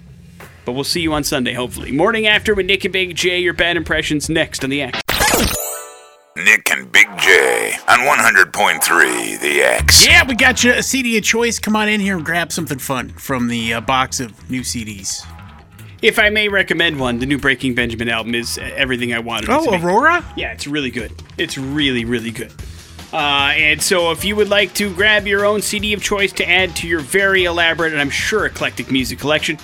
But 0.63 0.71
we'll 0.71 0.85
see 0.85 1.01
you 1.01 1.11
on 1.11 1.25
Sunday, 1.25 1.51
hopefully. 1.51 1.91
Morning 1.91 2.27
after 2.27 2.55
with 2.55 2.65
Nick 2.65 2.85
and 2.85 2.93
Big 2.93 3.13
J. 3.13 3.39
Your 3.39 3.53
bad 3.53 3.75
impressions 3.75 4.29
next 4.29 4.63
on 4.63 4.69
the 4.69 4.83
X. 4.83 5.01
Nick 6.37 6.71
and 6.71 6.89
Big 6.93 7.07
J 7.17 7.73
on 7.89 7.99
100.3 7.99 9.41
The 9.41 9.61
X. 9.63 10.07
Yeah, 10.07 10.25
we 10.25 10.33
got 10.35 10.63
you 10.63 10.71
a 10.71 10.81
CD 10.81 11.17
of 11.17 11.25
choice. 11.25 11.59
Come 11.59 11.75
on 11.75 11.89
in 11.89 11.99
here 11.99 12.15
and 12.15 12.25
grab 12.25 12.53
something 12.53 12.79
fun 12.79 13.09
from 13.09 13.49
the 13.49 13.73
uh, 13.73 13.81
box 13.81 14.21
of 14.21 14.49
new 14.49 14.61
CDs. 14.61 15.25
If 16.01 16.19
I 16.19 16.29
may 16.29 16.47
recommend 16.47 16.97
one, 17.01 17.19
the 17.19 17.25
new 17.25 17.37
Breaking 17.37 17.75
Benjamin 17.75 18.07
album 18.07 18.33
is 18.33 18.57
everything 18.57 19.13
I 19.13 19.19
wanted. 19.19 19.49
Oh, 19.49 19.65
to. 19.65 19.85
Aurora. 19.85 20.23
Yeah, 20.37 20.53
it's 20.53 20.67
really 20.67 20.91
good. 20.91 21.11
It's 21.37 21.57
really, 21.57 22.05
really 22.05 22.31
good. 22.31 22.53
Uh, 23.12 23.51
and 23.55 23.82
so, 23.82 24.12
if 24.12 24.24
you 24.24 24.36
would 24.36 24.49
like 24.49 24.74
to 24.76 24.93
grab 24.93 25.26
your 25.26 25.45
own 25.45 25.62
CD 25.62 25.93
of 25.93 26.03
choice 26.03 26.32
to 26.34 26.47
add 26.47 26.76
to 26.76 26.88
your 26.88 26.99
very 26.99 27.45
elaborate 27.45 27.91
and 27.91 27.99
I'm 27.99 28.12
sure 28.12 28.45
eclectic 28.45 28.91
music 28.91 29.18
collection, 29.20 29.57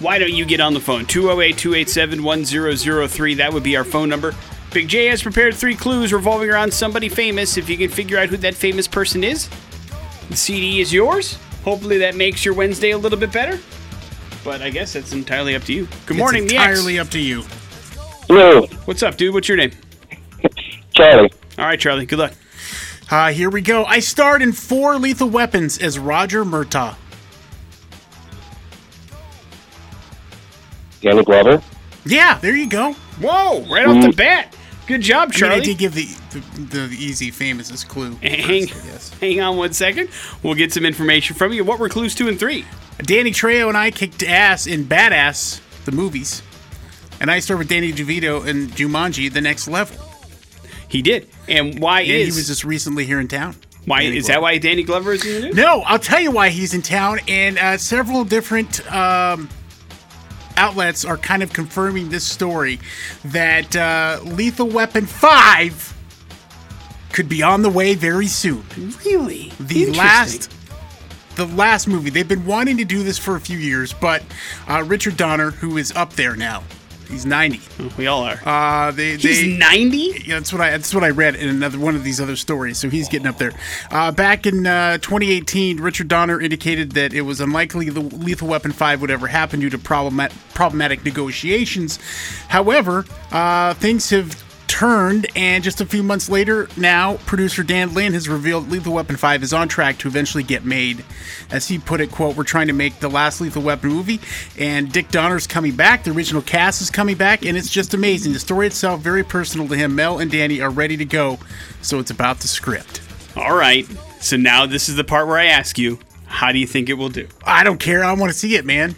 why 0.00 0.18
don't 0.18 0.32
you 0.32 0.44
get 0.44 0.60
on 0.60 0.74
the 0.74 0.80
phone? 0.80 1.06
208 1.06 1.56
287 1.56 2.22
1003. 2.24 3.34
That 3.34 3.52
would 3.52 3.62
be 3.62 3.76
our 3.76 3.84
phone 3.84 4.08
number. 4.08 4.34
Big 4.72 4.88
J 4.88 5.06
has 5.06 5.22
prepared 5.22 5.54
three 5.54 5.76
clues 5.76 6.12
revolving 6.12 6.50
around 6.50 6.72
somebody 6.72 7.08
famous. 7.08 7.56
If 7.56 7.68
you 7.68 7.76
can 7.76 7.88
figure 7.90 8.18
out 8.18 8.30
who 8.30 8.36
that 8.38 8.54
famous 8.54 8.88
person 8.88 9.22
is, 9.22 9.48
the 10.28 10.36
CD 10.36 10.80
is 10.80 10.92
yours. 10.92 11.38
Hopefully, 11.62 11.98
that 11.98 12.16
makes 12.16 12.44
your 12.44 12.54
Wednesday 12.54 12.90
a 12.90 12.98
little 12.98 13.18
bit 13.18 13.30
better. 13.32 13.60
But 14.42 14.60
I 14.60 14.70
guess 14.70 14.94
that's 14.94 15.12
entirely 15.12 15.54
up 15.54 15.62
to 15.64 15.72
you. 15.72 15.86
Good 16.06 16.16
morning, 16.16 16.44
it's 16.44 16.52
the 16.52 16.58
X. 16.58 16.68
entirely 16.70 16.98
up 16.98 17.10
to 17.10 17.20
you. 17.20 17.42
Hello, 18.26 18.66
What's 18.86 19.02
up, 19.02 19.16
dude? 19.16 19.34
What's 19.34 19.46
your 19.46 19.56
name? 19.58 19.70
Charlie. 20.94 21.32
All 21.58 21.66
right, 21.66 21.78
Charlie. 21.78 22.06
Good 22.06 22.18
luck. 22.18 22.32
Uh, 23.12 23.30
here 23.30 23.50
we 23.50 23.60
go. 23.60 23.84
I 23.84 23.98
starred 23.98 24.40
in 24.40 24.52
four 24.52 24.96
Lethal 24.96 25.28
Weapons 25.28 25.76
as 25.76 25.98
Roger 25.98 26.46
Murtaugh. 26.46 26.96
Danny 31.02 31.22
Glover. 31.22 31.62
Yeah, 32.06 32.38
there 32.38 32.56
you 32.56 32.66
go. 32.66 32.94
Whoa! 33.20 33.66
Right 33.70 33.86
off 33.86 34.02
the 34.02 34.12
bat. 34.12 34.56
Good 34.86 35.02
job, 35.02 35.24
I 35.24 35.26
mean, 35.26 35.32
Charlie. 35.32 35.56
I 35.56 35.60
did 35.60 35.76
give 35.76 35.92
the 35.92 36.08
the, 36.30 36.86
the 36.86 36.96
easy, 36.98 37.30
famous 37.30 37.84
clue. 37.84 38.14
Hang, 38.22 38.68
first, 38.68 39.14
hang 39.20 39.42
on 39.42 39.58
one 39.58 39.74
second. 39.74 40.08
We'll 40.42 40.54
get 40.54 40.72
some 40.72 40.86
information 40.86 41.36
from 41.36 41.52
you. 41.52 41.64
What 41.64 41.78
were 41.78 41.90
clues 41.90 42.14
two 42.14 42.28
and 42.28 42.38
three? 42.38 42.64
Danny 42.96 43.32
Trejo 43.32 43.68
and 43.68 43.76
I 43.76 43.90
kicked 43.90 44.22
ass 44.22 44.66
in 44.66 44.86
Badass, 44.86 45.60
the 45.84 45.92
movies. 45.92 46.42
And 47.20 47.30
I 47.30 47.40
starred 47.40 47.58
with 47.58 47.68
Danny 47.68 47.92
DeVito 47.92 48.46
in 48.46 48.68
Jumanji, 48.68 49.30
The 49.30 49.42
Next 49.42 49.68
Level. 49.68 50.01
He 50.92 51.00
did. 51.00 51.26
And 51.48 51.78
why 51.80 52.02
And 52.02 52.10
is 52.10 52.34
he 52.34 52.38
was 52.38 52.46
just 52.48 52.64
recently 52.64 53.06
here 53.06 53.18
in 53.18 53.26
town. 53.26 53.56
why 53.86 54.02
Danny 54.02 54.16
is 54.18 54.26
that 54.26 54.42
why 54.42 54.58
Danny 54.58 54.82
Glover 54.82 55.14
is 55.14 55.24
in 55.24 55.32
the 55.40 55.46
news? 55.48 55.56
No, 55.56 55.80
I'll 55.86 55.98
tell 55.98 56.20
you 56.20 56.30
why 56.30 56.50
he's 56.50 56.74
in 56.74 56.82
town, 56.82 57.18
and 57.26 57.58
uh, 57.58 57.78
several 57.78 58.24
different 58.24 58.80
um, 58.92 59.48
outlets 60.58 61.04
are 61.06 61.16
kind 61.16 61.42
of 61.42 61.50
confirming 61.54 62.10
this 62.10 62.26
story 62.26 62.78
that 63.24 63.74
uh, 63.74 64.20
Lethal 64.22 64.68
Weapon 64.68 65.06
5 65.06 65.96
could 67.14 67.28
be 67.28 67.42
on 67.42 67.62
the 67.62 67.70
way 67.70 67.94
very 67.94 68.26
soon. 68.26 68.62
Really? 69.04 69.50
The 69.58 69.86
last 69.92 70.50
the 71.36 71.46
last 71.46 71.88
movie. 71.88 72.10
They've 72.10 72.28
been 72.28 72.44
wanting 72.44 72.76
to 72.76 72.84
do 72.84 73.02
this 73.02 73.16
for 73.16 73.36
a 73.36 73.40
few 73.40 73.56
years, 73.56 73.94
but 73.94 74.22
uh, 74.68 74.84
Richard 74.86 75.16
Donner, 75.16 75.50
who 75.52 75.78
is 75.78 75.90
up 75.92 76.12
there 76.12 76.36
now, 76.36 76.62
He's 77.12 77.26
90. 77.26 77.60
We 77.98 78.06
all 78.06 78.22
are. 78.22 78.40
Uh, 78.42 78.90
they, 78.90 79.18
He's 79.18 79.42
they, 79.42 79.56
90? 79.58 79.96
Yeah, 80.24 80.36
that's 80.38 80.50
what 80.50 80.62
I 80.62 80.70
that's 80.70 80.94
what 80.94 81.04
I 81.04 81.10
read 81.10 81.36
in 81.36 81.50
another 81.50 81.78
one 81.78 81.94
of 81.94 82.04
these 82.04 82.22
other 82.22 82.36
stories. 82.36 82.78
So 82.78 82.88
he's 82.88 83.06
getting 83.06 83.26
up 83.26 83.36
there. 83.36 83.52
Uh, 83.90 84.10
back 84.12 84.46
in 84.46 84.66
uh, 84.66 84.96
2018, 84.96 85.78
Richard 85.78 86.08
Donner 86.08 86.40
indicated 86.40 86.92
that 86.92 87.12
it 87.12 87.20
was 87.20 87.42
unlikely 87.42 87.90
the 87.90 88.00
Lethal 88.00 88.48
Weapon 88.48 88.72
5 88.72 89.02
would 89.02 89.10
ever 89.10 89.26
happen 89.26 89.60
due 89.60 89.68
to 89.68 89.76
problemat- 89.76 90.32
problematic 90.54 91.04
negotiations. 91.04 91.98
However, 92.48 93.04
uh, 93.30 93.74
things 93.74 94.08
have 94.08 94.42
turned, 94.82 95.28
and 95.36 95.62
just 95.62 95.80
a 95.80 95.86
few 95.86 96.02
months 96.02 96.28
later, 96.28 96.68
now 96.76 97.14
producer 97.18 97.62
Dan 97.62 97.94
Lin 97.94 98.14
has 98.14 98.28
revealed 98.28 98.68
Lethal 98.68 98.94
Weapon 98.94 99.14
5 99.14 99.44
is 99.44 99.52
on 99.52 99.68
track 99.68 99.96
to 99.98 100.08
eventually 100.08 100.42
get 100.42 100.64
made. 100.64 101.04
As 101.52 101.68
he 101.68 101.78
put 101.78 102.00
it, 102.00 102.10
"quote 102.10 102.34
We're 102.34 102.42
trying 102.42 102.66
to 102.66 102.72
make 102.72 102.98
the 102.98 103.08
last 103.08 103.40
Lethal 103.40 103.62
Weapon 103.62 103.90
movie, 103.90 104.18
and 104.58 104.90
Dick 104.90 105.08
Donner's 105.12 105.46
coming 105.46 105.76
back. 105.76 106.02
The 106.02 106.10
original 106.10 106.42
cast 106.42 106.82
is 106.82 106.90
coming 106.90 107.16
back, 107.16 107.44
and 107.44 107.56
it's 107.56 107.70
just 107.70 107.94
amazing. 107.94 108.32
The 108.32 108.40
story 108.40 108.66
itself 108.66 109.00
very 109.00 109.22
personal 109.22 109.68
to 109.68 109.76
him. 109.76 109.94
Mel 109.94 110.18
and 110.18 110.32
Danny 110.32 110.60
are 110.60 110.70
ready 110.70 110.96
to 110.96 111.04
go, 111.04 111.38
so 111.80 112.00
it's 112.00 112.10
about 112.10 112.40
the 112.40 112.48
script. 112.48 113.02
All 113.36 113.54
right. 113.54 113.86
So 114.18 114.36
now 114.36 114.66
this 114.66 114.88
is 114.88 114.96
the 114.96 115.04
part 115.04 115.28
where 115.28 115.38
I 115.38 115.46
ask 115.46 115.78
you, 115.78 116.00
how 116.26 116.50
do 116.50 116.58
you 116.58 116.66
think 116.66 116.88
it 116.88 116.94
will 116.94 117.08
do? 117.08 117.28
I 117.44 117.62
don't 117.62 117.78
care. 117.78 118.02
I 118.02 118.14
want 118.14 118.32
to 118.32 118.38
see 118.38 118.56
it, 118.56 118.64
man. 118.64 118.96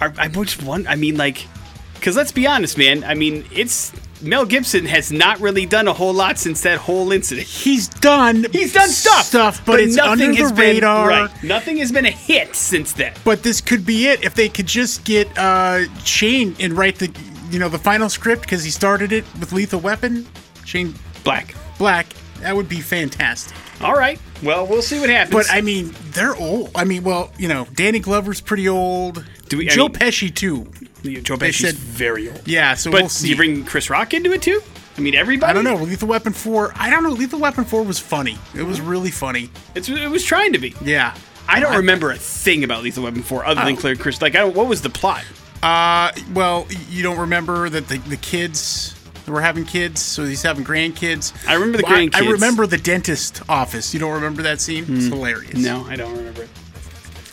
I, 0.00 0.10
I 0.16 0.28
just 0.28 0.62
want. 0.62 0.88
I 0.88 0.94
mean, 0.94 1.18
like, 1.18 1.46
because 1.96 2.16
let's 2.16 2.32
be 2.32 2.46
honest, 2.46 2.78
man. 2.78 3.04
I 3.04 3.12
mean, 3.12 3.44
it's 3.52 3.92
Mel 4.22 4.44
Gibson 4.44 4.84
has 4.86 5.12
not 5.12 5.40
really 5.40 5.66
done 5.66 5.88
a 5.88 5.92
whole 5.92 6.12
lot 6.12 6.38
since 6.38 6.62
that 6.62 6.78
whole 6.78 7.12
incident. 7.12 7.46
He's 7.46 7.88
done. 7.88 8.46
He's 8.52 8.72
done 8.72 8.88
stuff, 8.88 9.26
stuff, 9.26 9.64
but, 9.64 9.80
it's 9.80 9.98
under 9.98 10.26
the 10.26 10.34
has 10.34 10.52
radar. 10.52 11.08
Been, 11.08 11.18
right. 11.26 11.44
Nothing 11.44 11.76
has 11.78 11.92
been 11.92 12.06
a 12.06 12.10
hit 12.10 12.54
since 12.54 12.92
then. 12.92 13.12
But 13.24 13.42
this 13.42 13.60
could 13.60 13.86
be 13.86 14.08
it 14.08 14.24
if 14.24 14.34
they 14.34 14.48
could 14.48 14.66
just 14.66 15.04
get 15.04 15.28
uh, 15.38 15.92
Shane 16.04 16.56
and 16.58 16.72
write 16.72 16.98
the, 16.98 17.12
you 17.50 17.58
know, 17.58 17.68
the 17.68 17.78
final 17.78 18.08
script 18.08 18.42
because 18.42 18.64
he 18.64 18.70
started 18.70 19.12
it 19.12 19.24
with 19.38 19.52
Lethal 19.52 19.80
Weapon. 19.80 20.26
Shane 20.64 20.94
Black. 21.24 21.54
Black. 21.78 22.06
That 22.40 22.54
would 22.54 22.68
be 22.68 22.80
fantastic. 22.80 23.56
All 23.80 23.94
right. 23.94 24.18
Well, 24.42 24.66
we'll 24.66 24.82
see 24.82 24.98
what 25.00 25.08
happens. 25.10 25.32
But 25.34 25.46
I 25.50 25.60
mean, 25.60 25.94
they're 26.10 26.34
old. 26.36 26.70
I 26.74 26.84
mean, 26.84 27.04
well, 27.04 27.32
you 27.38 27.48
know, 27.48 27.66
Danny 27.74 27.98
Glover's 28.00 28.40
pretty 28.40 28.68
old. 28.68 29.24
Do 29.48 29.58
we- 29.58 29.70
I 29.70 29.74
Joe 29.74 29.84
mean- 29.84 29.92
Pesci 29.94 30.34
too. 30.34 30.70
Joe 31.22 31.36
Pesci's 31.36 31.60
said- 31.68 31.74
very 31.76 32.28
old. 32.28 32.42
Yeah, 32.44 32.74
so 32.74 32.90
But 32.90 33.02
we'll 33.02 33.08
see. 33.08 33.26
do 33.26 33.30
you 33.30 33.36
bring 33.36 33.64
Chris 33.64 33.88
Rock 33.88 34.14
into 34.14 34.32
it 34.32 34.42
too? 34.42 34.60
I 34.96 35.00
mean, 35.00 35.14
everybody. 35.14 35.48
I 35.50 35.52
don't 35.54 35.62
know. 35.64 35.76
Lethal 35.76 36.08
Weapon 36.08 36.32
four. 36.32 36.72
I 36.76 36.90
don't 36.90 37.04
know. 37.04 37.10
Lethal 37.10 37.38
Weapon 37.38 37.64
four 37.64 37.84
was 37.84 38.00
funny. 38.00 38.36
It 38.56 38.64
was 38.64 38.80
really 38.80 39.12
funny. 39.12 39.48
It's, 39.76 39.88
it 39.88 40.10
was 40.10 40.24
trying 40.24 40.52
to 40.54 40.58
be. 40.58 40.74
Yeah. 40.84 41.14
I 41.48 41.60
don't 41.60 41.76
remember 41.76 42.10
a 42.10 42.16
thing 42.16 42.62
about 42.64 42.82
Lethal 42.82 43.04
Weapon 43.04 43.22
4 43.22 43.46
other 43.46 43.64
than 43.64 43.72
Oh. 43.74 43.76
Claire 43.78 43.96
Chris. 43.96 44.20
Like, 44.20 44.34
I 44.34 44.40
don't, 44.40 44.54
what 44.54 44.66
was 44.66 44.82
the 44.82 44.90
plot? 44.90 45.24
Uh, 45.62 46.10
well, 46.34 46.66
you 46.90 47.02
don't 47.02 47.16
remember 47.18 47.70
that 47.70 47.88
the, 47.88 47.96
the 48.00 48.18
kids 48.18 48.94
were 49.30 49.40
having 49.40 49.64
kids, 49.64 50.00
so 50.02 50.24
he's 50.24 50.42
having 50.42 50.64
grandkids. 50.64 51.32
I 51.46 51.54
remember 51.54 51.78
the 51.78 51.84
Well, 51.86 51.94
I- 51.98 52.08
I. 52.14 52.22
Hmm. 52.24 52.30
remember 52.30 52.66
the 52.66 52.78
dentist 52.78 53.42
office. 53.48 53.92
You 53.94 54.00
don't 54.00 54.12
remember 54.12 54.42
that 54.42 54.60
scene? 54.60 54.84
It's 54.88 55.06
hilarious. 55.06 55.54
No, 55.54 55.86
I 55.88 55.96
don't 55.96 56.16
remember 56.16 56.42
it. 56.42 56.48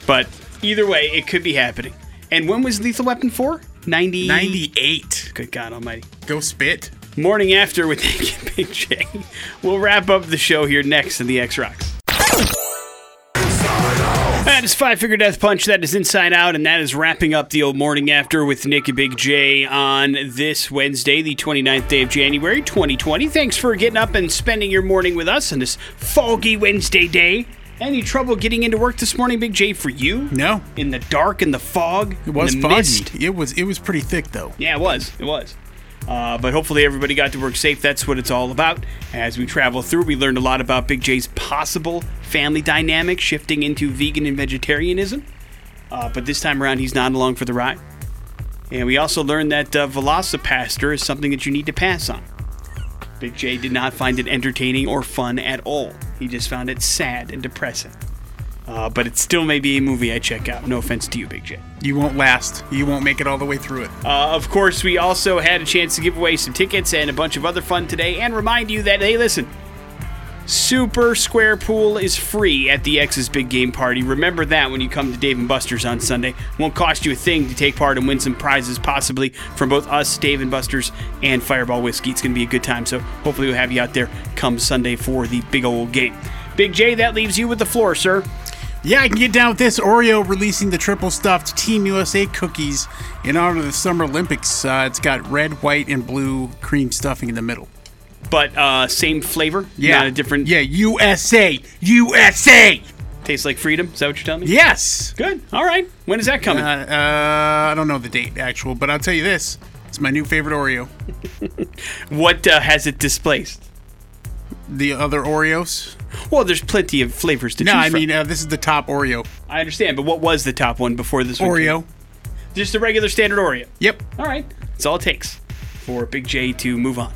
But 0.05 0.27
either 0.61 0.85
way, 0.87 1.09
it 1.13 1.27
could 1.27 1.43
be 1.43 1.53
happening. 1.53 1.93
And 2.31 2.47
when 2.49 2.61
was 2.63 2.81
Lethal 2.81 3.05
Weapon 3.05 3.29
4? 3.29 3.61
90. 3.87 4.27
98. 4.27 5.31
Good 5.33 5.51
God 5.51 5.73
Almighty. 5.73 6.03
Go 6.25 6.39
spit. 6.39 6.89
Morning 7.17 7.53
after 7.53 7.87
with 7.87 8.03
Nick 8.03 8.37
and 8.45 8.55
Big 8.55 8.71
J. 8.73 9.07
We'll 9.61 9.79
wrap 9.79 10.09
up 10.09 10.25
the 10.25 10.37
show 10.37 10.65
here 10.65 10.83
next 10.83 11.21
in 11.21 11.27
the 11.27 11.39
X 11.39 11.57
Rocks. 11.57 11.94
That 14.45 14.63
is 14.63 14.75
Five 14.75 14.99
Finger 14.99 15.17
Death 15.17 15.39
Punch. 15.39 15.65
That 15.65 15.83
is 15.83 15.95
Inside 15.95 16.31
Out, 16.31 16.53
and 16.55 16.65
that 16.67 16.79
is 16.79 16.93
wrapping 16.93 17.33
up 17.33 17.49
the 17.49 17.63
old 17.63 17.75
morning 17.75 18.11
after 18.11 18.45
with 18.45 18.65
Nick 18.67 18.87
and 18.87 18.95
Big 18.95 19.17
J 19.17 19.65
on 19.65 20.11
this 20.13 20.69
Wednesday, 20.69 21.23
the 21.23 21.35
29th 21.35 21.87
day 21.87 22.03
of 22.03 22.09
January, 22.09 22.61
2020. 22.61 23.27
Thanks 23.27 23.57
for 23.57 23.75
getting 23.75 23.97
up 23.97 24.13
and 24.13 24.31
spending 24.31 24.69
your 24.69 24.83
morning 24.83 25.15
with 25.15 25.27
us 25.27 25.51
on 25.51 25.57
this 25.59 25.77
foggy 25.97 26.57
Wednesday 26.57 27.07
day. 27.07 27.47
Any 27.81 28.03
trouble 28.03 28.35
getting 28.35 28.61
into 28.63 28.77
work 28.77 28.97
this 28.97 29.17
morning, 29.17 29.39
Big 29.39 29.53
J, 29.53 29.73
for 29.73 29.89
you? 29.89 30.29
No. 30.31 30.61
In 30.77 30.91
the 30.91 30.99
dark, 30.99 31.41
in 31.41 31.49
the 31.51 31.59
fog, 31.59 32.15
It 32.27 32.29
was 32.33 32.53
foggy. 32.53 32.67
mist? 32.75 33.15
It 33.15 33.35
was 33.35 33.51
it 33.53 33.63
was 33.63 33.79
pretty 33.79 33.99
thick 34.01 34.27
though. 34.31 34.53
Yeah, 34.59 34.75
it 34.75 34.79
was. 34.79 35.11
It 35.19 35.25
was. 35.25 35.55
Uh, 36.07 36.37
but 36.37 36.53
hopefully 36.53 36.85
everybody 36.85 37.15
got 37.15 37.31
to 37.31 37.41
work 37.41 37.55
safe. 37.55 37.81
That's 37.81 38.07
what 38.07 38.19
it's 38.19 38.29
all 38.29 38.51
about. 38.51 38.85
As 39.13 39.37
we 39.37 39.45
travel 39.45 39.81
through, 39.81 40.03
we 40.03 40.15
learned 40.15 40.37
a 40.37 40.41
lot 40.41 40.61
about 40.61 40.87
Big 40.87 41.01
J's 41.01 41.27
possible 41.27 42.01
family 42.21 42.61
dynamic 42.61 43.19
shifting 43.19 43.63
into 43.63 43.89
vegan 43.89 44.25
and 44.25 44.37
vegetarianism. 44.37 45.25
Uh, 45.91 46.09
but 46.09 46.25
this 46.25 46.41
time 46.41 46.61
around, 46.61 46.79
he's 46.79 46.93
not 46.93 47.13
along 47.13 47.35
for 47.35 47.45
the 47.45 47.53
ride. 47.53 47.79
And 48.71 48.85
we 48.85 48.97
also 48.97 49.23
learned 49.23 49.51
that 49.51 49.75
uh, 49.75 49.87
VelociPastor 49.87 50.93
is 50.93 51.03
something 51.03 51.31
that 51.31 51.45
you 51.45 51.51
need 51.51 51.65
to 51.67 51.73
pass 51.73 52.09
on. 52.09 52.23
Big 53.19 53.35
J 53.35 53.57
did 53.57 53.71
not 53.71 53.93
find 53.93 54.19
it 54.19 54.27
entertaining 54.27 54.87
or 54.87 55.01
fun 55.01 55.39
at 55.39 55.61
all. 55.63 55.93
He 56.19 56.27
just 56.27 56.49
found 56.49 56.69
it 56.69 56.81
sad 56.81 57.31
and 57.31 57.41
depressing. 57.41 57.91
Uh, 58.67 58.89
but 58.89 59.05
it 59.05 59.15
still 59.17 59.45
may 59.45 59.59
be 59.59 59.77
a 59.77 59.81
movie 59.81 60.11
I 60.11 60.19
check 60.19 60.49
out. 60.49 60.67
No 60.67 60.77
offense 60.77 61.07
to 61.09 61.19
you, 61.19 61.27
Big 61.27 61.43
J. 61.43 61.59
You 61.81 61.95
won't 61.95 62.17
last. 62.17 62.63
You 62.71 62.85
won't 62.85 63.03
make 63.03 63.21
it 63.21 63.27
all 63.27 63.37
the 63.37 63.45
way 63.45 63.57
through 63.57 63.83
it. 63.83 63.91
Uh, 64.03 64.35
of 64.35 64.49
course, 64.49 64.83
we 64.83 64.97
also 64.97 65.39
had 65.39 65.61
a 65.61 65.65
chance 65.65 65.95
to 65.95 66.01
give 66.01 66.17
away 66.17 66.35
some 66.35 66.53
tickets 66.53 66.93
and 66.93 67.09
a 67.09 67.13
bunch 67.13 67.37
of 67.37 67.45
other 67.45 67.61
fun 67.61 67.87
today, 67.87 68.19
and 68.21 68.35
remind 68.35 68.71
you 68.71 68.81
that, 68.83 69.01
hey, 69.01 69.17
listen, 69.17 69.47
Super 70.47 71.15
Square 71.15 71.57
Pool 71.57 71.97
is 71.97 72.15
free 72.15 72.69
at 72.69 72.83
the 72.83 72.99
X's 72.99 73.29
Big 73.29 73.49
Game 73.49 73.71
Party. 73.71 74.03
Remember 74.03 74.45
that 74.45 74.69
when 74.69 74.79
you 74.79 74.89
come 74.89 75.11
to 75.11 75.17
Dave 75.17 75.39
and 75.39 75.47
Buster's 75.47 75.85
on 75.85 75.99
Sunday. 75.99 76.35
Won't 76.59 76.75
cost 76.75 77.05
you 77.05 77.13
a 77.13 77.15
thing 77.15 77.47
to 77.47 77.55
take 77.55 77.75
part 77.75 77.97
and 77.97 78.07
win 78.07 78.19
some 78.19 78.35
prizes, 78.35 78.77
possibly 78.77 79.29
from 79.55 79.69
both 79.69 79.87
us, 79.87 80.17
Dave 80.19 80.41
and 80.41 80.51
Buster's, 80.51 80.91
and 81.23 81.41
Fireball 81.41 81.81
Whiskey. 81.81 82.11
It's 82.11 82.21
going 82.21 82.33
to 82.33 82.35
be 82.35 82.43
a 82.43 82.47
good 82.47 82.63
time, 82.63 82.85
so 82.85 82.99
hopefully 82.99 83.47
we'll 83.47 83.57
have 83.57 83.71
you 83.71 83.81
out 83.81 83.93
there 83.93 84.09
come 84.35 84.59
Sunday 84.59 84.95
for 84.95 85.25
the 85.25 85.41
big 85.51 85.65
old 85.65 85.91
game. 85.91 86.15
Big 86.55 86.73
J, 86.73 86.95
that 86.95 87.15
leaves 87.15 87.37
you 87.39 87.47
with 87.47 87.59
the 87.59 87.65
floor, 87.65 87.95
sir. 87.95 88.23
Yeah, 88.85 89.01
I 89.01 89.07
can 89.07 89.17
get 89.17 89.33
down 89.33 89.49
with 89.49 89.57
this. 89.57 89.79
Oreo 89.79 90.27
releasing 90.27 90.69
the 90.69 90.77
triple 90.77 91.09
stuffed 91.09 91.57
Team 91.57 91.87
USA 91.87 92.27
cookies 92.27 92.87
in 93.23 93.35
honor 93.35 93.57
of 93.59 93.65
the 93.65 93.71
Summer 93.71 94.05
Olympics. 94.05 94.63
Uh, 94.63 94.83
it's 94.87 94.99
got 94.99 95.27
red, 95.27 95.53
white, 95.63 95.89
and 95.89 96.05
blue 96.05 96.49
cream 96.61 96.91
stuffing 96.91 97.27
in 97.27 97.33
the 97.33 97.41
middle. 97.41 97.67
But 98.29 98.55
uh, 98.55 98.87
same 98.87 99.21
flavor, 99.21 99.65
Yeah, 99.75 99.97
not 99.97 100.07
a 100.07 100.11
different. 100.11 100.45
Yeah, 100.45 100.59
USA, 100.59 101.59
USA. 101.79 102.81
Tastes 103.23 103.43
like 103.43 103.57
freedom. 103.57 103.89
Is 103.91 103.99
that 103.99 104.07
what 104.07 104.17
you're 104.17 104.25
telling 104.25 104.41
me? 104.41 104.47
Yes. 104.47 105.13
Good. 105.13 105.41
All 105.51 105.65
right. 105.65 105.89
When 106.05 106.19
is 106.19 106.27
that 106.27 106.43
coming? 106.43 106.63
Uh, 106.63 106.85
uh, 106.87 107.71
I 107.71 107.73
don't 107.75 107.87
know 107.87 107.97
the 107.97 108.07
date 108.07 108.37
actual, 108.37 108.75
but 108.75 108.91
I'll 108.91 108.99
tell 108.99 109.15
you 109.15 109.23
this: 109.23 109.57
it's 109.87 109.99
my 109.99 110.11
new 110.11 110.25
favorite 110.25 110.53
Oreo. 110.53 110.87
what 112.15 112.45
uh, 112.45 112.59
has 112.59 112.85
it 112.85 112.99
displaced? 112.99 113.63
The 114.69 114.93
other 114.93 115.21
Oreos? 115.21 115.95
Well, 116.31 116.43
there's 116.43 116.61
plenty 116.61 117.01
of 117.01 117.13
flavors 117.13 117.55
to 117.55 117.63
choose. 117.63 117.73
No, 117.73 117.73
choose 117.73 117.85
I 117.85 117.89
from. 117.89 117.99
mean 117.99 118.11
uh, 118.11 118.23
this 118.23 118.39
is 118.39 118.47
the 118.47 118.57
top 118.57 118.87
Oreo. 118.87 119.25
I 119.49 119.59
understand, 119.59 119.97
but 119.97 120.03
what 120.03 120.19
was 120.19 120.43
the 120.43 120.53
top 120.53 120.79
one 120.79 120.95
before 120.95 121.23
this 121.23 121.39
one? 121.39 121.49
Oreo. 121.49 121.81
came? 121.81 121.87
Just 122.53 122.73
a 122.75 122.79
regular 122.79 123.09
standard 123.09 123.37
Oreo. 123.39 123.67
Yep. 123.79 124.03
All 124.19 124.25
right. 124.25 124.45
That's 124.71 124.85
all 124.85 124.95
it 124.95 125.01
takes 125.01 125.39
for 125.81 126.05
Big 126.05 126.27
J 126.27 126.51
to 126.53 126.77
move 126.77 126.97
on. 126.99 127.13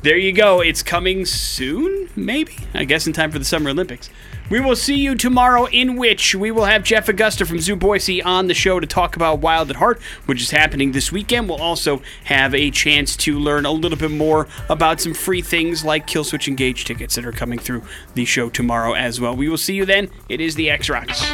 There 0.00 0.16
you 0.16 0.30
go. 0.32 0.60
It's 0.60 0.82
coming 0.82 1.26
soon, 1.26 2.08
maybe? 2.14 2.56
I 2.72 2.84
guess 2.84 3.08
in 3.08 3.12
time 3.12 3.32
for 3.32 3.40
the 3.40 3.44
Summer 3.44 3.70
Olympics. 3.70 4.08
We 4.48 4.60
will 4.60 4.76
see 4.76 4.94
you 4.94 5.16
tomorrow, 5.16 5.66
in 5.66 5.96
which 5.96 6.36
we 6.36 6.52
will 6.52 6.66
have 6.66 6.84
Jeff 6.84 7.08
Augusta 7.08 7.44
from 7.44 7.58
Zoo 7.58 7.74
Boise 7.74 8.22
on 8.22 8.46
the 8.46 8.54
show 8.54 8.78
to 8.78 8.86
talk 8.86 9.16
about 9.16 9.40
Wild 9.40 9.70
at 9.70 9.76
Heart, 9.76 10.00
which 10.26 10.40
is 10.40 10.52
happening 10.52 10.92
this 10.92 11.10
weekend. 11.10 11.48
We'll 11.48 11.60
also 11.60 12.00
have 12.24 12.54
a 12.54 12.70
chance 12.70 13.16
to 13.16 13.38
learn 13.38 13.66
a 13.66 13.72
little 13.72 13.98
bit 13.98 14.12
more 14.12 14.46
about 14.70 15.00
some 15.00 15.14
free 15.14 15.42
things 15.42 15.84
like 15.84 16.06
Killswitch 16.06 16.46
Engage 16.46 16.84
tickets 16.84 17.16
that 17.16 17.26
are 17.26 17.32
coming 17.32 17.58
through 17.58 17.82
the 18.14 18.24
show 18.24 18.48
tomorrow 18.48 18.94
as 18.94 19.20
well. 19.20 19.34
We 19.34 19.48
will 19.48 19.58
see 19.58 19.74
you 19.74 19.84
then. 19.84 20.10
It 20.28 20.40
is 20.40 20.54
the 20.54 20.70
X 20.70 20.88
Rocks. 20.88 21.26